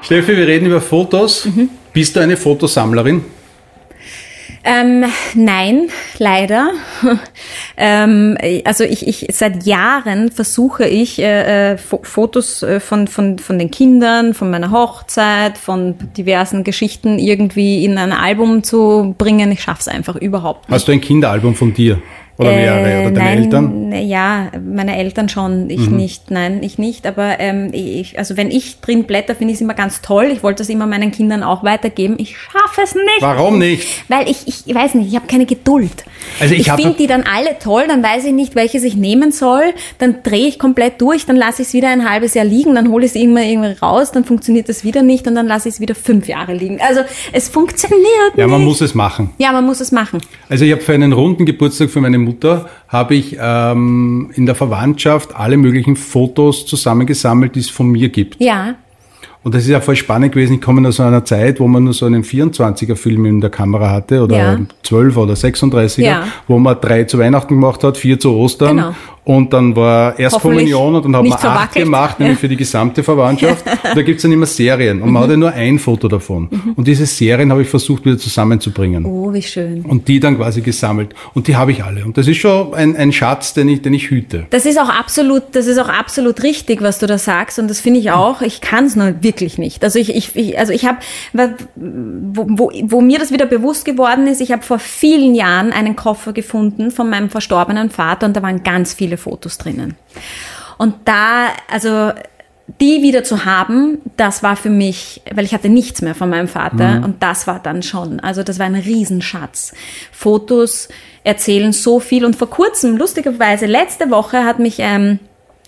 Steffi, 0.01 0.37
wir 0.37 0.49
reden 0.49 0.67
über 0.67 0.81
Fotos. 0.81 1.45
Mhm. 1.45 1.71
Bist 1.93 2.17
du 2.17 2.21
eine 2.21 2.37
Fotosammlerin? 2.37 3.25
Ähm, 4.65 5.05
nein, 5.35 5.91
leider. 6.19 6.71
ähm, 7.77 8.37
also 8.65 8.83
ich, 8.83 9.07
ich 9.07 9.29
seit 9.33 9.65
Jahren 9.65 10.33
versuche 10.33 10.89
ich 10.89 11.21
äh, 11.21 11.75
äh, 11.75 11.79
Fo- 11.79 12.03
Fotos 12.03 12.65
äh, 12.65 12.81
von, 12.81 13.07
von, 13.07 13.39
von 13.39 13.61
den 13.61 13.71
Kindern, 13.71 14.35
von 14.35 14.51
meiner 14.51 14.73
Hochzeit, 14.73 15.57
von 15.57 15.95
diversen 16.17 16.65
Geschichten 16.65 17.21
irgendwie 17.21 17.85
in 17.85 17.97
ein 17.97 18.13
Album 18.13 18.65
zu 18.65 19.15
bringen. 19.19 19.53
Ich 19.53 19.63
schaff's 19.63 19.87
einfach 19.87 20.17
überhaupt 20.17 20.69
nicht. 20.69 20.75
Hast 20.75 20.89
du 20.89 20.93
ein 20.93 21.01
Kinderalbum 21.01 21.55
von 21.55 21.73
dir? 21.73 22.03
Oder 22.43 22.55
mehrere? 22.57 23.01
Oder 23.03 23.11
deine 23.11 23.31
Äh, 23.31 23.35
nein, 23.35 23.43
Eltern? 23.45 23.93
Ja, 24.07 24.47
meine 24.65 24.97
Eltern 24.97 25.29
schon, 25.29 25.69
ich 25.71 25.89
Mhm. 25.91 25.97
nicht, 25.97 26.31
nein, 26.31 26.63
ich 26.63 26.79
nicht. 26.79 27.07
Aber 27.07 27.41
ähm, 27.41 27.71
ich, 27.73 28.19
also 28.19 28.37
wenn 28.37 28.51
ich 28.51 28.81
drin 28.81 29.05
blätter, 29.05 29.35
finde 29.35 29.53
ich 29.53 29.57
es 29.57 29.61
immer 29.61 29.75
ganz 29.75 30.01
toll. 30.03 30.31
Ich 30.33 30.43
wollte 30.43 30.59
das 30.63 30.69
immer 30.69 30.87
meinen 30.87 31.11
Kindern 31.13 31.43
auch 31.43 31.63
weitergeben. 31.65 32.17
Ich 32.19 32.37
schaffe 32.37 32.83
es 32.83 32.95
nicht. 32.95 33.21
Warum 33.21 33.59
nicht? 33.59 33.87
Weil 34.09 34.29
ich, 34.31 34.47
ich 34.67 34.75
weiß 34.75 34.95
nicht, 34.95 35.09
ich 35.09 35.15
habe 35.17 35.27
keine 35.27 35.47
Geduld. 35.47 36.05
Also 36.41 36.55
ich 36.55 36.61
ich 36.63 36.73
finde 36.73 36.95
die 36.99 37.07
dann 37.07 37.23
alle 37.25 37.59
toll, 37.59 37.85
dann 37.89 38.03
weiß 38.03 38.25
ich 38.25 38.33
nicht, 38.33 38.55
welches 38.55 38.85
ich 38.85 38.97
nehmen 38.97 39.33
soll, 39.33 39.63
dann 39.99 40.17
drehe 40.23 40.47
ich 40.47 40.59
komplett 40.59 41.01
durch, 41.01 41.27
dann 41.27 41.37
lasse 41.37 41.63
ich 41.63 41.69
es 41.69 41.75
wieder 41.75 41.89
ein 41.89 42.09
halbes 42.09 42.35
Jahr 42.35 42.45
liegen, 42.45 42.75
dann 42.75 42.91
hole 42.91 43.05
ich 43.05 43.11
es 43.11 43.17
irgendwann 43.17 43.45
irgendwie 43.45 43.73
raus, 43.81 44.13
dann 44.13 44.25
funktioniert 44.25 44.69
das 44.69 44.85
wieder 44.85 45.03
nicht 45.03 45.27
und 45.27 45.35
dann 45.35 45.47
lasse 45.47 45.69
ich 45.69 45.75
es 45.75 45.81
wieder 45.81 45.95
fünf 45.95 46.29
Jahre 46.29 46.55
liegen. 46.55 46.79
Also 46.81 47.01
es 47.33 47.49
funktioniert 47.49 48.33
Ja, 48.37 48.47
man 48.47 48.61
nicht. 48.61 48.69
muss 48.69 48.81
es 48.81 48.95
machen. 48.95 49.31
ja, 49.39 49.53
man 49.53 49.65
muss 49.67 49.81
es 49.81 49.93
machen. 49.93 50.21
Also 50.49 50.65
ich 50.65 50.73
habe 50.73 50.81
für 50.83 50.95
einen 50.95 51.13
runden 51.13 51.45
Geburtstag 51.47 51.91
für 51.91 52.01
meine 52.01 52.19
Mutter 52.19 52.32
habe 52.89 53.15
ich 53.15 53.37
ähm, 53.41 54.31
in 54.35 54.47
der 54.47 54.55
Verwandtschaft 54.55 55.35
alle 55.37 55.57
möglichen 55.57 55.97
Fotos 55.97 56.67
zusammengesammelt, 56.67 57.55
die 57.55 57.61
es 57.61 57.71
von 57.71 57.89
mir 57.89 58.09
gibt. 58.09 58.41
Ja, 58.41 58.75
Und 59.45 59.55
das 59.57 59.65
ist 59.65 59.71
ja 59.71 59.81
voll 59.81 59.97
spannend 59.97 60.31
gewesen. 60.33 60.55
Ich 60.55 60.61
komme 60.61 60.87
aus 60.87 61.01
einer 61.01 61.25
Zeit, 61.25 61.59
wo 61.59 61.67
man 61.67 61.83
nur 61.83 61.95
so 61.95 62.07
einen 62.07 62.23
24er 62.23 62.95
Film 62.95 63.25
in 63.27 63.41
der 63.41 63.51
Kamera 63.51 63.91
hatte 63.91 64.23
oder 64.23 64.37
Ja. 64.37 64.59
12 64.85 65.17
oder 65.17 65.35
36er, 65.35 66.01
Ja. 66.03 66.25
wo 66.47 66.61
man 66.61 66.77
drei 66.81 67.03
zu 67.05 67.19
Weihnachten 67.19 67.55
gemacht 67.55 67.83
hat, 67.83 67.97
vier 67.97 68.21
zu 68.21 68.33
Ostern. 68.37 68.77
Genau. 68.77 68.95
Und 69.25 69.53
dann 69.53 69.77
war 69.77 70.19
Erstkommunion 70.19 70.97
und 70.97 71.05
dann 71.05 71.15
hat 71.17 71.23
man 71.23 71.33
acht 71.33 71.41
verwackelt. 71.41 71.85
gemacht, 71.85 72.19
nämlich 72.19 72.39
Ja. 72.39 72.41
für 72.41 72.49
die 72.49 72.57
gesamte 72.57 73.05
Verwandtschaft. 73.05 73.65
und 73.85 73.97
da 73.97 74.03
gibt's 74.03 74.23
dann 74.23 74.33
immer 74.33 74.47
Serien. 74.47 75.01
Und 75.01 75.09
Mhm. 75.09 75.13
man 75.15 75.23
hat 75.23 75.31
ja 75.31 75.37
nur 75.37 75.53
ein 75.53 75.79
Foto 75.79 76.09
davon. 76.09 76.49
Und 76.75 76.89
diese 76.89 77.07
Serien 77.07 77.53
habe 77.53 77.63
ich 77.63 77.69
versucht 77.69 78.05
wieder 78.05 78.19
zusammenzubringen 78.19 79.05
oh, 79.07 79.33
wie 79.33 79.41
schön. 79.43 79.83
und 79.83 80.09
die 80.09 80.19
dann 80.19 80.37
quasi 80.37 80.61
gesammelt. 80.61 81.15
Und 81.35 81.47
die 81.47 81.55
habe 81.55 81.71
ich 81.71 81.85
alle. 81.85 82.05
Und 82.05 82.19
das 82.19 82.27
ist 82.27 82.39
schon 82.39 82.75
ein, 82.75 82.97
ein 82.97 83.13
Schatz, 83.13 83.55
den 83.55 83.69
ich, 83.69 83.81
den 83.83 83.95
ich 83.95 84.11
hüte. 84.11 84.47
Das 84.51 84.67
ist 84.67 84.77
auch 84.81 84.89
absolut, 84.89 85.45
das 85.53 85.69
ist 85.69 85.79
auch 85.79 85.89
absolut 85.89 86.43
richtig, 86.43 86.83
was 86.83 86.99
du 86.99 87.07
da 87.07 87.17
sagst, 87.17 87.61
und 87.61 87.69
das 87.69 87.79
finde 87.81 88.01
ich 88.01 88.11
auch. 88.11 88.43
Ich 88.43 88.61
kann 88.61 88.87
es 88.87 88.97
nur 88.97 89.23
wirklich 89.23 89.57
nicht. 89.57 89.85
Also 89.85 90.01
ich, 90.01 90.15
ich, 90.17 90.35
ich 90.35 90.59
also 90.59 90.73
ich 90.73 90.85
habe, 90.85 90.99
wo, 91.77 92.47
wo, 92.49 92.73
wo 92.85 93.01
mir 93.01 93.19
das 93.19 93.31
wieder 93.33 93.47
bewusst 93.47 93.85
geworden 93.85 94.27
ist, 94.27 94.41
ich 94.41 94.53
habe 94.53 94.63
vor 94.63 94.79
vielen 94.79 95.35
Jahren 95.35 95.73
einen 95.73 95.97
Koffer 95.97 96.33
gefunden 96.33 96.91
von 96.91 97.09
meinem 97.09 97.31
verstorbenen 97.31 97.91
Vater 97.91 98.27
und 98.27 98.37
da 98.37 98.43
waren 98.43 98.63
ganz 98.65 98.95
viele 98.95 99.12
Fotos 99.17 99.59
drinnen. 99.59 99.97
Und 100.79 100.95
da, 101.05 101.49
also 101.71 102.13
die 102.81 103.03
wieder 103.03 103.25
zu 103.25 103.45
haben, 103.45 103.99
das 104.17 104.43
war 104.43 104.57
für 104.57 104.71
mich, 104.71 105.21
weil 105.35 105.45
ich 105.45 105.53
hatte 105.53 105.69
nichts 105.69 106.01
mehr 106.01 106.15
von 106.15 106.31
meinem 106.31 106.49
Vater 106.49 107.03
und 107.05 107.23
das 107.23 107.47
war 107.47 107.61
dann 107.61 107.83
schon, 107.83 108.21
also 108.21 108.43
das 108.43 108.59
war 108.59 108.67
ein 108.67 108.75
Riesenschatz. 108.75 109.75
Fotos 110.13 110.89
erzählen 111.25 111.73
so 111.73 112.01
viel 112.01 112.25
und 112.25 112.37
vor 112.37 112.49
kurzem, 112.49 112.97
lustigerweise, 112.97 113.67
letzte 113.67 114.11
Woche 114.11 114.45
hat 114.45 114.59
mich 114.59 114.77
ähm, 114.79 115.19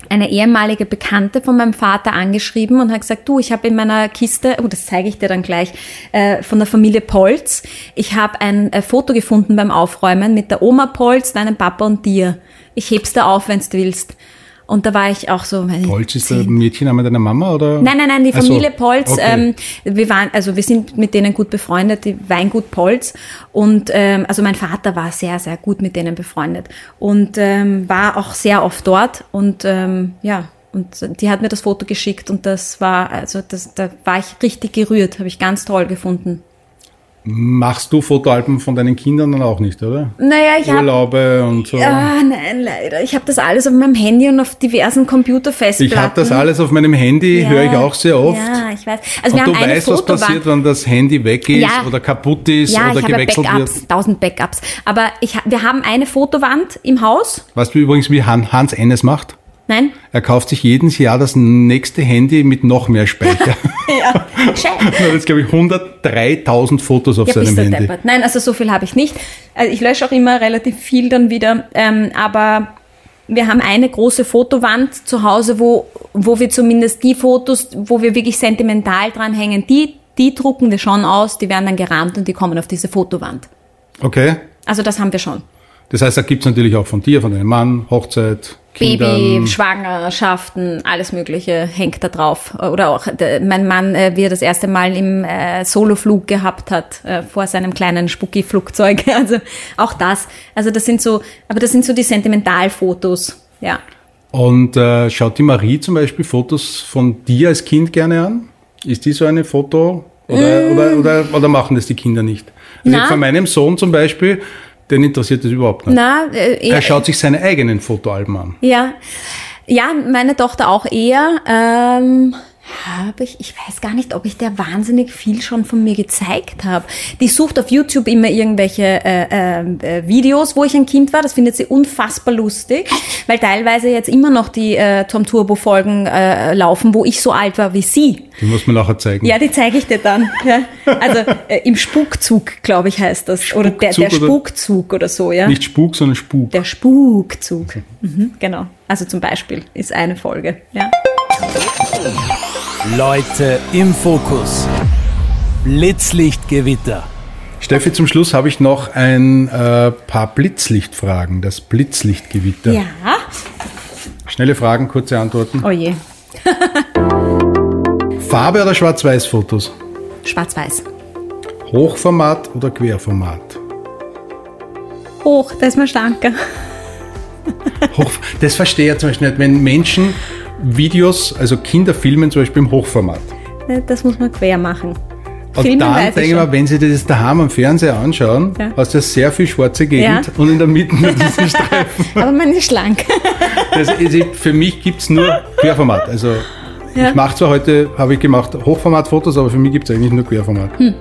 eine 0.09 0.31
ehemalige 0.31 0.87
Bekannte 0.87 1.41
von 1.41 1.57
meinem 1.57 1.73
Vater 1.73 2.13
angeschrieben 2.13 2.81
und 2.81 2.93
hat 2.93 3.01
gesagt, 3.01 3.29
du, 3.29 3.39
ich 3.39 3.53
habe 3.53 3.69
in 3.69 3.75
meiner 3.75 4.09
Kiste, 4.09 4.57
oh, 4.63 4.69
das 4.69 4.87
zeige 4.87 5.09
ich 5.09 5.19
dir 5.19 5.29
dann 5.29 5.43
gleich, 5.43 5.73
äh, 6.13 6.43
von 6.43 6.59
der 6.59 6.67
Familie 6.67 7.01
Polz, 7.01 7.63
ich 7.95 8.15
habe 8.15 8.41
ein 8.41 8.73
äh, 8.73 8.83
Foto 8.83 9.13
gefunden 9.13 9.57
beim 9.57 9.71
Aufräumen 9.71 10.35
mit 10.35 10.51
der 10.51 10.63
Oma 10.63 10.87
Polz, 10.87 11.33
deinem 11.33 11.57
Papa 11.57 11.85
und 11.85 12.05
dir. 12.05 12.39
Ich 12.75 12.91
heb's 12.91 13.13
da 13.13 13.25
auf, 13.27 13.49
wenn's 13.49 13.69
du 13.69 13.79
willst. 13.79 14.17
Und 14.67 14.87
da 14.87 14.95
war 14.95 15.11
ich 15.11 15.29
auch 15.29 15.45
so, 15.45 15.69
Polz 15.87 16.15
ist 16.15 16.31
der. 16.31 16.39
Mädchenname 16.45 17.03
deiner 17.03 17.19
Mama 17.19 17.55
oder? 17.55 17.83
Nein, 17.83 17.99
nein, 17.99 18.09
nein, 18.09 18.25
die 18.25 18.33
Ach 18.33 18.41
so, 18.41 18.47
Familie 18.47 18.71
Polz, 18.71 19.13
okay. 19.13 19.23
ähm, 19.23 19.55
wir 19.85 20.09
waren, 20.09 20.31
also 20.33 20.57
wir 20.57 20.63
sind 20.63 20.97
mit 20.97 21.13
denen 21.13 21.35
gut 21.35 21.51
befreundet, 21.51 22.07
die 22.07 22.17
Weingut 22.29 22.71
Polz. 22.71 23.13
Und 23.53 23.91
ähm, 23.93 24.25
also 24.27 24.43
mein 24.43 24.55
Vater 24.55 24.97
war 24.97 25.13
sehr, 25.13 25.39
sehr 25.39 25.59
gut 25.59 25.83
mit 25.83 25.97
denen 25.97 26.15
befreundet 26.15 26.69
und 26.99 27.37
ähm, 27.37 27.89
war 27.91 28.17
auch 28.17 28.33
sehr 28.33 28.65
oft 28.65 28.87
dort. 28.87 29.25
Und 29.33 29.65
ähm, 29.67 30.15
ja, 30.23 30.49
und 30.73 31.21
die 31.21 31.29
hat 31.29 31.43
mir 31.43 31.49
das 31.49 31.61
Foto 31.61 31.85
geschickt 31.85 32.31
und 32.31 32.47
das 32.47 32.81
war, 32.81 33.11
also 33.11 33.41
das, 33.47 33.75
da 33.75 33.91
war 34.05 34.19
ich 34.19 34.35
richtig 34.43 34.73
gerührt, 34.73 35.19
habe 35.19 35.29
ich 35.29 35.39
ganz 35.39 35.67
toll 35.67 35.87
gefunden. 35.87 36.43
Machst 37.27 37.91
du 37.91 38.03
Fotoalben 38.03 38.61
von 38.61 38.75
deinen 38.75 38.97
Kindern 38.97 39.33
dann 39.33 39.41
auch 39.41 39.59
nicht, 39.59 39.83
oder? 39.83 40.11
Naja, 40.19 40.59
ich 40.61 40.69
habe 40.69 40.81
Urlaube 40.81 41.43
und 41.43 41.67
so. 41.67 41.79
Ah, 41.79 42.23
nein, 42.23 42.61
leider. 42.61 43.03
Ich 43.03 43.15
habe 43.15 43.25
das 43.25 43.39
alles 43.39 43.67
auf 43.67 43.73
meinem 43.73 43.95
Handy 43.95 44.29
und 44.29 44.39
auf 44.41 44.57
diversen 44.57 45.07
Computerfestplatten. 45.07 45.87
Ich 45.87 45.97
habe 45.97 46.13
das 46.15 46.31
alles 46.31 46.61
auf 46.61 46.71
meinem 46.71 46.93
Handy, 46.93 47.41
Ja, 47.41 47.49
höre 47.49 47.65
ich 47.65 47.71
auch 47.77 47.95
sehr 47.95 48.19
oft. 48.21 48.39
Ja, 48.39 48.71
ich 48.75 48.87
weiß. 48.87 49.01
Also 49.23 49.37
wir 49.37 49.43
und 49.45 49.49
du 49.49 49.55
haben 49.55 49.65
eine 49.65 49.73
weißt, 49.77 49.89
was 49.89 50.01
Fotowand. 50.01 50.21
passiert, 50.21 50.47
wenn 50.47 50.63
das 50.65 50.87
Handy 50.87 51.25
weg 51.25 51.49
ist 51.49 51.63
Ja. 51.63 51.85
oder 51.87 51.99
kaputt 52.01 52.47
ist 52.51 52.75
Ja, 52.75 52.91
oder 52.91 52.99
ich 52.99 53.05
habe 53.05 53.13
gewechselt 53.15 53.47
Backups, 53.47 53.75
wird. 53.77 53.89
tausend 53.89 54.21
Backups. 54.21 54.61
Aber 54.85 55.07
ich, 55.23 55.35
wir 55.47 55.63
haben 55.63 55.81
eine 55.83 56.05
Fotowand 56.05 56.79
im 56.83 57.01
Haus. 57.01 57.47
Weißt 57.55 57.75
du 57.75 57.79
übrigens, 57.79 58.11
wie 58.11 58.23
Han- 58.23 58.53
Hans 58.53 58.75
Ennes 58.75 59.03
macht? 59.03 59.37
Nein? 59.67 59.93
Er 60.13 60.21
kauft 60.21 60.51
sich 60.51 60.63
jedes 60.63 60.99
Jahr 60.99 61.19
das 61.19 61.37
nächste 61.37 62.03
Handy 62.03 62.45
mit 62.45 62.65
noch 62.65 62.89
mehr 62.89 63.07
Speicher. 63.07 63.57
Ja. 63.87 64.27
Scheiße. 64.49 64.67
er 64.99 65.07
hat 65.07 65.13
jetzt, 65.13 65.27
glaube 65.27 65.43
ich, 65.43 65.47
103.000 65.49 66.81
Fotos 66.81 67.19
auf 67.19 67.29
Ja, 67.29 67.35
seinem 67.35 67.57
Handy. 67.57 67.79
deppert. 67.79 68.05
Nein, 68.05 68.23
also 68.23 68.41
so 68.41 68.53
viel 68.53 68.71
habe 68.71 68.85
ich 68.85 68.97
nicht. 68.97 69.15
Also 69.55 69.73
ich 69.73 69.81
lösche 69.81 70.07
auch 70.07 70.11
immer 70.11 70.41
relativ 70.41 70.79
viel 70.79 71.09
dann 71.11 71.29
wieder. 71.31 71.69
Ähm, 71.75 72.11
aber 72.15 72.69
wir 73.29 73.47
haben 73.47 73.61
eine 73.61 73.89
große 73.89 74.25
Fotowand 74.25 75.07
zu 75.07 75.23
Hause, 75.23 75.59
wo, 75.59 75.87
wo 76.13 76.41
wir 76.41 76.49
zumindest 76.51 77.03
die 77.03 77.15
Fotos, 77.15 77.69
wo 77.75 78.01
wir 78.03 78.15
wirklich 78.15 78.39
sentimental 78.39 79.11
dranhängen, 79.13 79.67
die, 79.67 79.95
die 80.19 80.35
drucken 80.35 80.71
wir 80.71 80.79
schon 80.79 81.05
aus, 81.05 81.39
die 81.39 81.49
werden 81.49 81.67
dann 81.67 81.77
gerahmt 81.77 82.17
und 82.19 82.27
die 82.27 82.33
kommen 82.33 82.59
auf 82.59 82.67
diese 82.67 82.89
Fotowand. 82.89 83.49
Okay. 84.01 84.37
Also 84.67 84.83
das 84.83 84.99
haben 84.99 85.13
wir 85.13 85.19
schon. 85.21 85.43
Das 85.91 86.03
heißt, 86.03 86.17
da 86.17 86.23
gibt's 86.23 86.47
natürlich 86.47 86.75
auch 86.75 86.87
von 86.87 87.03
dir, 87.03 87.21
von 87.21 87.33
deinem 87.33 87.47
Mann, 87.47 87.87
Hochzeit, 87.91 88.57
Kindern. 88.75 89.17
Baby, 89.17 89.47
Schwangerschaften, 89.47 90.85
alles 90.85 91.13
Mögliche 91.13 91.67
hängt 91.67 92.03
da 92.03 92.09
drauf. 92.09 92.55
Oder 92.55 92.91
auch 92.91 93.07
der, 93.07 93.41
mein 93.41 93.67
Mann, 93.67 93.95
äh, 93.95 94.13
wie 94.15 94.23
er 94.23 94.31
das 94.31 94.43
erste 94.43 94.67
Mal 94.67 94.97
im 94.97 95.25
äh, 95.25 95.65
Soloflug 95.65 96.27
gehabt 96.27 96.71
hat, 96.71 97.05
äh, 97.05 97.23
vor 97.23 97.47
seinem 97.47 97.73
kleinen 97.73 98.09
Spucki-Flugzeug. 98.09 99.05
Also 99.15 99.37
auch 99.77 99.93
das. 99.93 100.27
Also 100.55 100.71
das 100.71 100.85
sind 100.85 101.01
so, 101.01 101.23
aber 101.49 101.61
das 101.61 101.71
sind 101.71 101.85
so 101.85 101.93
die 101.95 102.03
Sentimentalfotos. 102.03 103.41
Ja. 103.61 103.79
Und 104.33 104.77
äh, 104.77 105.09
schaut 105.09 105.39
die 105.39 105.45
Marie 105.45 105.79
zum 105.79 105.95
Beispiel 105.95 106.25
Fotos 106.25 106.81
von 106.81 107.25
dir 107.25 107.49
als 107.49 107.65
Kind 107.65 107.93
gerne 107.93 108.27
an? 108.27 108.49
Ist 108.85 109.05
die 109.05 109.13
so 109.13 109.25
eine 109.25 109.45
Foto? 109.45 110.05
Oder, 110.27 110.71
oder, 110.73 110.97
oder, 110.97 111.25
oder 111.33 111.49
machen 111.49 111.77
das 111.77 111.87
die 111.87 111.95
Kinder 111.95 112.23
nicht? 112.23 112.51
Also 112.85 112.99
von 113.07 113.21
meinem 113.21 113.47
Sohn 113.47 113.79
zum 113.79 113.93
Beispiel, 113.93 114.43
den 114.95 115.05
interessiert 115.05 115.45
das 115.45 115.51
überhaupt 115.51 115.87
nicht. 115.87 115.97
Na, 115.97 116.27
äh, 116.33 116.67
eher, 116.67 116.77
Er 116.77 116.83
schaut 116.83 117.05
sich 117.07 117.19
seine 117.19 117.43
eigenen 117.43 117.81
Fotoalben 117.81 118.37
an. 118.37 118.57
Ja, 118.61 118.95
ja, 119.67 119.93
meine 119.95 120.37
Tochter 120.37 120.69
auch 120.69 120.87
eher. 120.91 121.37
Ähm, 121.47 122.35
habe 122.87 123.25
ich, 123.25 123.39
ich 123.41 123.55
weiß 123.57 123.81
gar 123.81 123.95
nicht, 123.95 124.15
ob 124.15 124.25
ich 124.27 124.37
der 124.37 124.59
wahnsinnig 124.59 125.13
viel 125.13 125.41
schon 125.43 125.65
von 125.65 125.83
mir 125.83 125.95
gezeigt 125.95 126.65
habe. 126.65 126.85
Die 127.21 127.29
sucht 127.29 127.59
auf 127.59 127.71
YouTube 127.71 128.09
immer 128.09 128.29
irgendwelche 128.29 128.83
äh, 129.05 129.61
äh, 129.61 130.09
Videos, 130.09 130.57
wo 130.57 130.65
ich 130.65 130.75
ein 130.75 130.87
Kind 130.87 131.13
war. 131.13 131.23
Das 131.23 131.33
findet 131.35 131.57
sie 131.57 131.67
unfassbar 131.67 132.35
lustig, 132.35 132.91
weil 133.27 133.39
teilweise 133.39 133.89
jetzt 133.89 134.09
immer 134.09 134.31
noch 134.31 134.49
die 134.49 134.77
äh, 134.77 135.05
Tom 135.05 135.25
Turbo 135.27 135.55
Folgen 135.55 136.07
äh, 136.07 136.55
laufen, 136.55 136.95
wo 136.95 137.05
ich 137.05 137.21
so 137.21 137.33
alt 137.33 137.59
war 137.59 137.73
wie 137.75 137.83
sie. 137.83 138.25
Die 138.41 138.47
muss 138.47 138.67
man 138.67 138.75
nachher 138.77 138.99
zeigen. 138.99 139.25
Ja, 139.27 139.39
die 139.39 139.51
zeige 139.51 139.79
ich 139.79 139.87
dir 139.87 139.99
dann. 139.99 140.29
Ja. 140.45 140.61
Also 141.01 141.21
äh, 141.49 141.61
im 141.65 141.77
Spukzug, 141.77 142.63
glaube 142.63 142.89
ich, 142.89 142.99
heißt 142.99 143.29
das. 143.29 143.55
oder 143.55 143.71
der, 143.71 143.93
der 143.93 144.11
Spukzug 144.11 144.23
oder- 144.23 144.27
Spukzug 144.27 144.93
oder 144.93 145.09
so, 145.09 145.33
ja. 145.33 145.47
Nicht 145.49 145.65
Spuk, 145.65 145.97
sondern 145.97 146.17
Spuk. 146.17 146.51
Der 146.51 146.65
Spukzug. 146.65 147.77
Mhm, 148.01 148.33
genau. 148.39 148.67
Also 148.89 149.05
zum 149.05 149.21
Beispiel 149.21 149.63
ist 149.75 149.93
eine 149.93 150.17
Folge. 150.17 150.63
Ja. 150.73 150.91
Leute 152.93 153.61
im 153.73 153.95
Fokus. 153.95 154.69
Blitzlichtgewitter. 155.65 157.05
Steffi, 157.59 157.95
zum 157.95 158.07
Schluss 158.07 158.35
habe 158.35 158.49
ich 158.49 158.61
noch 158.61 158.95
ein 158.95 159.49
äh, 159.49 159.91
paar 159.91 160.35
Blitzlichtfragen. 160.35 161.41
Das 161.41 161.63
Blitzlichtgewitter. 161.63 162.73
Ja. 162.73 162.83
Schnelle 164.27 164.55
Fragen, 164.55 164.89
kurze 164.89 165.19
Antworten. 165.19 165.63
Oh 165.65 165.71
je. 165.71 165.95
Farbe 168.29 168.61
oder 168.61 168.75
Schwarz-Weiß-Fotos? 168.75 169.73
Schwarz-Weiß. 170.25 170.85
Hochformat 171.73 172.55
oder 172.55 172.71
Querformat? 172.71 173.59
Hoch, 175.25 175.53
da 175.59 175.67
ist 175.67 175.79
man 175.79 175.89
schlanker. 175.89 176.33
Hoch, 177.97 178.11
das 178.43 178.55
verstehe 178.55 178.93
ich 178.93 178.99
zum 178.99 179.09
Beispiel 179.09 179.29
nicht, 179.29 179.39
wenn 179.39 179.63
Menschen 179.63 180.13
Videos, 180.63 181.35
also 181.39 181.57
Kinder 181.57 181.95
filmen 181.95 182.31
zum 182.31 182.43
Beispiel 182.43 182.63
im 182.63 182.71
Hochformat. 182.71 183.21
Ne, 183.69 183.83
Das 183.87 184.05
muss 184.05 184.19
man 184.19 184.31
quer 184.33 184.59
machen. 184.59 184.95
Und 185.57 185.63
Filmen 185.63 185.79
dann 185.79 185.95
denke 185.97 186.23
ich 186.23 186.31
schon. 186.33 186.53
wenn 186.53 186.67
sie 186.67 186.79
das 186.81 187.07
daheim 187.07 187.41
am 187.43 187.51
Fernseher 187.51 187.97
anschauen, 187.97 188.55
Ja. 188.59 188.71
hast 188.77 188.93
du 188.95 189.01
sehr 189.01 189.31
viel 189.31 189.47
schwarze 189.47 189.87
Gegend 189.87 190.27
Ja. 190.27 190.33
und 190.37 190.49
in 190.51 190.59
der 190.59 190.67
Mitte 190.67 190.97
nur 190.97 191.13
diesen 191.13 191.49
Streifen. 191.49 192.05
Aber 192.21 192.33
man 192.33 192.51
ist 192.53 192.65
schlank. 192.67 193.05
Das 193.73 193.89
für 194.33 194.53
mich 194.53 194.83
gibt 194.83 195.01
es 195.01 195.11
nur 195.11 195.43
Querformat. 195.59 196.09
Also 196.09 196.33
Ja. 196.97 197.09
ich 197.11 197.15
mache 197.15 197.37
zwar 197.37 197.51
heute, 197.51 197.89
habe 197.97 198.15
ich 198.15 198.21
gemacht, 198.21 198.53
Hochformatfotos, 198.65 199.39
aber 199.39 199.49
für 199.51 199.59
mich 199.59 199.71
gibt 199.73 199.89
es 199.89 199.95
eigentlich 199.95 200.13
nur 200.13 200.25
Querformat. 200.25 200.77
Hm. 200.79 200.95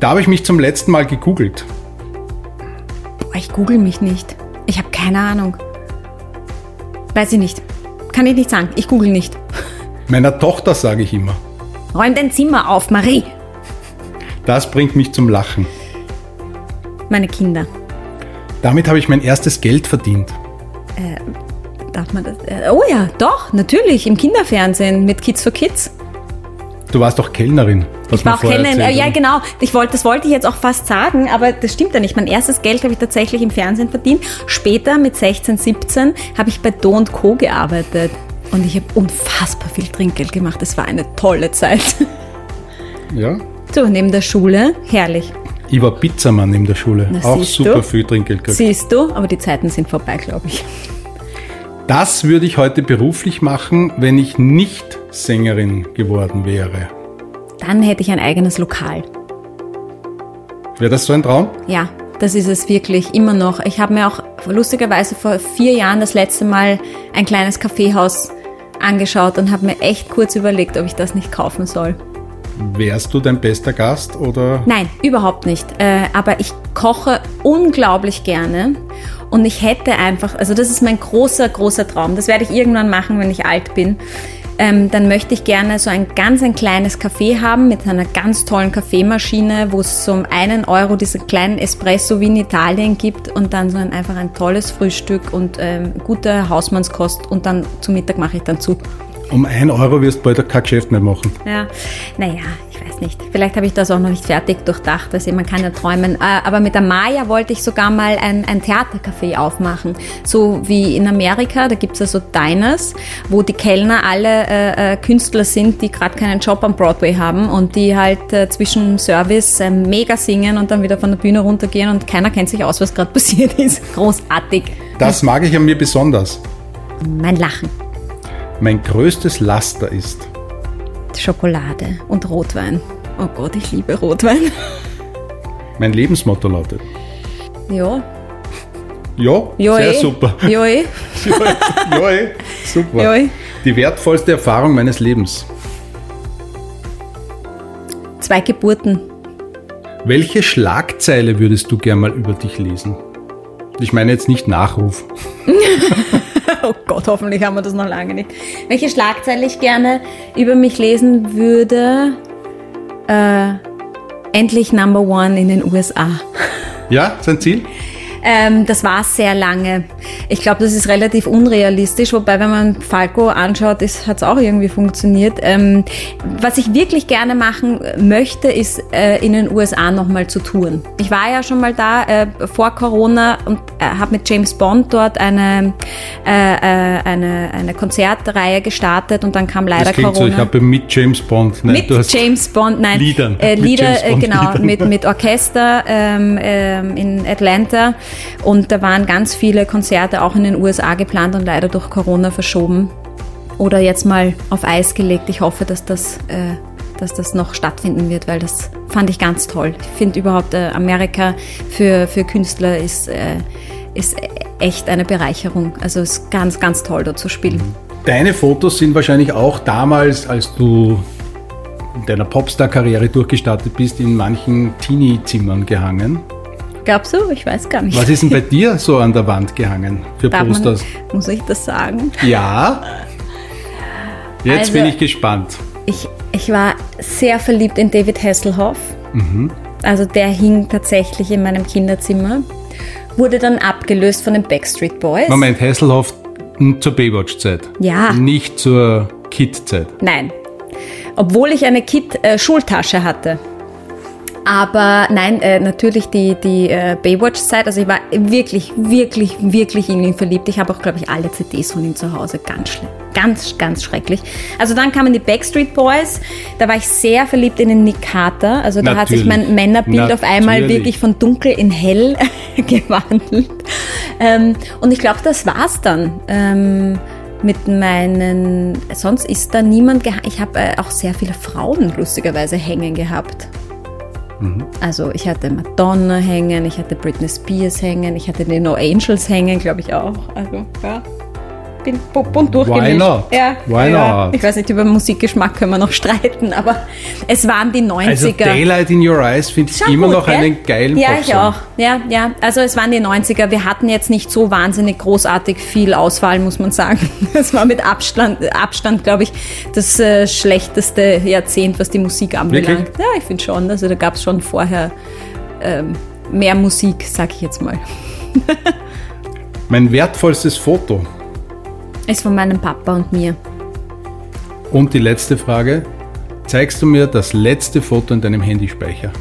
Da 0.00 0.10
habe 0.10 0.20
ich 0.22 0.28
mich 0.28 0.44
zum 0.44 0.58
letzten 0.60 0.90
Mal 0.92 1.04
gegoogelt. 1.04 1.64
Boah, 3.20 3.34
ich 3.34 3.50
google 3.52 3.76
mich 3.78 4.00
nicht. 4.00 4.34
Ich 4.66 4.78
habe 4.78 4.88
keine 4.90 5.18
Ahnung. 5.18 5.56
Weiß 7.14 7.32
ich 7.32 7.38
nicht. 7.38 7.60
Kann 8.18 8.26
ich 8.26 8.34
nicht 8.34 8.50
sagen. 8.50 8.70
Ich 8.74 8.88
google 8.88 9.10
nicht. 9.10 9.38
Meiner 10.08 10.36
Tochter 10.40 10.74
sage 10.74 11.04
ich 11.04 11.14
immer. 11.14 11.36
Räum 11.94 12.16
dein 12.16 12.32
Zimmer 12.32 12.68
auf, 12.68 12.90
Marie. 12.90 13.22
Das 14.44 14.68
bringt 14.68 14.96
mich 14.96 15.12
zum 15.12 15.28
Lachen. 15.28 15.68
Meine 17.10 17.28
Kinder. 17.28 17.64
Damit 18.60 18.88
habe 18.88 18.98
ich 18.98 19.08
mein 19.08 19.22
erstes 19.22 19.60
Geld 19.60 19.86
verdient. 19.86 20.34
Darf 21.92 22.12
man 22.12 22.24
das? 22.24 22.38
Äh, 22.46 22.68
oh 22.72 22.82
ja, 22.90 23.08
doch, 23.18 23.52
natürlich. 23.52 24.08
Im 24.08 24.16
Kinderfernsehen 24.16 25.04
mit 25.04 25.22
Kids 25.22 25.44
for 25.44 25.52
Kids. 25.52 25.92
Du 26.90 27.00
warst 27.00 27.18
doch 27.18 27.32
Kellnerin. 27.32 27.84
was 28.08 28.20
Ich 28.20 28.26
war 28.26 28.36
auch 28.36 28.40
Kellnerin. 28.40 28.80
Äh, 28.80 28.92
ja, 28.92 29.10
genau. 29.10 29.40
Ich 29.60 29.74
wollte, 29.74 29.92
das 29.92 30.04
wollte 30.04 30.26
ich 30.26 30.32
jetzt 30.32 30.46
auch 30.46 30.54
fast 30.54 30.86
sagen, 30.86 31.28
aber 31.28 31.52
das 31.52 31.74
stimmt 31.74 31.92
ja 31.92 32.00
nicht. 32.00 32.16
Mein 32.16 32.26
erstes 32.26 32.62
Geld 32.62 32.82
habe 32.82 32.92
ich 32.92 32.98
tatsächlich 32.98 33.42
im 33.42 33.50
Fernsehen 33.50 33.90
verdient. 33.90 34.22
Später, 34.46 34.96
mit 34.98 35.14
16, 35.14 35.58
17, 35.58 36.14
habe 36.36 36.48
ich 36.48 36.60
bei 36.60 36.70
Do 36.70 36.90
und 36.90 37.12
Co. 37.12 37.34
gearbeitet. 37.34 38.10
Und 38.52 38.64
ich 38.64 38.76
habe 38.76 38.86
unfassbar 38.94 39.68
viel 39.68 39.86
Trinkgeld 39.88 40.32
gemacht. 40.32 40.62
Es 40.62 40.76
war 40.78 40.86
eine 40.86 41.04
tolle 41.16 41.50
Zeit. 41.50 41.96
Ja. 43.14 43.38
So, 43.74 43.86
neben 43.86 44.12
der 44.12 44.20
Schule, 44.20 44.74
herrlich. 44.84 45.32
Ich 45.70 45.80
war 45.80 45.92
Pizzamann 45.92 46.52
in 46.52 46.66
der 46.66 46.74
Schule. 46.74 47.08
Na, 47.10 47.24
auch 47.24 47.42
super 47.42 47.76
du? 47.76 47.82
viel 47.82 48.04
Trinkgeld 48.04 48.40
gekriegt. 48.40 48.58
Siehst 48.58 48.92
du, 48.92 49.14
aber 49.14 49.26
die 49.26 49.38
Zeiten 49.38 49.70
sind 49.70 49.88
vorbei, 49.88 50.18
glaube 50.18 50.46
ich. 50.46 50.62
Das 51.86 52.24
würde 52.24 52.44
ich 52.44 52.58
heute 52.58 52.82
beruflich 52.82 53.40
machen, 53.40 53.94
wenn 53.96 54.18
ich 54.18 54.36
nicht 54.36 54.97
Sängerin 55.10 55.86
geworden 55.94 56.44
wäre. 56.44 56.88
Dann 57.60 57.82
hätte 57.82 58.02
ich 58.02 58.10
ein 58.10 58.20
eigenes 58.20 58.58
Lokal. 58.58 59.02
Wäre 60.78 60.90
das 60.90 61.06
so 61.06 61.12
ein 61.12 61.22
Traum? 61.22 61.48
Ja, 61.66 61.88
das 62.20 62.34
ist 62.34 62.48
es 62.48 62.68
wirklich 62.68 63.14
immer 63.14 63.34
noch. 63.34 63.60
Ich 63.60 63.80
habe 63.80 63.94
mir 63.94 64.06
auch 64.06 64.22
lustigerweise 64.46 65.14
vor 65.14 65.38
vier 65.38 65.72
Jahren 65.72 66.00
das 66.00 66.14
letzte 66.14 66.44
Mal 66.44 66.78
ein 67.14 67.24
kleines 67.24 67.58
Kaffeehaus 67.58 68.30
angeschaut 68.80 69.38
und 69.38 69.50
habe 69.50 69.66
mir 69.66 69.80
echt 69.80 70.08
kurz 70.08 70.36
überlegt, 70.36 70.76
ob 70.76 70.86
ich 70.86 70.94
das 70.94 71.14
nicht 71.14 71.32
kaufen 71.32 71.66
soll. 71.66 71.96
Wärst 72.74 73.14
du 73.14 73.20
dein 73.20 73.40
bester 73.40 73.72
Gast 73.72 74.16
oder? 74.16 74.62
Nein, 74.66 74.88
überhaupt 75.02 75.46
nicht. 75.46 75.66
Äh, 75.78 76.02
aber 76.12 76.40
ich 76.40 76.52
koche 76.74 77.20
unglaublich 77.44 78.24
gerne 78.24 78.74
und 79.30 79.44
ich 79.44 79.62
hätte 79.62 79.92
einfach, 79.92 80.34
also 80.34 80.54
das 80.54 80.70
ist 80.70 80.82
mein 80.82 80.98
großer, 80.98 81.48
großer 81.48 81.86
Traum. 81.86 82.16
Das 82.16 82.26
werde 82.26 82.44
ich 82.44 82.50
irgendwann 82.50 82.90
machen, 82.90 83.20
wenn 83.20 83.30
ich 83.30 83.46
alt 83.46 83.74
bin. 83.74 83.96
Ähm, 84.60 84.90
dann 84.90 85.06
möchte 85.06 85.34
ich 85.34 85.44
gerne 85.44 85.78
so 85.78 85.88
ein 85.88 86.08
ganz 86.16 86.42
ein 86.42 86.52
kleines 86.52 87.00
Café 87.00 87.40
haben 87.40 87.68
mit 87.68 87.86
einer 87.86 88.04
ganz 88.04 88.44
tollen 88.44 88.72
Kaffeemaschine, 88.72 89.68
wo 89.70 89.80
es 89.80 90.04
so 90.04 90.12
um 90.12 90.26
einen 90.28 90.64
Euro 90.64 90.96
diesen 90.96 91.28
kleinen 91.28 91.58
Espresso 91.58 92.18
wie 92.18 92.26
in 92.26 92.36
Italien 92.36 92.98
gibt 92.98 93.28
und 93.28 93.54
dann 93.54 93.70
so 93.70 93.78
ein, 93.78 93.92
einfach 93.92 94.16
ein 94.16 94.34
tolles 94.34 94.72
Frühstück 94.72 95.32
und 95.32 95.58
ähm, 95.60 95.94
gute 96.04 96.48
Hausmannskost 96.48 97.30
und 97.30 97.46
dann 97.46 97.64
zum 97.80 97.94
Mittag 97.94 98.18
mache 98.18 98.38
ich 98.38 98.42
dann 98.42 98.60
zu. 98.60 98.76
Um 99.30 99.44
ein 99.44 99.70
Euro 99.70 100.00
wirst 100.00 100.18
du 100.18 100.22
bald 100.22 100.48
kein 100.48 100.62
Geschäft 100.62 100.90
mehr 100.90 101.00
machen. 101.00 101.30
Ja, 101.44 101.66
naja, 102.16 102.40
ich 102.70 102.80
weiß 102.80 103.00
nicht. 103.00 103.20
Vielleicht 103.30 103.56
habe 103.56 103.66
ich 103.66 103.74
das 103.74 103.90
auch 103.90 103.98
noch 103.98 104.08
nicht 104.08 104.24
fertig 104.24 104.64
durchdacht. 104.64 105.12
Also 105.12 105.30
man 105.32 105.44
kann 105.44 105.62
ja 105.62 105.70
träumen. 105.70 106.14
Äh, 106.14 106.18
Aber 106.44 106.60
mit 106.60 106.74
der 106.74 106.80
Maya 106.82 107.28
wollte 107.28 107.52
ich 107.52 107.62
sogar 107.62 107.90
mal 107.90 108.16
ein, 108.20 108.44
ein 108.46 108.62
Theatercafé 108.62 109.36
aufmachen. 109.36 109.96
So 110.24 110.60
wie 110.64 110.96
in 110.96 111.06
Amerika, 111.06 111.68
da 111.68 111.74
gibt 111.74 111.94
es 111.94 111.98
ja 112.00 112.06
so 112.06 112.20
Diners, 112.20 112.94
wo 113.28 113.42
die 113.42 113.52
Kellner 113.52 114.04
alle 114.04 114.46
äh, 114.46 114.92
äh, 114.92 114.96
Künstler 114.96 115.44
sind, 115.44 115.82
die 115.82 115.90
gerade 115.92 116.16
keinen 116.16 116.40
Job 116.40 116.64
am 116.64 116.74
Broadway 116.74 117.14
haben 117.14 117.48
und 117.48 117.76
die 117.76 117.94
halt 117.96 118.32
äh, 118.32 118.48
zwischen 118.48 118.98
Service 118.98 119.60
äh, 119.60 119.70
mega 119.70 120.16
singen 120.16 120.56
und 120.56 120.70
dann 120.70 120.82
wieder 120.82 120.96
von 120.96 121.10
der 121.10 121.18
Bühne 121.18 121.40
runtergehen 121.40 121.90
und 121.90 122.06
keiner 122.06 122.30
kennt 122.30 122.48
sich 122.48 122.64
aus, 122.64 122.80
was 122.80 122.94
gerade 122.94 123.10
passiert 123.12 123.54
ist. 123.58 123.82
Großartig. 123.94 124.64
Das 124.98 125.22
mag 125.22 125.44
ich 125.44 125.54
an 125.54 125.64
mir 125.64 125.76
besonders. 125.76 126.40
Mein 127.06 127.36
Lachen. 127.36 127.68
Mein 128.60 128.82
größtes 128.82 129.38
Laster 129.38 129.90
ist. 129.92 130.28
Schokolade 131.16 131.98
und 132.08 132.28
Rotwein. 132.28 132.80
Oh 133.20 133.28
Gott, 133.36 133.54
ich 133.56 133.70
liebe 133.72 133.94
Rotwein. 133.94 134.52
Mein 135.78 135.92
Lebensmotto 135.92 136.48
lautet. 136.48 136.80
Ja, 137.70 138.02
Ja, 139.16 139.48
Ja, 139.58 139.76
sehr 139.76 139.94
eh. 139.94 140.00
super. 140.00 140.34
Ja, 140.42 140.66
eh. 140.66 140.84
ja, 141.90 142.10
eh, 142.10 142.28
super. 142.64 143.16
Eh. 143.16 143.28
Die 143.64 143.76
wertvollste 143.76 144.32
Erfahrung 144.32 144.74
meines 144.74 145.00
Lebens. 145.00 145.46
Zwei 148.20 148.40
Geburten. 148.40 149.00
Welche 150.04 150.42
Schlagzeile 150.42 151.38
würdest 151.38 151.70
du 151.70 151.78
gern 151.78 152.00
mal 152.00 152.12
über 152.12 152.32
dich 152.32 152.58
lesen? 152.58 152.96
Ich 153.80 153.92
meine 153.92 154.10
jetzt 154.12 154.28
nicht 154.28 154.48
Nachruf. 154.48 155.04
Oh 156.62 156.74
Gott, 156.86 157.06
hoffentlich 157.06 157.42
haben 157.42 157.54
wir 157.54 157.62
das 157.62 157.72
noch 157.72 157.86
lange 157.86 158.14
nicht. 158.14 158.30
Welche 158.68 158.88
Schlagzeile 158.88 159.46
ich 159.46 159.60
gerne 159.60 160.00
über 160.36 160.54
mich 160.54 160.78
lesen 160.78 161.34
würde? 161.34 162.14
Äh, 163.06 163.54
endlich 164.32 164.72
Number 164.72 165.00
One 165.00 165.40
in 165.40 165.48
den 165.48 165.64
USA. 165.64 166.08
Ja, 166.90 167.16
sein 167.20 167.40
Ziel? 167.40 167.64
Ähm, 168.22 168.66
das 168.66 168.84
war 168.84 169.04
sehr 169.04 169.34
lange. 169.34 169.84
Ich 170.28 170.40
glaube, 170.40 170.64
das 170.64 170.72
ist 170.72 170.88
relativ 170.88 171.26
unrealistisch, 171.26 172.12
wobei, 172.12 172.40
wenn 172.40 172.50
man 172.50 172.80
Falco 172.80 173.28
anschaut, 173.28 173.80
hat 174.06 174.16
es 174.16 174.22
auch 174.22 174.38
irgendwie 174.38 174.68
funktioniert. 174.68 175.38
Ähm, 175.42 175.84
was 176.40 176.58
ich 176.58 176.74
wirklich 176.74 177.06
gerne 177.06 177.34
machen 177.34 177.80
möchte, 177.98 178.48
ist 178.48 178.82
äh, 178.92 179.18
in 179.24 179.32
den 179.32 179.50
USA 179.50 179.90
nochmal 179.90 180.26
zu 180.26 180.40
touren. 180.40 180.82
Ich 181.00 181.10
war 181.10 181.30
ja 181.30 181.42
schon 181.42 181.60
mal 181.60 181.74
da 181.74 182.04
äh, 182.04 182.26
vor 182.52 182.70
Corona 182.74 183.38
und 183.44 183.58
äh, 183.78 183.84
habe 183.84 184.12
mit 184.12 184.28
James 184.28 184.54
Bond 184.54 184.92
dort 184.92 185.18
eine, 185.18 185.72
äh, 186.26 186.54
äh, 186.54 187.00
eine, 187.04 187.50
eine 187.52 187.74
Konzertreihe 187.74 188.60
gestartet 188.60 189.24
und 189.24 189.34
dann 189.36 189.46
kam 189.46 189.66
leider 189.66 189.84
Das 189.84 189.92
klingt 189.94 190.14
so, 190.14 190.20
Corona. 190.20 190.34
ich 190.34 190.40
habe 190.40 190.60
mit 190.60 190.92
James 190.92 191.20
Bond. 191.20 191.64
Nein, 191.64 191.74
Mit 191.74 191.90
du 191.90 191.98
hast 191.98 192.12
James 192.12 192.48
Bond, 192.48 192.80
nein. 192.80 192.98
Liedern. 192.98 193.36
Äh, 193.40 193.56
Mit 193.56 193.64
Lieder, 193.64 194.04
äh, 194.04 194.10
Bond 194.10 194.22
genau, 194.22 194.40
Liedern. 194.40 194.66
mit, 194.66 194.88
mit 194.88 195.06
Orchester 195.06 195.84
ähm, 195.86 196.38
ähm, 196.40 196.96
in 196.96 197.26
Atlanta. 197.26 197.94
Und 198.42 198.72
da 198.72 198.82
waren 198.82 199.06
ganz 199.06 199.34
viele 199.34 199.66
Konzerte 199.66 200.22
auch 200.22 200.36
in 200.36 200.44
den 200.44 200.56
USA 200.56 200.94
geplant 200.94 201.34
und 201.34 201.44
leider 201.44 201.68
durch 201.68 201.90
Corona 201.90 202.30
verschoben. 202.30 202.90
Oder 203.58 203.78
jetzt 203.80 204.04
mal 204.04 204.34
auf 204.50 204.64
Eis 204.64 204.94
gelegt. 204.94 205.28
Ich 205.28 205.40
hoffe, 205.40 205.64
dass 205.64 205.84
das 205.84 206.18
äh, 206.28 206.54
dass 206.98 207.14
das 207.14 207.34
noch 207.34 207.54
stattfinden 207.54 208.10
wird, 208.10 208.28
weil 208.28 208.38
das 208.38 208.70
fand 208.88 209.08
ich 209.08 209.18
ganz 209.18 209.46
toll. 209.46 209.74
Ich 209.80 209.98
finde 209.98 210.18
überhaupt 210.18 210.54
äh, 210.54 210.68
Amerika 210.74 211.34
für, 211.70 212.06
für 212.06 212.24
Künstler 212.24 212.76
ist, 212.76 213.08
äh, 213.08 213.36
ist 213.94 214.16
echt 214.58 214.88
eine 214.88 215.04
Bereicherung. 215.04 215.72
Also 215.80 216.00
es 216.00 216.18
ist 216.18 216.30
ganz, 216.30 216.60
ganz 216.60 216.82
toll 216.82 217.04
dort 217.04 217.18
zu 217.18 217.28
spielen. 217.28 217.62
Deine 218.04 218.34
Fotos 218.34 218.78
sind 218.78 218.94
wahrscheinlich 218.94 219.32
auch 219.32 219.58
damals, 219.60 220.28
als 220.28 220.54
du 220.54 220.98
in 221.94 222.06
deiner 222.06 222.24
Popstar-Karriere 222.24 223.08
durchgestartet 223.08 223.76
bist, 223.76 224.00
in 224.00 224.14
manchen 224.14 224.74
Teenie-Zimmern 224.78 225.66
gehangen. 225.66 226.20
Glaubst 226.88 227.12
du? 227.12 227.28
Ich 227.30 227.44
weiß 227.44 227.68
gar 227.68 227.82
nicht. 227.82 227.98
Was 228.00 228.08
ist 228.08 228.22
denn 228.22 228.30
bei 228.30 228.40
dir 228.56 228.78
so 228.78 228.96
an 228.96 229.12
der 229.12 229.26
Wand 229.26 229.54
gehangen 229.54 230.06
für 230.16 230.30
Darf 230.30 230.40
man- 230.40 230.48
Posters? 230.48 230.82
Muss 231.12 231.28
ich 231.28 231.42
das 231.42 231.66
sagen? 231.66 232.10
Ja. 232.22 232.82
Jetzt 234.42 234.58
Also- 234.60 234.72
bin 234.72 234.86
ich 234.86 234.96
gespannt. 234.96 235.58
Ich, 235.84 236.08
ich 236.32 236.50
war 236.50 236.72
sehr 236.98 237.38
verliebt 237.40 237.76
in 237.76 237.90
David 237.90 238.22
Hasselhoff. 238.22 238.78
Also 239.82 240.06
der 240.06 240.28
hing 240.28 240.66
tatsächlich 240.70 241.30
in 241.30 241.42
meinem 241.42 241.66
Kinderzimmer. 241.66 242.42
Wurde 243.18 243.38
dann 243.38 243.58
abgelöst 243.58 244.24
von 244.24 244.32
den 244.32 244.44
Backstreet 244.44 244.98
Boys. 244.98 245.28
Moment, 245.28 245.60
Hasselhoff 245.60 246.14
zur 246.80 246.92
Baywatch-Zeit. 246.96 247.68
Ja. 247.80 248.14
Nicht 248.14 248.58
zur 248.58 249.08
Kid-Zeit. 249.30 249.88
Nein. 250.02 250.32
Obwohl 251.16 251.50
ich 251.50 251.66
eine 251.66 251.82
Kit-Schultasche 251.82 253.02
hatte. 253.04 253.38
Aber 254.48 255.08
nein, 255.10 255.42
äh, 255.42 255.60
natürlich 255.60 256.06
die, 256.06 256.34
die 256.34 256.70
äh, 256.70 256.96
Baywatch-Zeit. 257.02 257.66
Also 257.66 257.82
ich 257.82 257.86
war 257.86 258.00
wirklich, 258.10 258.72
wirklich, 258.76 259.36
wirklich 259.40 259.90
in 259.90 260.02
ihn 260.02 260.14
verliebt. 260.14 260.48
Ich 260.48 260.58
habe 260.58 260.72
auch, 260.72 260.80
glaube 260.80 260.96
ich, 260.96 261.10
alle 261.10 261.30
CDs 261.30 261.72
von 261.72 261.84
ihm 261.84 261.94
zu 261.94 262.14
Hause. 262.14 262.38
Ganz 262.38 262.70
schlimm. 262.70 262.88
Ganz, 263.12 263.58
ganz 263.58 263.82
schrecklich. 263.82 264.22
Also 264.58 264.72
dann 264.72 264.90
kamen 264.90 265.12
die 265.12 265.18
Backstreet 265.18 265.74
Boys. 265.74 266.22
Da 266.58 266.66
war 266.66 266.76
ich 266.76 266.88
sehr 266.88 267.26
verliebt 267.26 267.60
in 267.60 267.68
den 267.68 267.84
Nick 267.84 268.00
Carter. 268.00 268.64
Also 268.64 268.80
da 268.80 268.96
hat 268.96 269.08
sich 269.08 269.26
mein 269.26 269.40
Natürlich. 269.40 269.54
Männerbild 269.54 270.12
auf 270.12 270.22
einmal 270.22 270.62
Natürlich. 270.62 270.76
wirklich 270.78 270.98
von 270.98 271.18
dunkel 271.18 271.52
in 271.52 271.70
hell 271.70 272.16
gewandelt. 272.56 273.50
Ähm, 274.18 274.56
und 274.80 274.92
ich 274.92 274.98
glaube, 274.98 275.18
das 275.22 275.44
war's 275.44 275.82
dann. 275.82 276.20
Ähm, 276.26 276.98
mit 277.42 277.68
meinen, 277.68 278.78
sonst 278.94 279.28
ist 279.28 279.52
da 279.52 279.60
niemand. 279.60 280.06
Ich 280.26 280.40
habe 280.40 280.58
äh, 280.58 280.78
auch 280.78 280.90
sehr 280.90 281.12
viele 281.12 281.34
Frauen 281.34 281.92
lustigerweise 281.98 282.56
hängen 282.56 282.94
gehabt. 282.94 283.46
Also 284.80 285.10
ich 285.12 285.28
hatte 285.28 285.50
Madonna 285.50 286.16
hängen, 286.16 286.64
ich 286.64 286.78
hatte 286.78 286.94
Britney 286.94 287.28
Spears 287.28 287.82
hängen, 287.82 288.14
ich 288.16 288.28
hatte 288.28 288.44
die 288.44 288.60
No 288.60 288.74
Angels 288.74 289.28
hängen, 289.28 289.58
glaube 289.58 289.80
ich 289.80 289.92
auch. 289.92 290.14
Also 290.34 290.64
ja, 290.82 291.02
bin 291.92 292.00
bu- 292.12 292.22
bunt 292.22 292.54
durchgemischt. 292.54 292.86
Why 292.92 292.94
not? 292.98 293.24
Ja, 293.32 293.56
Why 293.66 293.90
ja. 293.90 294.26
not? 294.26 294.34
Ich 294.36 294.42
weiß 294.42 294.56
nicht, 294.56 294.68
über 294.70 294.84
Musikgeschmack 294.84 295.54
können 295.54 295.70
wir 295.70 295.78
noch 295.78 295.92
streiten, 295.92 296.52
aber 296.52 296.76
es 297.26 297.46
waren 297.48 297.72
die 297.72 297.80
90er. 297.82 298.08
Also 298.08 298.30
Daylight 298.32 298.90
in 298.90 299.06
Your 299.08 299.20
Eyes 299.22 299.48
finde 299.50 299.72
ich 299.72 299.80
immer 299.92 300.06
gut, 300.08 300.16
noch 300.16 300.26
gell? 300.26 300.34
einen 300.36 300.62
geilen 300.66 300.96
Ja, 300.98 301.08
Popsong. 301.12 301.24
ich 301.26 301.34
auch. 301.34 301.54
Ja, 301.78 302.00
ja. 302.10 302.30
Also 302.40 302.60
es 302.60 302.76
waren 302.76 302.90
die 302.90 303.00
90er. 303.00 303.50
Wir 303.50 303.64
hatten 303.64 303.88
jetzt 303.88 304.10
nicht 304.10 304.30
so 304.30 304.50
wahnsinnig 304.50 304.98
großartig 304.98 305.58
viel 305.58 305.94
Auswahl, 305.94 306.38
muss 306.38 306.58
man 306.58 306.70
sagen. 306.70 306.98
Es 307.34 307.54
war 307.54 307.64
mit 307.64 307.84
Abstand, 307.84 308.38
Abstand 308.54 309.04
glaube 309.04 309.22
ich, 309.22 309.32
das 309.74 309.98
äh, 310.00 310.26
schlechteste 310.26 311.20
Jahrzehnt, 311.24 311.78
was 311.78 311.88
die 311.90 311.98
Musik 312.00 312.38
anbelangt. 312.38 312.68
Wirklich? 312.80 312.98
Ja, 312.98 313.04
ich 313.16 313.24
finde 313.24 313.42
schon. 313.44 313.70
Also 313.70 313.88
da 313.88 313.94
gab 313.94 314.14
es 314.14 314.22
schon 314.22 314.40
vorher 314.40 314.90
ähm, 315.62 315.92
mehr 316.32 316.54
Musik, 316.54 317.04
sag 317.06 317.30
ich 317.32 317.40
jetzt 317.40 317.62
mal. 317.62 317.78
Mein 319.68 319.90
wertvollstes 319.92 320.56
Foto. 320.56 321.04
Ist 322.08 322.22
von 322.22 322.34
meinem 322.34 322.58
Papa 322.58 322.96
und 322.96 323.12
mir. 323.12 323.36
Und 324.70 324.94
die 324.94 324.98
letzte 324.98 325.36
Frage. 325.36 325.82
Zeigst 326.46 326.80
du 326.80 326.86
mir 326.86 327.06
das 327.06 327.34
letzte 327.34 327.82
Foto 327.82 328.14
in 328.14 328.22
deinem 328.22 328.40
Handyspeicher? 328.40 329.12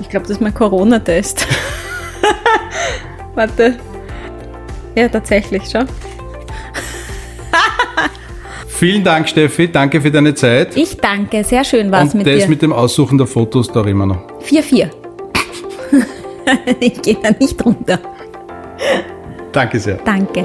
Ich 0.00 0.08
glaube, 0.08 0.26
das 0.26 0.38
ist 0.38 0.40
mein 0.40 0.52
Corona-Test. 0.52 1.46
Warte. 3.36 3.76
Ja, 4.96 5.08
tatsächlich 5.08 5.62
schon. 5.70 5.86
Vielen 8.66 9.04
Dank, 9.04 9.28
Steffi. 9.28 9.70
Danke 9.70 10.00
für 10.00 10.10
deine 10.10 10.34
Zeit. 10.34 10.76
Ich 10.76 10.96
danke. 10.96 11.44
Sehr 11.44 11.62
schön 11.62 11.92
war 11.92 12.02
es 12.02 12.12
Und 12.12 12.24
mit 12.24 12.26
das 12.26 12.42
dir. 12.42 12.48
mit 12.48 12.62
dem 12.62 12.72
Aussuchen 12.72 13.16
der 13.16 13.28
Fotos, 13.28 13.68
da 13.68 13.86
wir 13.86 13.94
noch. 13.94 14.40
4-4. 14.40 14.90
ich 16.80 17.00
gehe 17.00 17.18
da 17.22 17.30
nicht 17.38 17.64
runter. 17.64 18.00
Danke 19.52 19.78
sehr. 19.78 19.98
Danke. 20.04 20.44